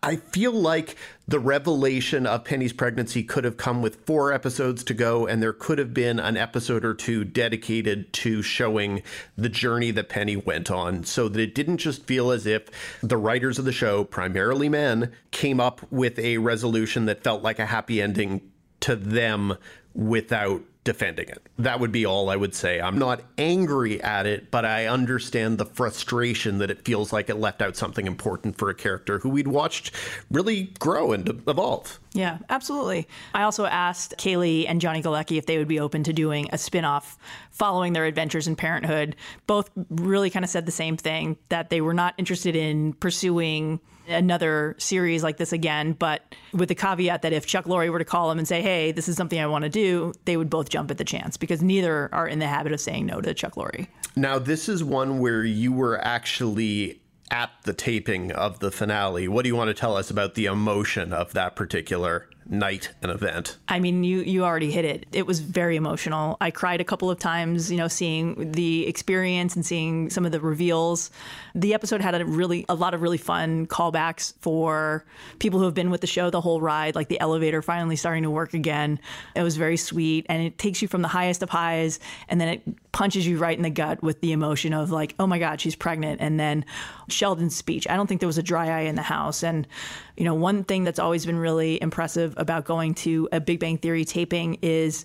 I 0.05 0.16
feel 0.16 0.51
like 0.53 0.97
the 1.28 1.38
revelation 1.38 2.26
of 2.26 2.45
Penny's 2.45 2.72
pregnancy 2.72 3.22
could 3.22 3.45
have 3.45 3.57
come 3.57 3.82
with 3.82 4.05
four 4.05 4.32
episodes 4.32 4.82
to 4.84 4.95
go, 4.95 5.28
and 5.28 5.40
there 5.40 5.53
could 5.53 5.78
have 5.78 5.95
been 5.95 6.18
an 6.18 6.36
episode 6.36 6.84
or 6.84 6.93
two 6.93 7.22
dedicated 7.22 8.12
to 8.14 8.43
showing 8.43 9.05
the 9.38 9.49
journey 9.49 9.93
that 9.93 10.09
Penny 10.09 10.34
went 10.34 10.72
on, 10.72 11.05
so 11.05 11.28
that 11.28 11.40
it 11.40 11.55
didn't 11.55 11.76
just 11.76 12.05
feel 12.05 12.32
as 12.32 12.47
if 12.47 12.68
the 13.01 13.16
writers 13.16 13.61
of 13.61 13.64
the 13.64 13.70
show, 13.70 14.03
primarily 14.03 14.68
men, 14.68 15.12
came 15.30 15.61
up 15.61 15.80
with 15.93 16.18
a 16.18 16.38
resolution 16.38 17.07
that 17.07 17.22
felt 17.22 17.45
like 17.45 17.61
a 17.61 17.66
happy 17.66 18.03
ending 18.03 18.40
to 18.80 18.97
them 18.97 19.57
without 19.95 20.62
defending 20.85 21.28
it. 21.28 21.41
That 21.59 21.78
would 21.78 21.93
be 21.93 22.05
all 22.05 22.28
I 22.28 22.37
would 22.37 22.55
say. 22.55 22.80
I'm 22.80 22.99
not 22.99 23.22
angry 23.39 24.03
at 24.03 24.26
it, 24.26 24.51
but 24.51 24.64
I 24.64 24.87
understand 24.87 25.59
the 25.59 25.66
frustration 25.66 26.59
that 26.59 26.70
it 26.70 26.85
feels 26.85 27.12
like 27.12 27.30
it 27.30 27.37
left 27.37 27.62
out 27.62 27.76
something 27.76 28.07
important 28.07 28.59
for 28.59 28.68
a 28.68 28.74
character 28.74 29.20
who 29.20 29.28
we'd 29.28 29.47
watched 29.47 29.95
really 30.30 30.72
grow 30.80 31.12
and 31.12 31.28
evolve. 31.47 32.01
Yeah, 32.14 32.39
absolutely. 32.51 33.07
I 33.33 33.43
also 33.43 33.64
asked 33.64 34.14
Kaley 34.18 34.66
and 34.68 34.80
Johnny 34.80 35.03
Galecki 35.03 35.39
if 35.39 35.47
they 35.47 35.59
would 35.59 35.68
be 35.68 35.78
open 35.80 36.03
to 36.05 36.12
doing 36.12 36.49
a 36.53 36.59
spin-off 36.59 37.16
following 37.53 37.93
their 37.93 38.05
adventures 38.05 38.49
in 38.49 38.57
parenthood. 38.57 39.14
Both 39.47 39.70
really 39.89 40.30
kind 40.30 40.45
of 40.45 40.51
said 40.51 40.66
the 40.66 40.72
same 40.72 40.97
thing 40.97 41.37
that 41.49 41.70
they 41.70 41.80
were 41.80 41.95
not 41.95 42.14
interested 42.18 42.57
in 42.57 42.93
pursuing 42.95 43.80
another 44.09 44.74
series 44.78 45.22
like 45.22 45.36
this 45.36 45.53
again, 45.53 45.92
but 45.92 46.34
with 46.53 46.68
the 46.68 46.74
caveat 46.74 47.22
that 47.22 47.32
if 47.32 47.46
Chuck 47.46 47.64
Lorre 47.66 47.90
were 47.90 47.98
to 47.98 48.05
call 48.05 48.28
them 48.28 48.38
and 48.38 48.46
say, 48.46 48.62
"Hey, 48.62 48.92
this 48.92 49.09
is 49.09 49.16
something 49.16 49.40
I 49.40 49.46
want 49.46 49.62
to 49.62 49.68
do," 49.68 50.12
they 50.24 50.36
would 50.36 50.50
both 50.50 50.68
jump 50.68 50.90
at 50.90 50.98
the 50.98 51.05
chance 51.05 51.36
because 51.36 51.62
neither 51.62 52.09
are 52.12 52.26
in 52.26 52.38
the 52.38 52.46
habit 52.46 52.72
of 52.72 52.80
saying 52.80 53.07
no 53.07 53.20
to 53.20 53.34
Chuck 53.34 53.55
Lorre. 53.55 53.86
Now, 54.16 54.38
this 54.38 54.68
is 54.68 54.84
one 54.84 55.18
where 55.20 55.44
you 55.44 55.72
were 55.72 55.98
actually 56.05 57.00
at 57.30 57.50
the 57.62 57.72
taping 57.72 58.30
of 58.30 58.59
the 58.59 58.70
finale. 58.70 59.26
What 59.26 59.42
do 59.42 59.48
you 59.48 59.57
want 59.57 59.68
to 59.68 59.74
tell 59.74 59.96
us 59.96 60.11
about 60.11 60.34
the 60.34 60.46
emotion 60.46 61.14
of 61.14 61.32
that 61.32 61.57
particular 61.57 62.28
night 62.53 62.90
and 63.03 63.11
event? 63.11 63.57
I 63.66 63.80
mean, 63.80 64.05
you 64.05 64.20
you 64.20 64.44
already 64.44 64.70
hit 64.70 64.84
it. 64.84 65.07
It 65.11 65.26
was 65.26 65.40
very 65.40 65.74
emotional. 65.74 66.36
I 66.40 66.50
cried 66.50 66.80
a 66.80 66.84
couple 66.84 67.11
of 67.11 67.18
times, 67.18 67.72
you 67.72 67.78
know, 67.78 67.88
seeing 67.88 68.53
the 68.53 68.86
experience 68.86 69.57
and 69.57 69.64
seeing 69.64 70.11
some 70.11 70.26
of 70.26 70.32
the 70.32 70.40
reveals. 70.40 71.11
The 71.55 71.74
episode 71.74 72.00
had 72.00 72.14
a 72.14 72.24
really 72.24 72.64
a 72.68 72.74
lot 72.74 72.94
of 72.94 73.03
really 73.03 73.18
fun 73.18 73.66
callbacks 73.66 74.34
for 74.40 75.05
people 75.38 75.59
who 75.59 75.64
have 75.64 75.74
been 75.74 75.90
with 75.90 76.03
the 76.03 76.07
show 76.07 76.30
the 76.30 76.40
whole 76.40 76.61
ride, 76.61 76.94
like 76.94 77.09
the 77.09 77.20
elevator 77.20 77.62
finally 77.62 77.96
starting 77.96 78.22
to 78.22 78.30
work 78.30 78.55
again. 78.55 79.00
It 79.34 79.42
was 79.42 79.57
very 79.57 79.78
sweet 79.78 80.26
and 80.28 80.42
it 80.42 80.59
takes 80.59 80.82
you 80.82 80.88
from 80.88 81.03
the 81.03 81.09
highest 81.09 81.42
of 81.42 81.50
highs 81.50 81.98
and 82.28 82.40
then 82.40 82.48
it 82.48 82.92
punches 82.92 83.26
you 83.26 83.38
right 83.38 83.57
in 83.57 83.62
the 83.62 83.70
gut 83.70 84.03
with 84.03 84.20
the 84.20 84.32
emotion 84.32 84.74
of 84.74 84.90
like, 84.90 85.14
"Oh 85.18 85.26
my 85.26 85.38
god, 85.38 85.61
she's 85.61 85.74
pregnant." 85.74 86.20
And 86.20 86.38
then 86.38 86.66
Sheldon's 87.13 87.55
speech. 87.55 87.87
I 87.89 87.97
don't 87.97 88.07
think 88.07 88.21
there 88.21 88.27
was 88.27 88.39
a 88.39 88.43
dry 88.43 88.69
eye 88.69 88.83
in 88.83 88.95
the 88.95 89.03
house 89.03 89.43
and 89.43 89.67
you 90.17 90.25
know, 90.25 90.35
one 90.35 90.65
thing 90.65 90.85
that's 90.85 90.99
always 90.99 91.27
been 91.27 91.39
really 91.39 91.81
impressive 91.81 92.35
about 92.37 92.65
going 92.65 92.95
to 92.95 93.29
a 93.33 93.41
Big 93.41 93.61
Bang 93.61 93.79
Theory 93.79 94.05
taping 94.05 94.59
is 94.63 95.05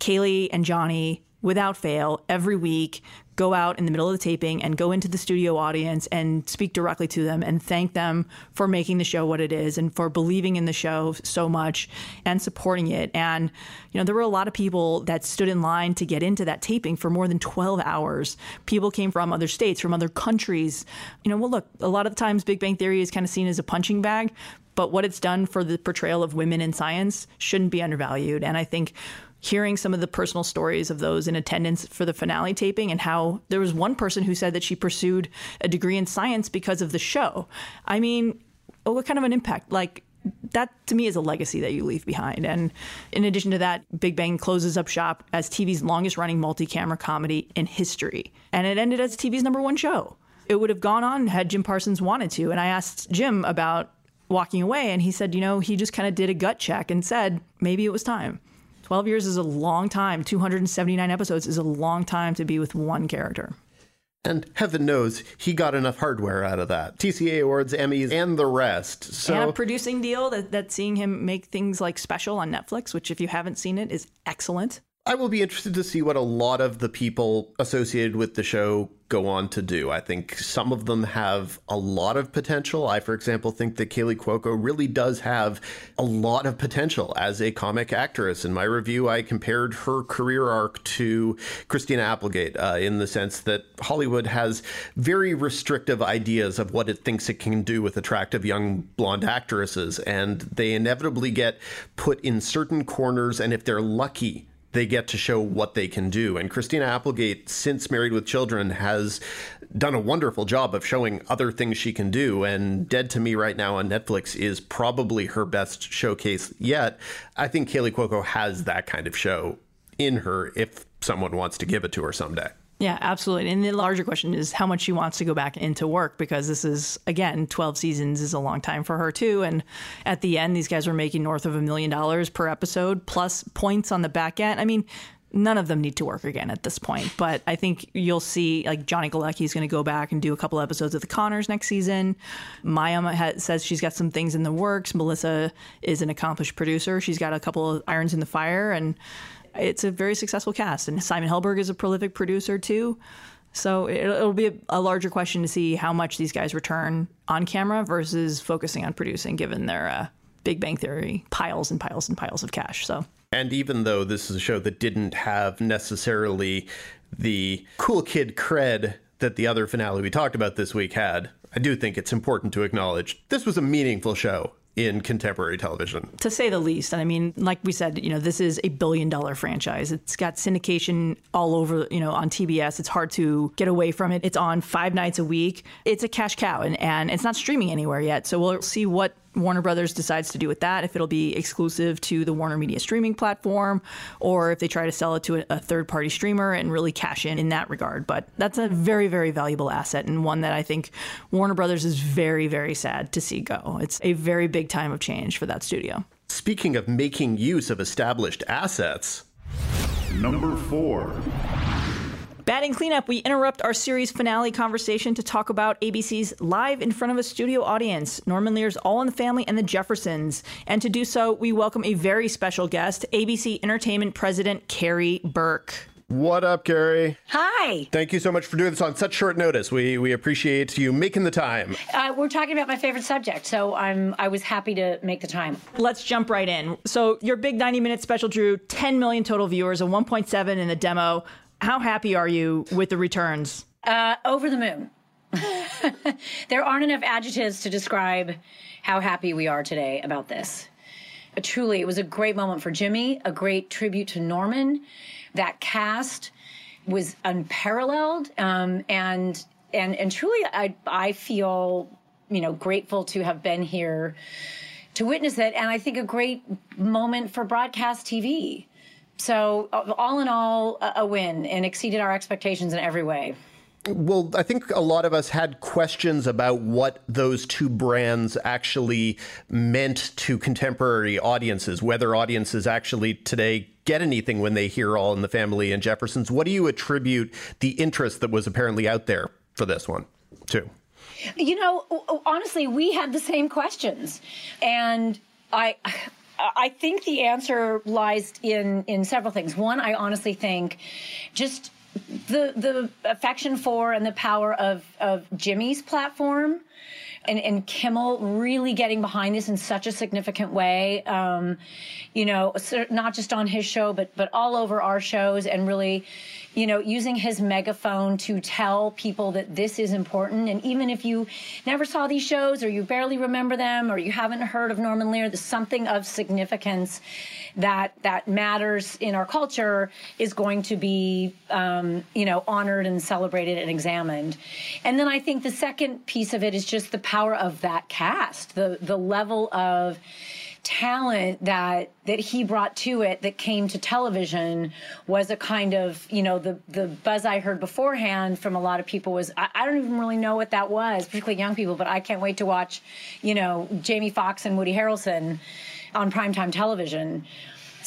Kaley 0.00 0.48
and 0.52 0.64
Johnny, 0.64 1.24
without 1.42 1.76
fail, 1.76 2.24
every 2.28 2.56
week 2.56 3.02
go 3.38 3.54
out 3.54 3.78
in 3.78 3.84
the 3.84 3.92
middle 3.92 4.08
of 4.08 4.12
the 4.12 4.18
taping 4.18 4.60
and 4.64 4.76
go 4.76 4.90
into 4.90 5.06
the 5.06 5.16
studio 5.16 5.56
audience 5.56 6.08
and 6.08 6.48
speak 6.48 6.72
directly 6.72 7.06
to 7.06 7.22
them 7.22 7.40
and 7.40 7.62
thank 7.62 7.92
them 7.92 8.26
for 8.52 8.66
making 8.66 8.98
the 8.98 9.04
show 9.04 9.24
what 9.24 9.40
it 9.40 9.52
is 9.52 9.78
and 9.78 9.94
for 9.94 10.08
believing 10.08 10.56
in 10.56 10.64
the 10.64 10.72
show 10.72 11.12
so 11.22 11.48
much 11.48 11.88
and 12.24 12.42
supporting 12.42 12.88
it. 12.88 13.12
And, 13.14 13.52
you 13.92 14.00
know, 14.00 14.04
there 14.04 14.14
were 14.16 14.20
a 14.22 14.26
lot 14.26 14.48
of 14.48 14.54
people 14.54 15.04
that 15.04 15.24
stood 15.24 15.48
in 15.48 15.62
line 15.62 15.94
to 15.94 16.04
get 16.04 16.20
into 16.20 16.44
that 16.46 16.62
taping 16.62 16.96
for 16.96 17.10
more 17.10 17.28
than 17.28 17.38
12 17.38 17.80
hours. 17.84 18.36
People 18.66 18.90
came 18.90 19.12
from 19.12 19.32
other 19.32 19.46
states, 19.46 19.80
from 19.80 19.94
other 19.94 20.08
countries. 20.08 20.84
You 21.22 21.30
know, 21.30 21.36
well, 21.36 21.50
look, 21.50 21.68
a 21.78 21.88
lot 21.88 22.08
of 22.08 22.16
times 22.16 22.42
Big 22.42 22.58
Bang 22.58 22.74
Theory 22.74 23.00
is 23.00 23.12
kind 23.12 23.22
of 23.22 23.30
seen 23.30 23.46
as 23.46 23.60
a 23.60 23.62
punching 23.62 24.02
bag, 24.02 24.32
but 24.74 24.90
what 24.90 25.04
it's 25.04 25.20
done 25.20 25.46
for 25.46 25.62
the 25.62 25.78
portrayal 25.78 26.24
of 26.24 26.34
women 26.34 26.60
in 26.60 26.72
science 26.72 27.28
shouldn't 27.38 27.70
be 27.70 27.82
undervalued. 27.82 28.42
And 28.42 28.56
I 28.56 28.64
think 28.64 28.94
hearing 29.40 29.76
some 29.76 29.94
of 29.94 30.00
the 30.00 30.06
personal 30.06 30.44
stories 30.44 30.90
of 30.90 30.98
those 30.98 31.28
in 31.28 31.36
attendance 31.36 31.86
for 31.86 32.04
the 32.04 32.14
finale 32.14 32.54
taping 32.54 32.90
and 32.90 33.00
how 33.00 33.40
there 33.48 33.60
was 33.60 33.72
one 33.72 33.94
person 33.94 34.24
who 34.24 34.34
said 34.34 34.52
that 34.52 34.62
she 34.62 34.74
pursued 34.74 35.28
a 35.60 35.68
degree 35.68 35.96
in 35.96 36.06
science 36.06 36.48
because 36.48 36.82
of 36.82 36.92
the 36.92 36.98
show. 36.98 37.46
I 37.86 38.00
mean, 38.00 38.42
oh, 38.84 38.92
what 38.92 39.06
kind 39.06 39.18
of 39.18 39.24
an 39.24 39.32
impact? 39.32 39.72
Like, 39.72 40.02
that 40.52 40.70
to 40.88 40.94
me 40.94 41.06
is 41.06 41.16
a 41.16 41.20
legacy 41.20 41.60
that 41.60 41.72
you 41.72 41.84
leave 41.84 42.04
behind. 42.04 42.44
And 42.44 42.72
in 43.12 43.24
addition 43.24 43.50
to 43.52 43.58
that, 43.58 43.84
Big 43.98 44.16
Bang 44.16 44.38
closes 44.38 44.76
up 44.76 44.88
shop 44.88 45.24
as 45.32 45.48
TV's 45.48 45.82
longest 45.82 46.16
running 46.16 46.40
multi 46.40 46.66
camera 46.66 46.96
comedy 46.96 47.48
in 47.54 47.66
history. 47.66 48.32
And 48.52 48.66
it 48.66 48.78
ended 48.78 49.00
as 49.00 49.16
TV's 49.16 49.42
number 49.42 49.60
one 49.60 49.76
show. 49.76 50.16
It 50.46 50.56
would 50.56 50.70
have 50.70 50.80
gone 50.80 51.04
on 51.04 51.26
had 51.26 51.50
Jim 51.50 51.62
Parsons 51.62 52.02
wanted 52.02 52.30
to. 52.32 52.50
And 52.50 52.58
I 52.58 52.66
asked 52.66 53.10
Jim 53.10 53.44
about 53.44 53.92
walking 54.28 54.62
away, 54.62 54.90
and 54.90 55.00
he 55.00 55.10
said, 55.10 55.34
you 55.34 55.40
know, 55.40 55.60
he 55.60 55.76
just 55.76 55.92
kind 55.92 56.08
of 56.08 56.14
did 56.14 56.28
a 56.28 56.34
gut 56.34 56.58
check 56.58 56.90
and 56.90 57.04
said, 57.04 57.40
maybe 57.60 57.84
it 57.84 57.92
was 57.92 58.02
time. 58.02 58.40
12 58.88 59.06
years 59.06 59.26
is 59.26 59.36
a 59.36 59.42
long 59.42 59.90
time. 59.90 60.24
279 60.24 61.10
episodes 61.10 61.46
is 61.46 61.58
a 61.58 61.62
long 61.62 62.06
time 62.06 62.34
to 62.34 62.42
be 62.46 62.58
with 62.58 62.74
one 62.74 63.06
character. 63.06 63.52
And 64.24 64.50
heaven 64.54 64.86
knows 64.86 65.22
he 65.36 65.52
got 65.52 65.74
enough 65.74 65.98
hardware 65.98 66.42
out 66.42 66.58
of 66.58 66.68
that. 66.68 66.96
TCA 66.96 67.42
Awards, 67.42 67.74
Emmys, 67.74 68.10
and 68.10 68.38
the 68.38 68.46
rest. 68.46 69.04
So 69.04 69.34
and 69.34 69.50
a 69.50 69.52
producing 69.52 70.00
deal 70.00 70.30
that, 70.30 70.52
that 70.52 70.72
seeing 70.72 70.96
him 70.96 71.26
make 71.26 71.44
things 71.44 71.82
like 71.82 71.98
special 71.98 72.38
on 72.38 72.50
Netflix, 72.50 72.94
which 72.94 73.10
if 73.10 73.20
you 73.20 73.28
haven't 73.28 73.58
seen 73.58 73.76
it 73.76 73.92
is 73.92 74.06
excellent. 74.24 74.80
I 75.08 75.14
will 75.14 75.30
be 75.30 75.40
interested 75.40 75.72
to 75.72 75.84
see 75.84 76.02
what 76.02 76.16
a 76.16 76.20
lot 76.20 76.60
of 76.60 76.80
the 76.80 76.90
people 76.90 77.54
associated 77.58 78.14
with 78.14 78.34
the 78.34 78.42
show 78.42 78.90
go 79.08 79.26
on 79.26 79.48
to 79.48 79.62
do. 79.62 79.90
I 79.90 80.00
think 80.00 80.36
some 80.36 80.70
of 80.70 80.84
them 80.84 81.02
have 81.02 81.58
a 81.66 81.78
lot 81.78 82.18
of 82.18 82.30
potential. 82.30 82.86
I, 82.86 83.00
for 83.00 83.14
example, 83.14 83.50
think 83.50 83.76
that 83.76 83.88
Kaley 83.88 84.14
Cuoco 84.14 84.54
really 84.54 84.86
does 84.86 85.20
have 85.20 85.62
a 85.96 86.02
lot 86.02 86.44
of 86.44 86.58
potential 86.58 87.14
as 87.16 87.40
a 87.40 87.50
comic 87.50 87.90
actress. 87.90 88.44
In 88.44 88.52
my 88.52 88.64
review, 88.64 89.08
I 89.08 89.22
compared 89.22 89.72
her 89.72 90.02
career 90.02 90.50
arc 90.50 90.84
to 90.84 91.38
Christina 91.68 92.02
Applegate 92.02 92.58
uh, 92.58 92.76
in 92.78 92.98
the 92.98 93.06
sense 93.06 93.40
that 93.40 93.64
Hollywood 93.80 94.26
has 94.26 94.62
very 94.96 95.32
restrictive 95.32 96.02
ideas 96.02 96.58
of 96.58 96.74
what 96.74 96.90
it 96.90 97.02
thinks 97.02 97.30
it 97.30 97.38
can 97.38 97.62
do 97.62 97.80
with 97.80 97.96
attractive 97.96 98.44
young 98.44 98.80
blonde 98.98 99.24
actresses, 99.24 100.00
and 100.00 100.42
they 100.42 100.74
inevitably 100.74 101.30
get 101.30 101.58
put 101.96 102.20
in 102.20 102.42
certain 102.42 102.84
corners, 102.84 103.40
and 103.40 103.54
if 103.54 103.64
they're 103.64 103.80
lucky, 103.80 104.47
they 104.72 104.86
get 104.86 105.08
to 105.08 105.16
show 105.16 105.40
what 105.40 105.74
they 105.74 105.88
can 105.88 106.10
do. 106.10 106.36
And 106.36 106.50
Christina 106.50 106.84
Applegate, 106.84 107.48
since 107.48 107.90
Married 107.90 108.12
with 108.12 108.26
Children, 108.26 108.70
has 108.70 109.20
done 109.76 109.94
a 109.94 110.00
wonderful 110.00 110.44
job 110.44 110.74
of 110.74 110.84
showing 110.84 111.22
other 111.28 111.50
things 111.50 111.76
she 111.76 111.92
can 111.92 112.10
do. 112.10 112.44
And 112.44 112.88
Dead 112.88 113.10
to 113.10 113.20
Me 113.20 113.34
right 113.34 113.56
now 113.56 113.76
on 113.76 113.88
Netflix 113.88 114.36
is 114.36 114.60
probably 114.60 115.26
her 115.26 115.44
best 115.44 115.90
showcase 115.92 116.52
yet. 116.58 116.98
I 117.36 117.48
think 117.48 117.68
Kaley 117.68 117.90
Cuoco 117.90 118.24
has 118.24 118.64
that 118.64 118.86
kind 118.86 119.06
of 119.06 119.16
show 119.16 119.58
in 119.98 120.18
her 120.18 120.52
if 120.54 120.86
someone 121.00 121.36
wants 121.36 121.58
to 121.58 121.66
give 121.66 121.84
it 121.84 121.92
to 121.92 122.02
her 122.02 122.12
someday. 122.12 122.48
Yeah, 122.80 122.96
absolutely. 123.00 123.50
And 123.50 123.64
the 123.64 123.72
larger 123.72 124.04
question 124.04 124.34
is 124.34 124.52
how 124.52 124.66
much 124.66 124.82
she 124.82 124.92
wants 124.92 125.18
to 125.18 125.24
go 125.24 125.34
back 125.34 125.56
into 125.56 125.86
work 125.86 126.16
because 126.16 126.46
this 126.46 126.64
is, 126.64 126.98
again, 127.08 127.48
12 127.48 127.76
seasons 127.76 128.20
is 128.20 128.32
a 128.32 128.38
long 128.38 128.60
time 128.60 128.84
for 128.84 128.96
her, 128.98 129.10
too. 129.10 129.42
And 129.42 129.64
at 130.06 130.20
the 130.20 130.38
end, 130.38 130.54
these 130.54 130.68
guys 130.68 130.86
were 130.86 130.94
making 130.94 131.24
north 131.24 131.44
of 131.44 131.56
a 131.56 131.60
million 131.60 131.90
dollars 131.90 132.30
per 132.30 132.46
episode 132.46 133.04
plus 133.04 133.42
points 133.54 133.90
on 133.90 134.02
the 134.02 134.08
back 134.08 134.38
end. 134.38 134.60
I 134.60 134.64
mean, 134.64 134.84
none 135.32 135.58
of 135.58 135.68
them 135.68 135.80
need 135.80 135.96
to 135.96 136.04
work 136.04 136.24
again 136.24 136.50
at 136.50 136.62
this 136.62 136.78
point. 136.78 137.12
But 137.16 137.42
I 137.46 137.56
think 137.56 137.90
you'll 137.94 138.20
see 138.20 138.62
like 138.64 138.86
Johnny 138.86 139.10
Galecki 139.10 139.44
is 139.44 139.52
going 139.52 139.68
to 139.68 139.70
go 139.70 139.82
back 139.82 140.12
and 140.12 140.22
do 140.22 140.32
a 140.32 140.36
couple 140.36 140.60
episodes 140.60 140.94
of 140.94 141.00
The 141.00 141.06
Connors 141.06 141.48
next 141.48 141.66
season. 141.66 142.16
Maya 142.62 143.38
says 143.38 143.64
she's 143.64 143.80
got 143.80 143.92
some 143.92 144.10
things 144.10 144.34
in 144.34 144.42
the 144.42 144.52
works. 144.52 144.94
Melissa 144.94 145.52
is 145.82 146.00
an 146.00 146.10
accomplished 146.10 146.56
producer. 146.56 147.00
She's 147.00 147.18
got 147.18 147.32
a 147.32 147.40
couple 147.40 147.70
of 147.70 147.82
irons 147.88 148.14
in 148.14 148.20
the 148.20 148.26
fire, 148.26 148.72
and 148.72 148.94
it's 149.56 149.84
a 149.84 149.90
very 149.90 150.14
successful 150.14 150.52
cast. 150.52 150.88
And 150.88 151.02
Simon 151.02 151.28
Helberg 151.28 151.58
is 151.58 151.68
a 151.70 151.74
prolific 151.74 152.14
producer 152.14 152.58
too. 152.58 152.98
So 153.52 153.86
it- 153.86 153.96
it'll 154.04 154.32
be 154.32 154.46
a, 154.46 154.52
a 154.68 154.80
larger 154.80 155.10
question 155.10 155.42
to 155.42 155.48
see 155.48 155.74
how 155.74 155.92
much 155.92 156.18
these 156.18 156.32
guys 156.32 156.54
return 156.54 157.08
on 157.28 157.46
camera 157.46 157.84
versus 157.84 158.40
focusing 158.40 158.84
on 158.84 158.92
producing, 158.92 159.36
given 159.36 159.66
their 159.66 159.88
uh, 159.88 160.06
Big 160.44 160.60
Bang 160.60 160.76
Theory 160.76 161.24
piles 161.30 161.70
and 161.70 161.80
piles 161.80 162.08
and 162.08 162.16
piles 162.16 162.42
of 162.42 162.52
cash. 162.52 162.86
So 162.86 163.04
And 163.32 163.52
even 163.52 163.84
though 163.84 164.04
this 164.04 164.30
is 164.30 164.36
a 164.36 164.40
show 164.40 164.58
that 164.60 164.78
didn't 164.78 165.14
have 165.14 165.60
necessarily 165.60 166.68
the 167.18 167.64
cool 167.78 168.02
kid 168.02 168.36
cred 168.36 168.94
that 169.20 169.36
the 169.36 169.46
other 169.46 169.66
finale 169.66 170.02
we 170.02 170.10
talked 170.10 170.34
about 170.34 170.56
this 170.56 170.74
week 170.74 170.92
had, 170.92 171.30
I 171.56 171.58
do 171.58 171.74
think 171.74 171.96
it's 171.98 172.12
important 172.12 172.52
to 172.52 172.62
acknowledge 172.62 173.22
this 173.30 173.44
was 173.46 173.56
a 173.56 173.62
meaningful 173.62 174.14
show 174.14 174.52
in 174.78 175.00
contemporary 175.00 175.58
television. 175.58 176.08
to 176.20 176.30
say 176.30 176.48
the 176.48 176.58
least. 176.58 176.92
And 176.92 177.00
I 177.00 177.04
mean, 177.04 177.34
like 177.36 177.58
we 177.64 177.72
said, 177.72 178.02
you 178.02 178.10
know, 178.10 178.18
this 178.18 178.40
is 178.40 178.60
a 178.64 178.68
billion 178.68 179.08
dollar 179.08 179.34
franchise. 179.34 179.92
It's 179.92 180.16
got 180.16 180.36
syndication 180.36 181.16
all 181.34 181.54
over, 181.54 181.86
you 181.90 182.00
know, 182.00 182.12
on 182.12 182.30
TBS. 182.30 182.78
It's 182.78 182.88
hard 182.88 183.10
to 183.12 183.52
get 183.56 183.68
away 183.68 183.90
from 183.90 184.12
it. 184.12 184.24
It's 184.24 184.36
on 184.36 184.60
five 184.60 184.94
nights 184.94 185.18
a 185.18 185.24
week. 185.24 185.64
It's 185.84 186.04
a 186.04 186.08
cash 186.08 186.36
cow 186.36 186.62
and, 186.62 186.80
and 186.80 187.10
it's 187.10 187.24
not 187.24 187.36
streaming 187.36 187.70
anywhere 187.70 188.00
yet. 188.00 188.26
So 188.26 188.38
we'll 188.38 188.62
see 188.62 188.86
what 188.86 189.14
Warner 189.38 189.62
Brothers 189.62 189.92
decides 189.92 190.32
to 190.32 190.38
do 190.38 190.48
with 190.48 190.60
that, 190.60 190.84
if 190.84 190.94
it'll 190.94 191.06
be 191.06 191.34
exclusive 191.36 192.00
to 192.02 192.24
the 192.24 192.32
Warner 192.32 192.58
Media 192.58 192.80
streaming 192.80 193.14
platform 193.14 193.82
or 194.20 194.52
if 194.52 194.58
they 194.58 194.68
try 194.68 194.86
to 194.86 194.92
sell 194.92 195.14
it 195.14 195.22
to 195.24 195.36
a, 195.36 195.44
a 195.50 195.58
third 195.58 195.88
party 195.88 196.08
streamer 196.08 196.52
and 196.52 196.72
really 196.72 196.92
cash 196.92 197.24
in 197.24 197.38
in 197.38 197.48
that 197.50 197.70
regard. 197.70 198.06
But 198.06 198.28
that's 198.36 198.58
a 198.58 198.68
very, 198.68 199.08
very 199.08 199.30
valuable 199.30 199.70
asset 199.70 200.06
and 200.06 200.24
one 200.24 200.42
that 200.42 200.52
I 200.52 200.62
think 200.62 200.90
Warner 201.30 201.54
Brothers 201.54 201.84
is 201.84 201.98
very, 201.98 202.46
very 202.46 202.74
sad 202.74 203.12
to 203.12 203.20
see 203.20 203.40
go. 203.40 203.78
It's 203.80 204.00
a 204.02 204.12
very 204.14 204.48
big 204.48 204.68
time 204.68 204.92
of 204.92 205.00
change 205.00 205.38
for 205.38 205.46
that 205.46 205.62
studio. 205.62 206.04
Speaking 206.28 206.76
of 206.76 206.88
making 206.88 207.38
use 207.38 207.70
of 207.70 207.80
established 207.80 208.42
assets, 208.48 209.24
Number 210.14 210.56
4. 210.56 211.22
Batting 212.48 212.72
cleanup, 212.72 213.08
we 213.08 213.18
interrupt 213.18 213.60
our 213.60 213.74
series 213.74 214.10
finale 214.10 214.50
conversation 214.50 215.14
to 215.14 215.22
talk 215.22 215.50
about 215.50 215.78
ABC's 215.82 216.32
Live 216.40 216.80
in 216.80 216.92
Front 216.92 217.12
of 217.12 217.18
a 217.18 217.22
Studio 217.22 217.62
Audience, 217.62 218.26
Norman 218.26 218.54
Lear's 218.54 218.78
All 218.78 219.02
in 219.02 219.06
the 219.06 219.12
Family 219.12 219.46
and 219.46 219.58
the 219.58 219.62
Jeffersons. 219.62 220.42
And 220.66 220.80
to 220.80 220.88
do 220.88 221.04
so, 221.04 221.34
we 221.34 221.52
welcome 221.52 221.84
a 221.84 221.92
very 221.92 222.26
special 222.26 222.66
guest, 222.66 223.04
ABC 223.12 223.60
Entertainment 223.62 224.14
President 224.14 224.66
Karey 224.66 225.22
Burke. 225.24 225.74
what 226.06 226.42
up, 226.42 226.64
Gary? 226.64 227.18
Hi. 227.26 227.86
Thank 227.92 228.14
you 228.14 228.18
so 228.18 228.32
much 228.32 228.46
for 228.46 228.56
doing 228.56 228.70
this 228.70 228.80
on 228.80 228.96
such 228.96 229.12
short 229.12 229.36
notice. 229.36 229.70
We 229.70 229.98
we 229.98 230.12
appreciate 230.12 230.78
you 230.78 230.90
making 230.90 231.24
the 231.24 231.30
time. 231.30 231.76
Uh, 231.92 232.14
we're 232.16 232.30
talking 232.30 232.56
about 232.56 232.66
my 232.66 232.76
favorite 232.76 233.04
subject, 233.04 233.44
so 233.44 233.74
I'm 233.74 234.14
I 234.18 234.28
was 234.28 234.40
happy 234.40 234.74
to 234.76 234.98
make 235.02 235.20
the 235.20 235.26
time. 235.26 235.58
Let's 235.76 236.02
jump 236.02 236.30
right 236.30 236.48
in. 236.48 236.78
So, 236.86 237.18
your 237.20 237.36
big 237.36 237.56
90 237.56 237.80
minute 237.80 238.00
special 238.00 238.30
drew 238.30 238.56
10 238.56 238.98
million 238.98 239.22
total 239.22 239.48
viewers, 239.48 239.82
a 239.82 239.84
1.7 239.84 240.56
in 240.56 240.66
the 240.66 240.76
demo. 240.76 241.24
How 241.60 241.80
happy 241.80 242.14
are 242.14 242.28
you 242.28 242.66
with 242.72 242.90
the 242.90 242.96
returns? 242.96 243.66
Uh, 243.84 244.14
over 244.24 244.48
the 244.48 244.56
moon. 244.56 244.90
there 246.48 246.64
aren't 246.64 246.84
enough 246.84 247.02
adjectives 247.02 247.62
to 247.62 247.70
describe 247.70 248.34
how 248.82 249.00
happy 249.00 249.34
we 249.34 249.46
are 249.48 249.62
today 249.62 250.00
about 250.02 250.28
this. 250.28 250.68
Uh, 251.36 251.40
truly, 251.42 251.80
it 251.80 251.86
was 251.86 251.98
a 251.98 252.02
great 252.02 252.36
moment 252.36 252.62
for 252.62 252.70
Jimmy, 252.70 253.20
a 253.24 253.32
great 253.32 253.70
tribute 253.70 254.08
to 254.08 254.20
Norman. 254.20 254.82
That 255.34 255.60
cast 255.60 256.30
was 256.86 257.16
unparalleled, 257.24 258.30
um, 258.38 258.84
and 258.88 259.44
and 259.74 259.94
and 259.96 260.10
truly, 260.10 260.40
I 260.52 260.74
I 260.86 261.12
feel 261.12 261.90
you 262.30 262.40
know 262.40 262.52
grateful 262.52 263.04
to 263.04 263.22
have 263.22 263.42
been 263.42 263.62
here 263.62 264.14
to 264.94 265.04
witness 265.04 265.38
it, 265.38 265.54
and 265.54 265.68
I 265.68 265.78
think 265.78 265.98
a 265.98 266.02
great 266.02 266.42
moment 266.78 267.30
for 267.30 267.44
broadcast 267.44 268.06
TV. 268.06 268.67
So, 269.18 269.68
uh, 269.72 269.92
all 269.98 270.20
in 270.20 270.28
all, 270.28 270.78
a 270.80 270.92
a 270.96 271.06
win 271.06 271.44
and 271.46 271.64
exceeded 271.64 272.00
our 272.00 272.12
expectations 272.12 272.72
in 272.72 272.78
every 272.78 273.02
way. 273.02 273.34
Well, 273.86 274.30
I 274.34 274.42
think 274.42 274.70
a 274.70 274.80
lot 274.80 275.04
of 275.04 275.14
us 275.14 275.28
had 275.30 275.60
questions 275.60 276.26
about 276.26 276.60
what 276.60 277.02
those 277.08 277.46
two 277.46 277.68
brands 277.68 278.36
actually 278.44 279.18
meant 279.48 280.12
to 280.16 280.36
contemporary 280.36 281.18
audiences, 281.18 281.82
whether 281.82 282.14
audiences 282.14 282.66
actually 282.66 283.14
today 283.14 283.68
get 283.84 284.02
anything 284.02 284.40
when 284.40 284.54
they 284.54 284.68
hear 284.68 284.98
All 284.98 285.14
in 285.14 285.22
the 285.22 285.28
Family 285.28 285.72
and 285.72 285.82
Jeffersons. 285.82 286.30
What 286.30 286.44
do 286.44 286.50
you 286.50 286.66
attribute 286.66 287.32
the 287.60 287.70
interest 287.70 288.20
that 288.20 288.30
was 288.30 288.46
apparently 288.46 288.86
out 288.88 289.06
there 289.06 289.30
for 289.54 289.64
this 289.64 289.88
one 289.88 290.04
to? 290.48 290.68
You 291.36 291.56
know, 291.56 292.20
honestly, 292.26 292.66
we 292.66 292.92
had 292.92 293.12
the 293.12 293.20
same 293.20 293.48
questions, 293.48 294.20
and 294.60 295.18
I. 295.52 295.76
I 296.38 296.68
think 296.68 297.04
the 297.04 297.24
answer 297.24 297.82
lies 297.84 298.32
in 298.42 298.84
in 298.86 299.04
several 299.04 299.32
things. 299.32 299.56
One, 299.56 299.80
I 299.80 299.94
honestly 299.94 300.34
think 300.34 300.78
just 301.34 301.72
the 302.28 302.52
the 302.56 302.90
affection 303.04 303.56
for 303.56 303.92
and 303.92 304.04
the 304.06 304.12
power 304.12 304.54
of 304.54 304.84
of 305.00 305.26
Jimmy's 305.36 305.82
platform 305.82 306.60
and, 307.28 307.38
and 307.38 307.66
Kimmel 307.66 308.18
really 308.18 308.72
getting 308.72 309.00
behind 309.00 309.34
this 309.34 309.48
in 309.48 309.56
such 309.56 309.86
a 309.86 309.92
significant 309.92 310.52
way. 310.52 311.02
Um, 311.04 311.58
you 312.14 312.24
know, 312.24 312.54
not 312.90 313.14
just 313.14 313.32
on 313.32 313.46
his 313.46 313.64
show, 313.64 313.92
but 313.92 314.14
but 314.16 314.30
all 314.32 314.56
over 314.56 314.80
our 314.80 315.00
shows, 315.00 315.46
and 315.46 315.68
really, 315.68 316.04
you 316.54 316.66
know, 316.66 316.80
using 316.80 317.14
his 317.14 317.40
megaphone 317.40 318.16
to 318.18 318.40
tell 318.40 318.90
people 318.92 319.32
that 319.32 319.54
this 319.54 319.78
is 319.78 319.92
important. 319.92 320.48
And 320.48 320.64
even 320.64 320.90
if 320.90 321.04
you 321.04 321.26
never 321.66 321.84
saw 321.84 322.06
these 322.06 322.22
shows, 322.22 322.64
or 322.64 322.68
you 322.68 322.82
barely 322.82 323.18
remember 323.18 323.56
them, 323.56 323.90
or 323.92 323.98
you 323.98 324.10
haven't 324.10 324.40
heard 324.40 324.70
of 324.70 324.78
Norman 324.78 325.10
Lear, 325.10 325.28
there's 325.28 325.40
something 325.40 325.86
of 325.86 326.06
significance 326.06 327.00
that 327.56 327.92
that 328.02 328.28
matters 328.28 328.96
in 329.00 329.14
our 329.14 329.26
culture 329.26 329.90
is 330.18 330.32
going 330.32 330.62
to 330.62 330.76
be, 330.76 331.34
um, 331.50 332.04
you 332.14 332.24
know, 332.24 332.42
honored 332.46 332.86
and 332.86 333.02
celebrated 333.02 333.58
and 333.58 333.70
examined. 333.70 334.36
And 334.84 334.98
then 334.98 335.08
I 335.08 335.18
think 335.18 335.42
the 335.42 335.50
second 335.50 336.06
piece 336.06 336.34
of 336.34 336.42
it 336.42 336.54
is 336.54 336.64
just 336.64 336.92
the 336.92 336.98
power 336.98 337.34
of 337.34 337.60
that 337.60 337.88
cast, 337.88 338.54
the 338.54 338.78
the 338.80 338.96
level 338.96 339.48
of 339.52 339.98
talent 340.62 341.44
that 341.44 341.90
that 342.06 342.18
he 342.18 342.44
brought 342.44 342.76
to 342.76 343.02
it 343.02 343.22
that 343.22 343.38
came 343.38 343.68
to 343.68 343.78
television 343.78 344.72
was 345.06 345.30
a 345.30 345.36
kind 345.36 345.74
of 345.74 346.06
you 346.10 346.22
know 346.22 346.38
the 346.38 346.58
the 346.68 346.86
buzz 346.86 347.24
I 347.24 347.40
heard 347.40 347.60
beforehand 347.60 348.38
from 348.38 348.54
a 348.56 348.60
lot 348.60 348.80
of 348.80 348.86
people 348.86 349.12
was 349.12 349.30
I, 349.36 349.48
I 349.54 349.66
don't 349.66 349.78
even 349.78 349.98
really 349.98 350.16
know 350.16 350.36
what 350.36 350.50
that 350.50 350.70
was 350.70 351.06
particularly 351.06 351.38
young 351.38 351.54
people 351.54 351.74
but 351.74 351.86
I 351.86 352.00
can't 352.00 352.20
wait 352.20 352.38
to 352.38 352.46
watch 352.46 352.82
you 353.22 353.34
know 353.34 353.68
Jamie 353.80 354.10
Foxx 354.10 354.46
and 354.46 354.58
Woody 354.58 354.74
Harrelson 354.74 355.38
on 355.94 356.10
primetime 356.12 356.52
television 356.52 357.24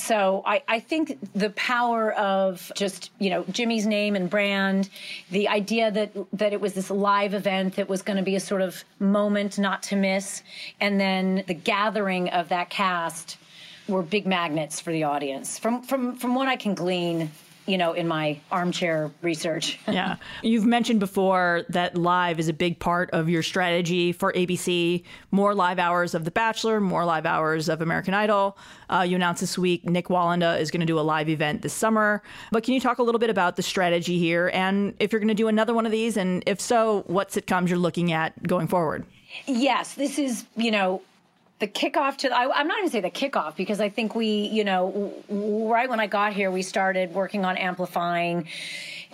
so 0.01 0.41
I, 0.45 0.63
I 0.67 0.79
think 0.79 1.17
the 1.33 1.51
power 1.51 2.11
of 2.13 2.71
just 2.75 3.11
you 3.19 3.29
know 3.29 3.43
Jimmy's 3.51 3.85
name 3.85 4.15
and 4.15 4.29
brand, 4.29 4.89
the 5.29 5.47
idea 5.47 5.91
that 5.91 6.11
that 6.33 6.53
it 6.53 6.61
was 6.61 6.73
this 6.73 6.89
live 6.89 7.33
event 7.33 7.75
that 7.75 7.87
was 7.87 8.01
going 8.01 8.17
to 8.17 8.23
be 8.23 8.35
a 8.35 8.39
sort 8.39 8.61
of 8.61 8.83
moment 8.99 9.59
not 9.59 9.83
to 9.83 9.95
miss, 9.95 10.43
and 10.79 10.99
then 10.99 11.43
the 11.47 11.53
gathering 11.53 12.29
of 12.29 12.49
that 12.49 12.69
cast 12.69 13.37
were 13.87 14.01
big 14.01 14.25
magnets 14.25 14.79
for 14.79 14.91
the 14.91 15.03
audience. 15.03 15.59
From 15.59 15.83
from 15.83 16.15
from 16.15 16.33
what 16.35 16.47
I 16.47 16.55
can 16.55 16.73
glean, 16.73 17.29
you 17.71 17.77
know, 17.77 17.93
in 17.93 18.05
my 18.05 18.37
armchair 18.51 19.09
research. 19.21 19.79
yeah. 19.87 20.17
You've 20.43 20.65
mentioned 20.65 20.99
before 20.99 21.63
that 21.69 21.97
live 21.97 22.37
is 22.37 22.49
a 22.49 22.53
big 22.53 22.79
part 22.79 23.09
of 23.11 23.29
your 23.29 23.41
strategy 23.41 24.11
for 24.11 24.33
ABC. 24.33 25.05
More 25.31 25.55
live 25.55 25.79
hours 25.79 26.13
of 26.13 26.25
The 26.25 26.31
Bachelor, 26.31 26.81
more 26.81 27.05
live 27.05 27.25
hours 27.25 27.69
of 27.69 27.81
American 27.81 28.13
Idol. 28.13 28.57
Uh, 28.89 29.05
you 29.07 29.15
announced 29.15 29.39
this 29.39 29.57
week 29.57 29.85
Nik 29.85 30.09
Wallenda 30.09 30.59
is 30.59 30.69
going 30.69 30.81
to 30.81 30.85
do 30.85 30.99
a 30.99 31.01
live 31.01 31.29
event 31.29 31.61
this 31.61 31.71
summer. 31.71 32.21
But 32.51 32.63
can 32.63 32.73
you 32.73 32.81
talk 32.81 32.97
a 32.97 33.03
little 33.03 33.19
bit 33.19 33.29
about 33.29 33.55
the 33.55 33.63
strategy 33.63 34.19
here 34.19 34.51
and 34.53 34.93
if 34.99 35.13
you're 35.13 35.21
going 35.21 35.29
to 35.29 35.33
do 35.33 35.47
another 35.47 35.73
one 35.73 35.85
of 35.85 35.93
these? 35.93 36.17
And 36.17 36.43
if 36.45 36.59
so, 36.59 37.05
what 37.07 37.29
sitcoms 37.29 37.69
you're 37.69 37.77
looking 37.77 38.11
at 38.11 38.43
going 38.43 38.67
forward? 38.67 39.05
Yes, 39.45 39.93
this 39.93 40.19
is, 40.19 40.43
you 40.57 40.71
know, 40.71 41.01
the 41.61 41.67
kickoff 41.67 42.17
to 42.17 42.35
I, 42.35 42.59
am 42.59 42.67
not 42.67 42.79
even 42.79 42.89
say 42.89 43.01
the 43.01 43.11
kickoff 43.11 43.55
because 43.55 43.79
I 43.79 43.87
think 43.87 44.15
we, 44.15 44.47
you 44.47 44.63
know, 44.63 45.13
right 45.29 45.87
when 45.87 45.99
I 45.99 46.07
got 46.07 46.33
here, 46.33 46.49
we 46.49 46.63
started 46.63 47.13
working 47.13 47.45
on 47.45 47.55
amplifying 47.55 48.47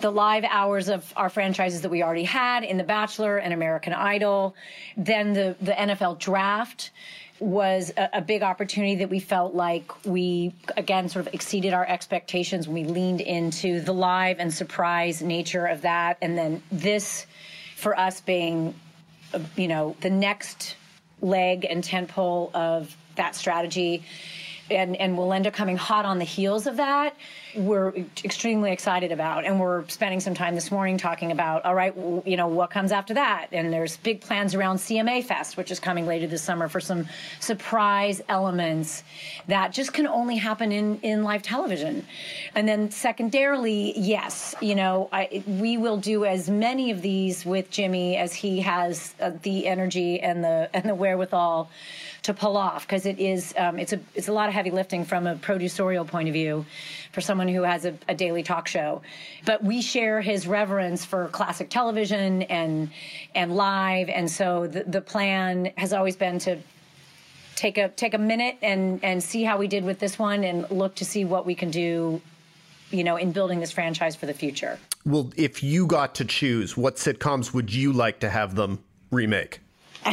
the 0.00 0.10
live 0.10 0.44
hours 0.44 0.88
of 0.88 1.12
our 1.14 1.28
franchises 1.28 1.82
that 1.82 1.90
we 1.90 2.02
already 2.02 2.24
had 2.24 2.64
in 2.64 2.78
The 2.78 2.84
Bachelor 2.84 3.36
and 3.36 3.52
American 3.52 3.92
Idol. 3.92 4.56
Then 4.96 5.34
the 5.34 5.56
the 5.60 5.72
NFL 5.72 6.18
draft 6.18 6.90
was 7.38 7.92
a, 7.98 8.08
a 8.14 8.20
big 8.22 8.42
opportunity 8.42 8.94
that 8.96 9.10
we 9.10 9.20
felt 9.20 9.54
like 9.54 10.06
we 10.06 10.54
again 10.78 11.10
sort 11.10 11.26
of 11.26 11.34
exceeded 11.34 11.74
our 11.74 11.86
expectations 11.86 12.66
when 12.66 12.86
we 12.86 12.90
leaned 12.90 13.20
into 13.20 13.82
the 13.82 13.92
live 13.92 14.40
and 14.40 14.52
surprise 14.52 15.20
nature 15.20 15.66
of 15.66 15.82
that, 15.82 16.16
and 16.22 16.38
then 16.38 16.62
this 16.72 17.26
for 17.76 17.94
us 18.00 18.22
being, 18.22 18.74
you 19.54 19.68
know, 19.68 19.94
the 20.00 20.10
next 20.10 20.77
leg 21.20 21.66
and 21.68 21.82
tentpole 21.82 22.52
of 22.54 22.96
that 23.16 23.34
strategy. 23.34 24.02
And 24.70 24.96
and 24.96 25.16
will 25.16 25.32
end 25.32 25.46
up 25.46 25.54
coming 25.54 25.76
hot 25.76 26.04
on 26.04 26.18
the 26.18 26.24
heels 26.24 26.66
of 26.66 26.76
that 26.76 27.14
we're 27.58 27.92
extremely 28.24 28.72
excited 28.72 29.12
about. 29.12 29.44
And 29.44 29.60
we're 29.60 29.86
spending 29.88 30.20
some 30.20 30.34
time 30.34 30.54
this 30.54 30.70
morning 30.70 30.98
talking 30.98 31.32
about 31.32 31.64
all 31.64 31.74
right 31.74 31.94
you 32.24 32.36
know 32.36 32.46
what 32.46 32.70
comes 32.70 32.92
after 32.92 33.14
that? 33.14 33.48
And 33.52 33.72
there's 33.72 33.96
big 33.98 34.20
plans 34.20 34.54
around 34.54 34.76
cma 34.76 35.24
fest 35.24 35.56
which 35.56 35.70
is 35.70 35.80
coming 35.80 36.06
later 36.06 36.26
this 36.26 36.42
summer 36.42 36.68
for 36.68 36.80
some 36.80 37.06
surprise 37.40 38.20
elements 38.28 39.02
that 39.46 39.72
just 39.72 39.92
can 39.92 40.06
only 40.06 40.36
happen 40.36 40.72
in 40.72 41.00
in 41.00 41.22
live 41.22 41.42
television. 41.42 42.06
And 42.54 42.68
then 42.68 42.90
secondarily 42.90 43.98
yes 43.98 44.54
you 44.60 44.74
know 44.74 45.08
I, 45.12 45.42
we 45.46 45.76
will 45.76 45.96
do 45.96 46.24
as 46.24 46.48
many 46.50 46.90
of 46.90 47.02
these 47.02 47.44
with 47.44 47.70
jimmy 47.70 48.16
as 48.16 48.34
he 48.34 48.60
has 48.60 49.14
uh, 49.20 49.32
the 49.42 49.66
energy 49.66 50.20
and 50.20 50.44
the 50.44 50.70
and 50.72 50.88
the 50.88 50.94
wherewithal 50.94 51.70
to 52.28 52.34
pull 52.34 52.58
off 52.58 52.86
because 52.86 53.06
it 53.06 53.18
is 53.18 53.54
um, 53.56 53.78
it's 53.78 53.94
a 53.94 54.00
it's 54.14 54.28
a 54.28 54.32
lot 54.32 54.48
of 54.48 54.54
heavy 54.54 54.70
lifting 54.70 55.02
from 55.02 55.26
a 55.26 55.34
producerial 55.36 56.06
point 56.06 56.28
of 56.28 56.34
view 56.34 56.64
for 57.12 57.22
someone 57.22 57.48
who 57.48 57.62
has 57.62 57.86
a, 57.86 57.94
a 58.06 58.14
daily 58.14 58.42
talk 58.42 58.68
show. 58.68 59.00
But 59.46 59.64
we 59.64 59.80
share 59.80 60.20
his 60.20 60.46
reverence 60.46 61.06
for 61.06 61.28
classic 61.28 61.70
television 61.70 62.42
and 62.42 62.90
and 63.34 63.56
live, 63.56 64.10
and 64.10 64.30
so 64.30 64.66
the, 64.66 64.84
the 64.84 65.00
plan 65.00 65.72
has 65.78 65.94
always 65.94 66.16
been 66.16 66.38
to 66.40 66.58
take 67.56 67.78
a 67.78 67.88
take 67.88 68.12
a 68.12 68.18
minute 68.18 68.58
and 68.60 69.02
and 69.02 69.22
see 69.22 69.42
how 69.42 69.56
we 69.56 69.66
did 69.66 69.82
with 69.82 69.98
this 69.98 70.18
one 70.18 70.44
and 70.44 70.70
look 70.70 70.94
to 70.96 71.06
see 71.06 71.24
what 71.24 71.46
we 71.46 71.54
can 71.54 71.70
do 71.70 72.20
you 72.90 73.04
know 73.04 73.16
in 73.16 73.32
building 73.32 73.58
this 73.58 73.72
franchise 73.72 74.14
for 74.14 74.26
the 74.26 74.34
future 74.34 74.78
well 75.04 75.32
if 75.36 75.60
you 75.60 75.84
got 75.86 76.14
to 76.14 76.24
choose 76.24 76.76
what 76.76 76.96
sitcoms 76.96 77.52
would 77.52 77.74
you 77.74 77.92
like 77.92 78.20
to 78.20 78.30
have 78.30 78.54
them 78.54 78.78
remake 79.10 79.58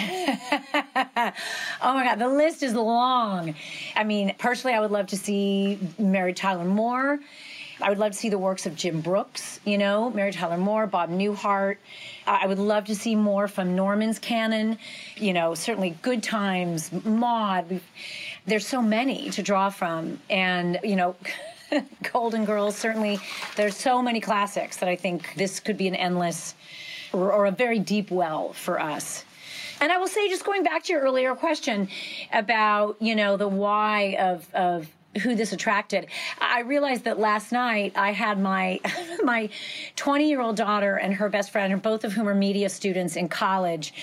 oh 1.82 1.94
my 1.94 2.04
God, 2.04 2.20
the 2.20 2.28
list 2.28 2.64
is 2.64 2.74
long. 2.74 3.56
I 3.96 4.04
mean, 4.04 4.36
personally, 4.38 4.76
I 4.76 4.80
would 4.80 4.92
love 4.92 5.08
to 5.08 5.18
see 5.18 5.80
Mary 5.98 6.34
Tyler 6.34 6.66
Moore. 6.66 7.20
I 7.82 7.90
would 7.90 7.98
love 7.98 8.14
to 8.14 8.18
see 8.18 8.30
the 8.30 8.38
works 8.38 8.66
of 8.66 8.76
Jim 8.76 9.02
Brooks, 9.02 9.60
you 9.66 9.78
know, 9.78 10.10
Mary 10.12 10.32
Tyler 10.32 10.58
Moore, 10.58 10.88
Bob 10.88 11.10
Newhart. 11.10 11.78
Uh, 12.26 12.40
I 12.42 12.48
would 12.48 12.60
love 12.60 12.86
to 12.86 12.96
see 12.96 13.16
more 13.16 13.48
from 13.48 13.76
Norman's 13.76 14.18
canon, 14.18 14.78
you 15.18 15.34
know, 15.34 15.56
certainly 15.56 15.98
Good 16.02 16.24
Times, 16.24 16.92
Maude. 17.04 17.82
There's 18.46 18.66
so 18.66 18.82
many 18.82 19.30
to 19.32 19.44
draw 19.44 19.70
from. 19.70 20.20
And, 20.30 20.80
you 20.84 20.96
know, 20.96 21.16
Golden 22.14 22.46
Girls, 22.46 22.78
certainly, 22.78 23.20
there's 23.58 23.76
so 23.76 24.02
many 24.02 24.22
classics 24.22 24.78
that 24.78 24.88
I 24.88 24.96
think 24.96 25.34
this 25.36 25.60
could 25.60 25.78
be 25.78 25.88
an 25.88 25.96
endless 25.96 26.56
or, 27.12 27.34
or 27.34 27.46
a 27.46 27.52
very 27.52 27.80
deep 27.80 28.10
well 28.10 28.54
for 28.54 28.80
us. 28.80 29.26
And 29.82 29.92
I 29.92 29.98
will 29.98 30.08
say, 30.08 30.30
just 30.30 30.46
going 30.46 30.64
back 30.64 30.84
to 30.86 30.94
your 30.94 31.02
earlier 31.02 31.36
question 31.36 31.90
about, 32.32 32.98
you 33.02 33.16
know, 33.16 33.38
the 33.38 33.48
why 33.48 34.16
of, 34.20 34.48
of 34.54 34.88
who 35.22 35.36
this 35.36 35.54
attracted. 35.54 36.08
I 36.40 36.62
realized 36.62 37.06
that 37.06 37.20
last 37.20 37.52
night 37.52 37.94
I 37.96 38.12
had 38.12 38.40
my 38.40 38.80
my 39.24 39.50
20 39.96 40.28
year 40.28 40.42
old 40.42 40.56
daughter 40.56 40.96
and 40.96 41.14
her 41.14 41.30
best 41.30 41.52
friend, 41.52 41.82
both 41.82 42.04
of 42.04 42.14
whom 42.14 42.28
are 42.28 42.36
media 42.36 42.70
students 42.70 43.16
in 43.16 43.30
college. 43.30 43.94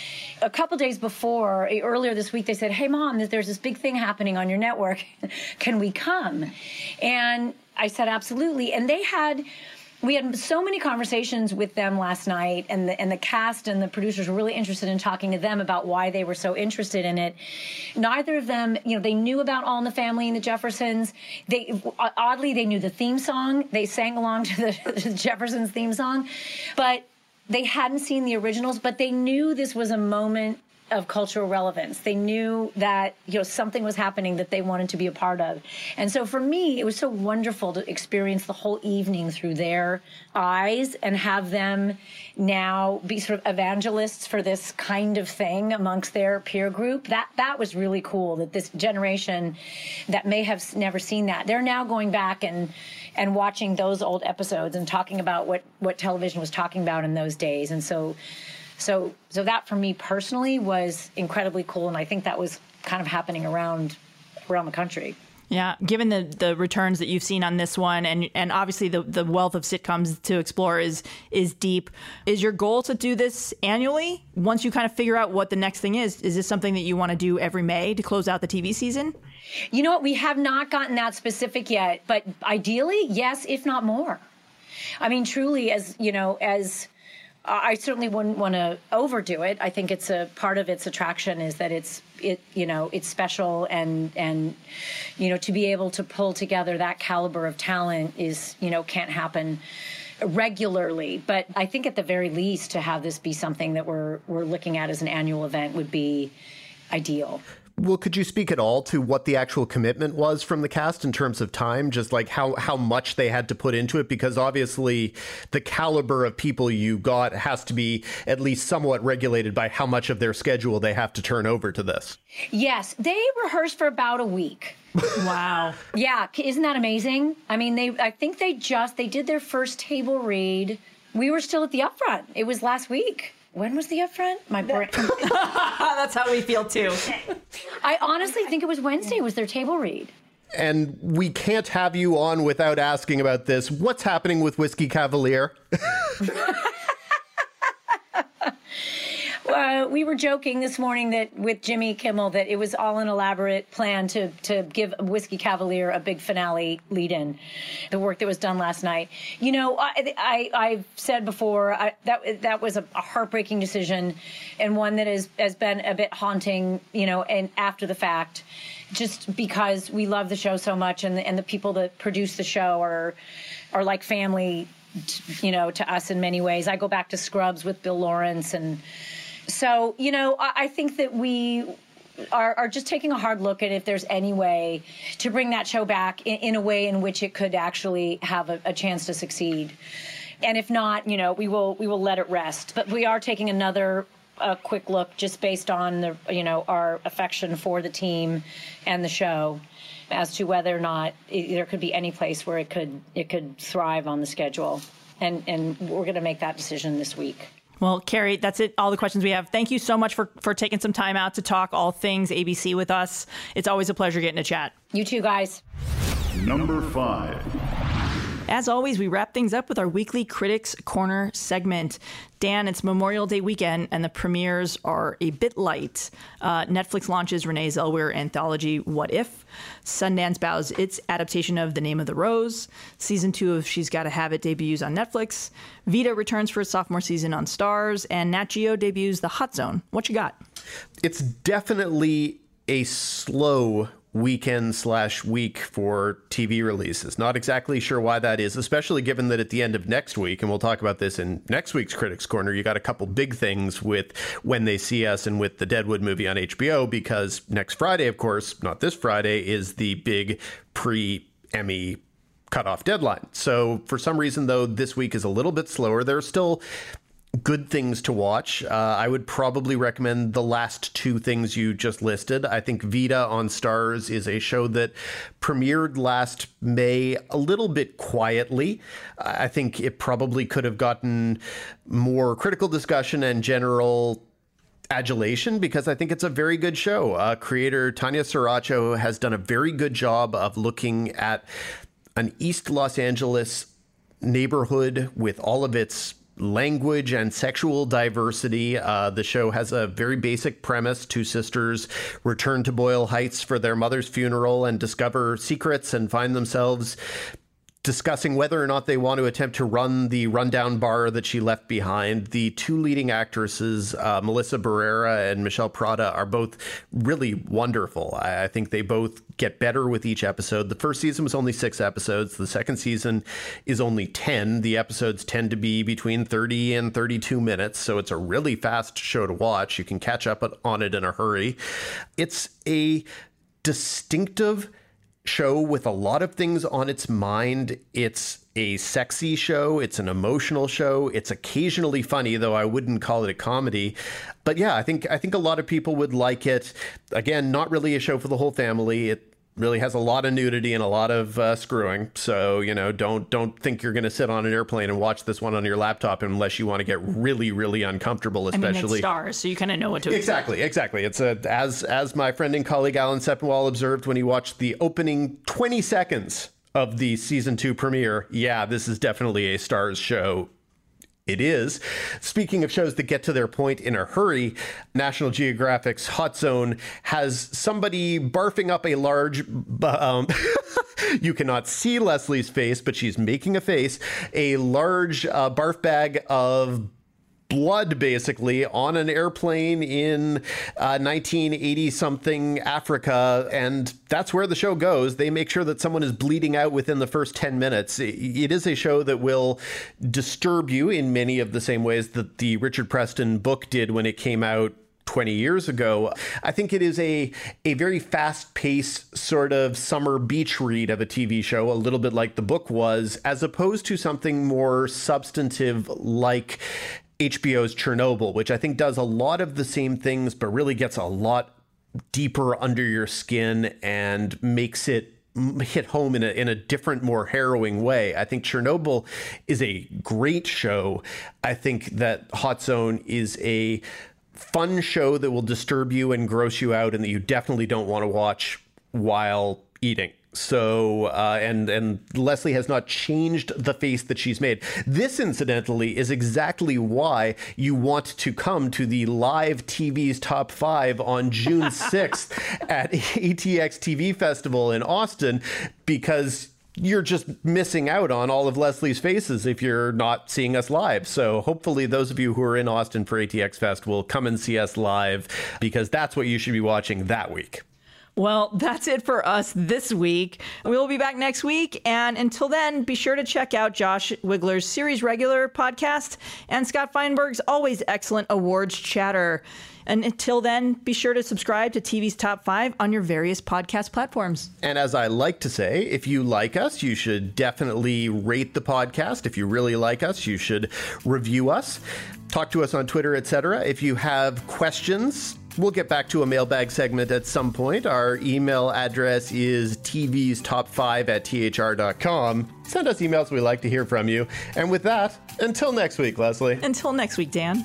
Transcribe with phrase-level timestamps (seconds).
[0.40, 3.96] A couple days before, earlier this week, they said, "Hey, mom, there's this big thing
[3.96, 5.04] happening on your network.
[5.58, 6.50] Can we come?"
[7.00, 9.44] And I said, "Absolutely." And they had
[10.02, 13.80] we had so many conversations with them last night, and the and the cast and
[13.80, 17.04] the producers were really interested in talking to them about why they were so interested
[17.04, 17.36] in it.
[17.94, 21.14] Neither of them, you know, they knew about All in the Family and the Jeffersons.
[21.46, 21.80] They
[22.16, 23.68] oddly they knew the theme song.
[23.70, 26.28] They sang along to the, the Jeffersons theme song,
[26.76, 27.04] but
[27.48, 28.80] they hadn't seen the originals.
[28.80, 30.58] But they knew this was a moment
[30.92, 31.98] of cultural relevance.
[31.98, 35.40] They knew that you know something was happening that they wanted to be a part
[35.40, 35.62] of.
[35.96, 40.02] And so for me, it was so wonderful to experience the whole evening through their
[40.34, 41.98] eyes and have them
[42.36, 47.08] now be sort of evangelists for this kind of thing amongst their peer group.
[47.08, 49.56] That that was really cool that this generation
[50.08, 52.72] that may have never seen that, they're now going back and
[53.16, 57.14] and watching those old episodes and talking about what what television was talking about in
[57.14, 57.70] those days.
[57.70, 58.14] And so
[58.82, 63.00] so so that for me personally was incredibly cool, and I think that was kind
[63.00, 63.96] of happening around
[64.50, 65.16] around the country.
[65.52, 69.02] Yeah, given the the returns that you've seen on this one, and and obviously the
[69.02, 71.90] the wealth of sitcoms to explore is is deep.
[72.24, 74.24] Is your goal to do this annually?
[74.34, 76.80] Once you kind of figure out what the next thing is, is this something that
[76.80, 79.14] you want to do every May to close out the TV season?
[79.70, 80.02] You know what?
[80.02, 84.18] We have not gotten that specific yet, but ideally, yes, if not more.
[85.00, 86.88] I mean, truly, as you know, as
[87.44, 89.58] I certainly wouldn't want to overdo it.
[89.60, 93.08] I think it's a part of its attraction is that it's it you know it's
[93.08, 94.54] special and and
[95.18, 98.84] you know to be able to pull together that caliber of talent is you know
[98.84, 99.58] can't happen
[100.24, 101.22] regularly.
[101.26, 104.44] But I think at the very least to have this be something that we're we're
[104.44, 106.30] looking at as an annual event would be
[106.92, 107.40] ideal.
[107.82, 111.04] Well, could you speak at all to what the actual commitment was from the cast
[111.04, 114.08] in terms of time, just like how, how much they had to put into it?
[114.08, 115.14] Because obviously,
[115.50, 119.84] the caliber of people you got has to be at least somewhat regulated by how
[119.84, 122.18] much of their schedule they have to turn over to this.
[122.52, 124.76] Yes, they rehearsed for about a week.
[125.18, 125.74] wow.
[125.92, 127.34] Yeah, isn't that amazing?
[127.48, 130.78] I mean, they I think they just they did their first table read.
[131.14, 132.26] We were still at the upfront.
[132.36, 134.36] It was last week when was the upfront?
[134.48, 134.88] My brain.
[135.78, 136.92] That's how we feel too.
[137.82, 139.20] I honestly think it was Wednesday.
[139.20, 140.08] Was their table read?
[140.56, 143.70] And we can't have you on without asking about this.
[143.70, 145.54] What's happening with Whiskey Cavalier?
[149.48, 153.08] uh, we were joking this morning that with Jimmy Kimmel that it was all an
[153.08, 157.38] elaborate plan to to give Whiskey Cavalier a big finale lead in,
[157.90, 159.08] the work that was done last night.
[159.40, 164.14] You know, I, I I've said before I, that that was a, heartbreaking decision,
[164.60, 166.80] and one that has has been a bit haunting.
[166.92, 168.44] You know, and after the fact,
[168.92, 172.36] just because we love the show so much, and the, and the people that produce
[172.36, 173.14] the show are
[173.72, 174.68] are like family
[175.40, 176.68] you know, to us in many ways.
[176.68, 178.78] I go back to Scrubs with Bill Lawrence and
[179.48, 181.64] so, you know, I, I think that we
[182.30, 184.82] are, are, just taking a hard look at if there's any way
[185.18, 188.50] to bring that show back in, in a way in which it could actually have
[188.50, 189.72] a, a, chance to succeed.
[190.42, 192.72] And if not, you know, we will we will let it rest.
[192.74, 194.06] But we are taking another
[194.38, 198.42] uh, quick look just based on the you know our affection for the team
[198.86, 199.60] and the show
[200.10, 203.28] as to whether or not it, there could be any place where it could it
[203.28, 204.80] could thrive on the schedule.
[205.20, 207.48] And and we're going to make that decision this week.
[207.82, 208.74] Well, Karey, that's it.
[208.78, 209.48] All the questions we have.
[209.48, 212.76] Thank you so much for, for taking some time out to talk all things ABC
[212.76, 213.26] with us.
[213.56, 214.72] It's always a pleasure getting to chat.
[214.92, 215.64] You too, guys.
[216.36, 217.42] Number five.
[218.48, 221.98] As always, we wrap things up with our weekly Critics Corner segment.
[222.38, 226.10] Dan, it's Memorial Day weekend, and the premieres are a bit light.
[226.40, 229.44] Uh, Netflix launches Renee Zellweger anthology What If.
[229.84, 232.68] Sundance bows its adaptation of The Name of the Rose.
[232.98, 235.50] Season two of She's Gotta Have It debuts on Netflix.
[235.86, 239.82] Vida returns for its sophomore season on Starz, and Nat Geo debuts The Hot Zone.
[239.90, 240.36] What you got?
[241.02, 247.18] It's definitely a slow weekend slash week for TV releases.
[247.18, 250.42] Not exactly sure why that is, especially given that at the end of next week,
[250.42, 253.34] and we'll talk about this in next week's Critics Corner, you got a couple big
[253.34, 257.74] things with When They See Us and with the Deadwood movie on HBO, because next
[257.74, 260.40] Friday, of course, not this Friday, is the big
[260.74, 261.96] pre Emmy
[262.50, 263.26] cutoff deadline.
[263.32, 266.04] So for some reason, though, this week is a little bit slower.
[266.04, 266.60] There are still
[267.42, 268.62] good things to watch.
[268.62, 272.44] Uh, I would probably recommend the last two things you just listed.
[272.44, 274.92] I think Vida on Starz is a show that
[275.40, 278.80] premiered last May a little bit quietly.
[279.18, 281.38] I think it probably could have gotten
[281.86, 284.22] more critical discussion and general
[284.90, 287.14] adulation because I think it's a very good show.
[287.14, 291.46] Uh, creator Tanya Saracho has done a very good job of looking at
[292.14, 293.66] an East Los Angeles
[294.20, 298.76] neighborhood with all of its language and sexual diversity.
[298.76, 301.06] Uh, the show has a very basic premise.
[301.06, 301.88] Two sisters
[302.24, 306.96] return to Boyle Heights for their mother's funeral and discover secrets and find themselves
[307.82, 311.40] discussing whether or not they want to attempt to run the rundown bar that she
[311.40, 312.28] left behind.
[312.28, 316.56] The two leading actresses, uh, Melissa Barrera and Mishel Prada, are both
[316.92, 318.16] really wonderful.
[318.22, 320.68] I, I, think they both get better with each episode.
[320.68, 323.24] The first season was only six episodes, the second season
[323.66, 324.60] is only 10.
[324.60, 328.96] The episodes tend to be between 30 and 32 minutes, so it's a really fast
[328.96, 329.78] show to watch.
[329.78, 331.56] You can catch up on it in a hurry.
[332.16, 333.04] It's a
[333.64, 334.68] distinctive
[335.24, 337.78] show with a lot of things on its mind.
[337.94, 343.24] It's a sexy show, it's an emotional show, it's occasionally funny, though I wouldn't call
[343.24, 343.96] it a comedy.
[344.44, 346.72] But yeah, I think I think a lot of people would like it.
[347.12, 349.10] Again, not really a show for the whole family.
[349.10, 352.10] It really has a lot of nudity and a lot of uh, screwing.
[352.14, 355.24] So you know, don't don't think you're going to sit on an airplane and watch
[355.24, 358.48] this one on your laptop unless you want to get really really uncomfortable.
[358.48, 360.22] Especially I mean, Starz, so you kind of know what to expect.
[360.22, 361.04] exactly exactly.
[361.04, 364.76] It's a as as my friend and colleague Alan Sepinwall observed when he watched the
[364.80, 368.26] opening 20 seconds of the season two premiere.
[368.30, 370.48] Yeah, this is definitely a Starz show
[371.26, 371.80] it is.
[372.20, 374.54] Speaking of shows that get to their point in a hurry,
[374.94, 379.44] National Geographic's Hot Zone has somebody barfing up a large.
[379.82, 380.26] Um,
[381.20, 383.98] you cannot see Leslie's face, but she's making a face.
[384.32, 386.88] A large uh, barf bag of
[387.52, 390.38] blood basically on an airplane in
[390.78, 393.46] uh, 1980 something Africa.
[393.52, 395.16] And that's where the show goes.
[395.16, 397.98] They make sure that someone is bleeding out within the first 10 minutes.
[397.98, 399.60] It is a show that will
[400.10, 404.06] disturb you in many of the same ways that the Richard Preston book did when
[404.06, 404.72] it came out
[405.04, 406.12] 20 years ago.
[406.42, 407.32] I think it is a
[407.66, 412.14] a very fast-paced sort of summer beach read of a TV show, a little bit
[412.14, 416.58] like the book was, as opposed to something more substantive like
[417.28, 420.96] HBO's Chernobyl, which I think does a lot of the same things, but really gets
[420.96, 421.54] a lot
[422.10, 425.14] deeper under your skin and makes it
[425.62, 428.14] hit home in a in a different, more harrowing way.
[428.14, 429.06] I think Chernobyl
[429.46, 431.02] is a great show.
[431.42, 433.80] I think that Hot Zone is a
[434.34, 437.86] fun show that will disturb you and gross you out, and that you definitely don't
[437.86, 440.12] want to watch while eating.
[440.34, 444.62] So, uh, and and Leslie has not changed the face that she's made.
[444.86, 451.00] This, incidentally, is exactly why you want to come to the live TV's top five
[451.02, 455.42] on June sixth at ATX TV Festival in Austin,
[455.84, 460.70] because you're just missing out on all of Leslie's faces if you're not seeing us
[460.70, 461.06] live.
[461.06, 464.40] So hopefully those of you who are in Austin for ATX Fest will come and
[464.40, 465.28] see us live
[465.60, 467.60] because that's what you should be watching that week.
[468.14, 470.42] Well, that's it for us this week.
[470.66, 471.80] We will be back next week.
[471.86, 476.18] And until then, be sure to check out Josh Wigler's Series Regular podcast
[476.50, 479.42] and Scott Feinberg's always excellent awards chatter.
[479.86, 483.92] And until then, be sure to subscribe to TV's Top 5 on your various podcast
[483.92, 484.50] platforms.
[484.62, 488.60] And as I like to say, if you like us, you should definitely rate the
[488.60, 489.26] podcast.
[489.26, 490.70] If you really like us, you should
[491.04, 491.80] review us.
[492.28, 493.62] Talk to us on Twitter, etc.
[493.62, 497.86] If you have questions, we'll get back to a mailbag segment at some point.
[497.86, 502.48] Our email address is tv's top 5 at thr.com.
[502.64, 503.30] Send us emails.
[503.30, 504.26] We like to hear from you.
[504.56, 506.58] And with that, until next week, Leslie.
[506.62, 507.64] Until next week, Dan.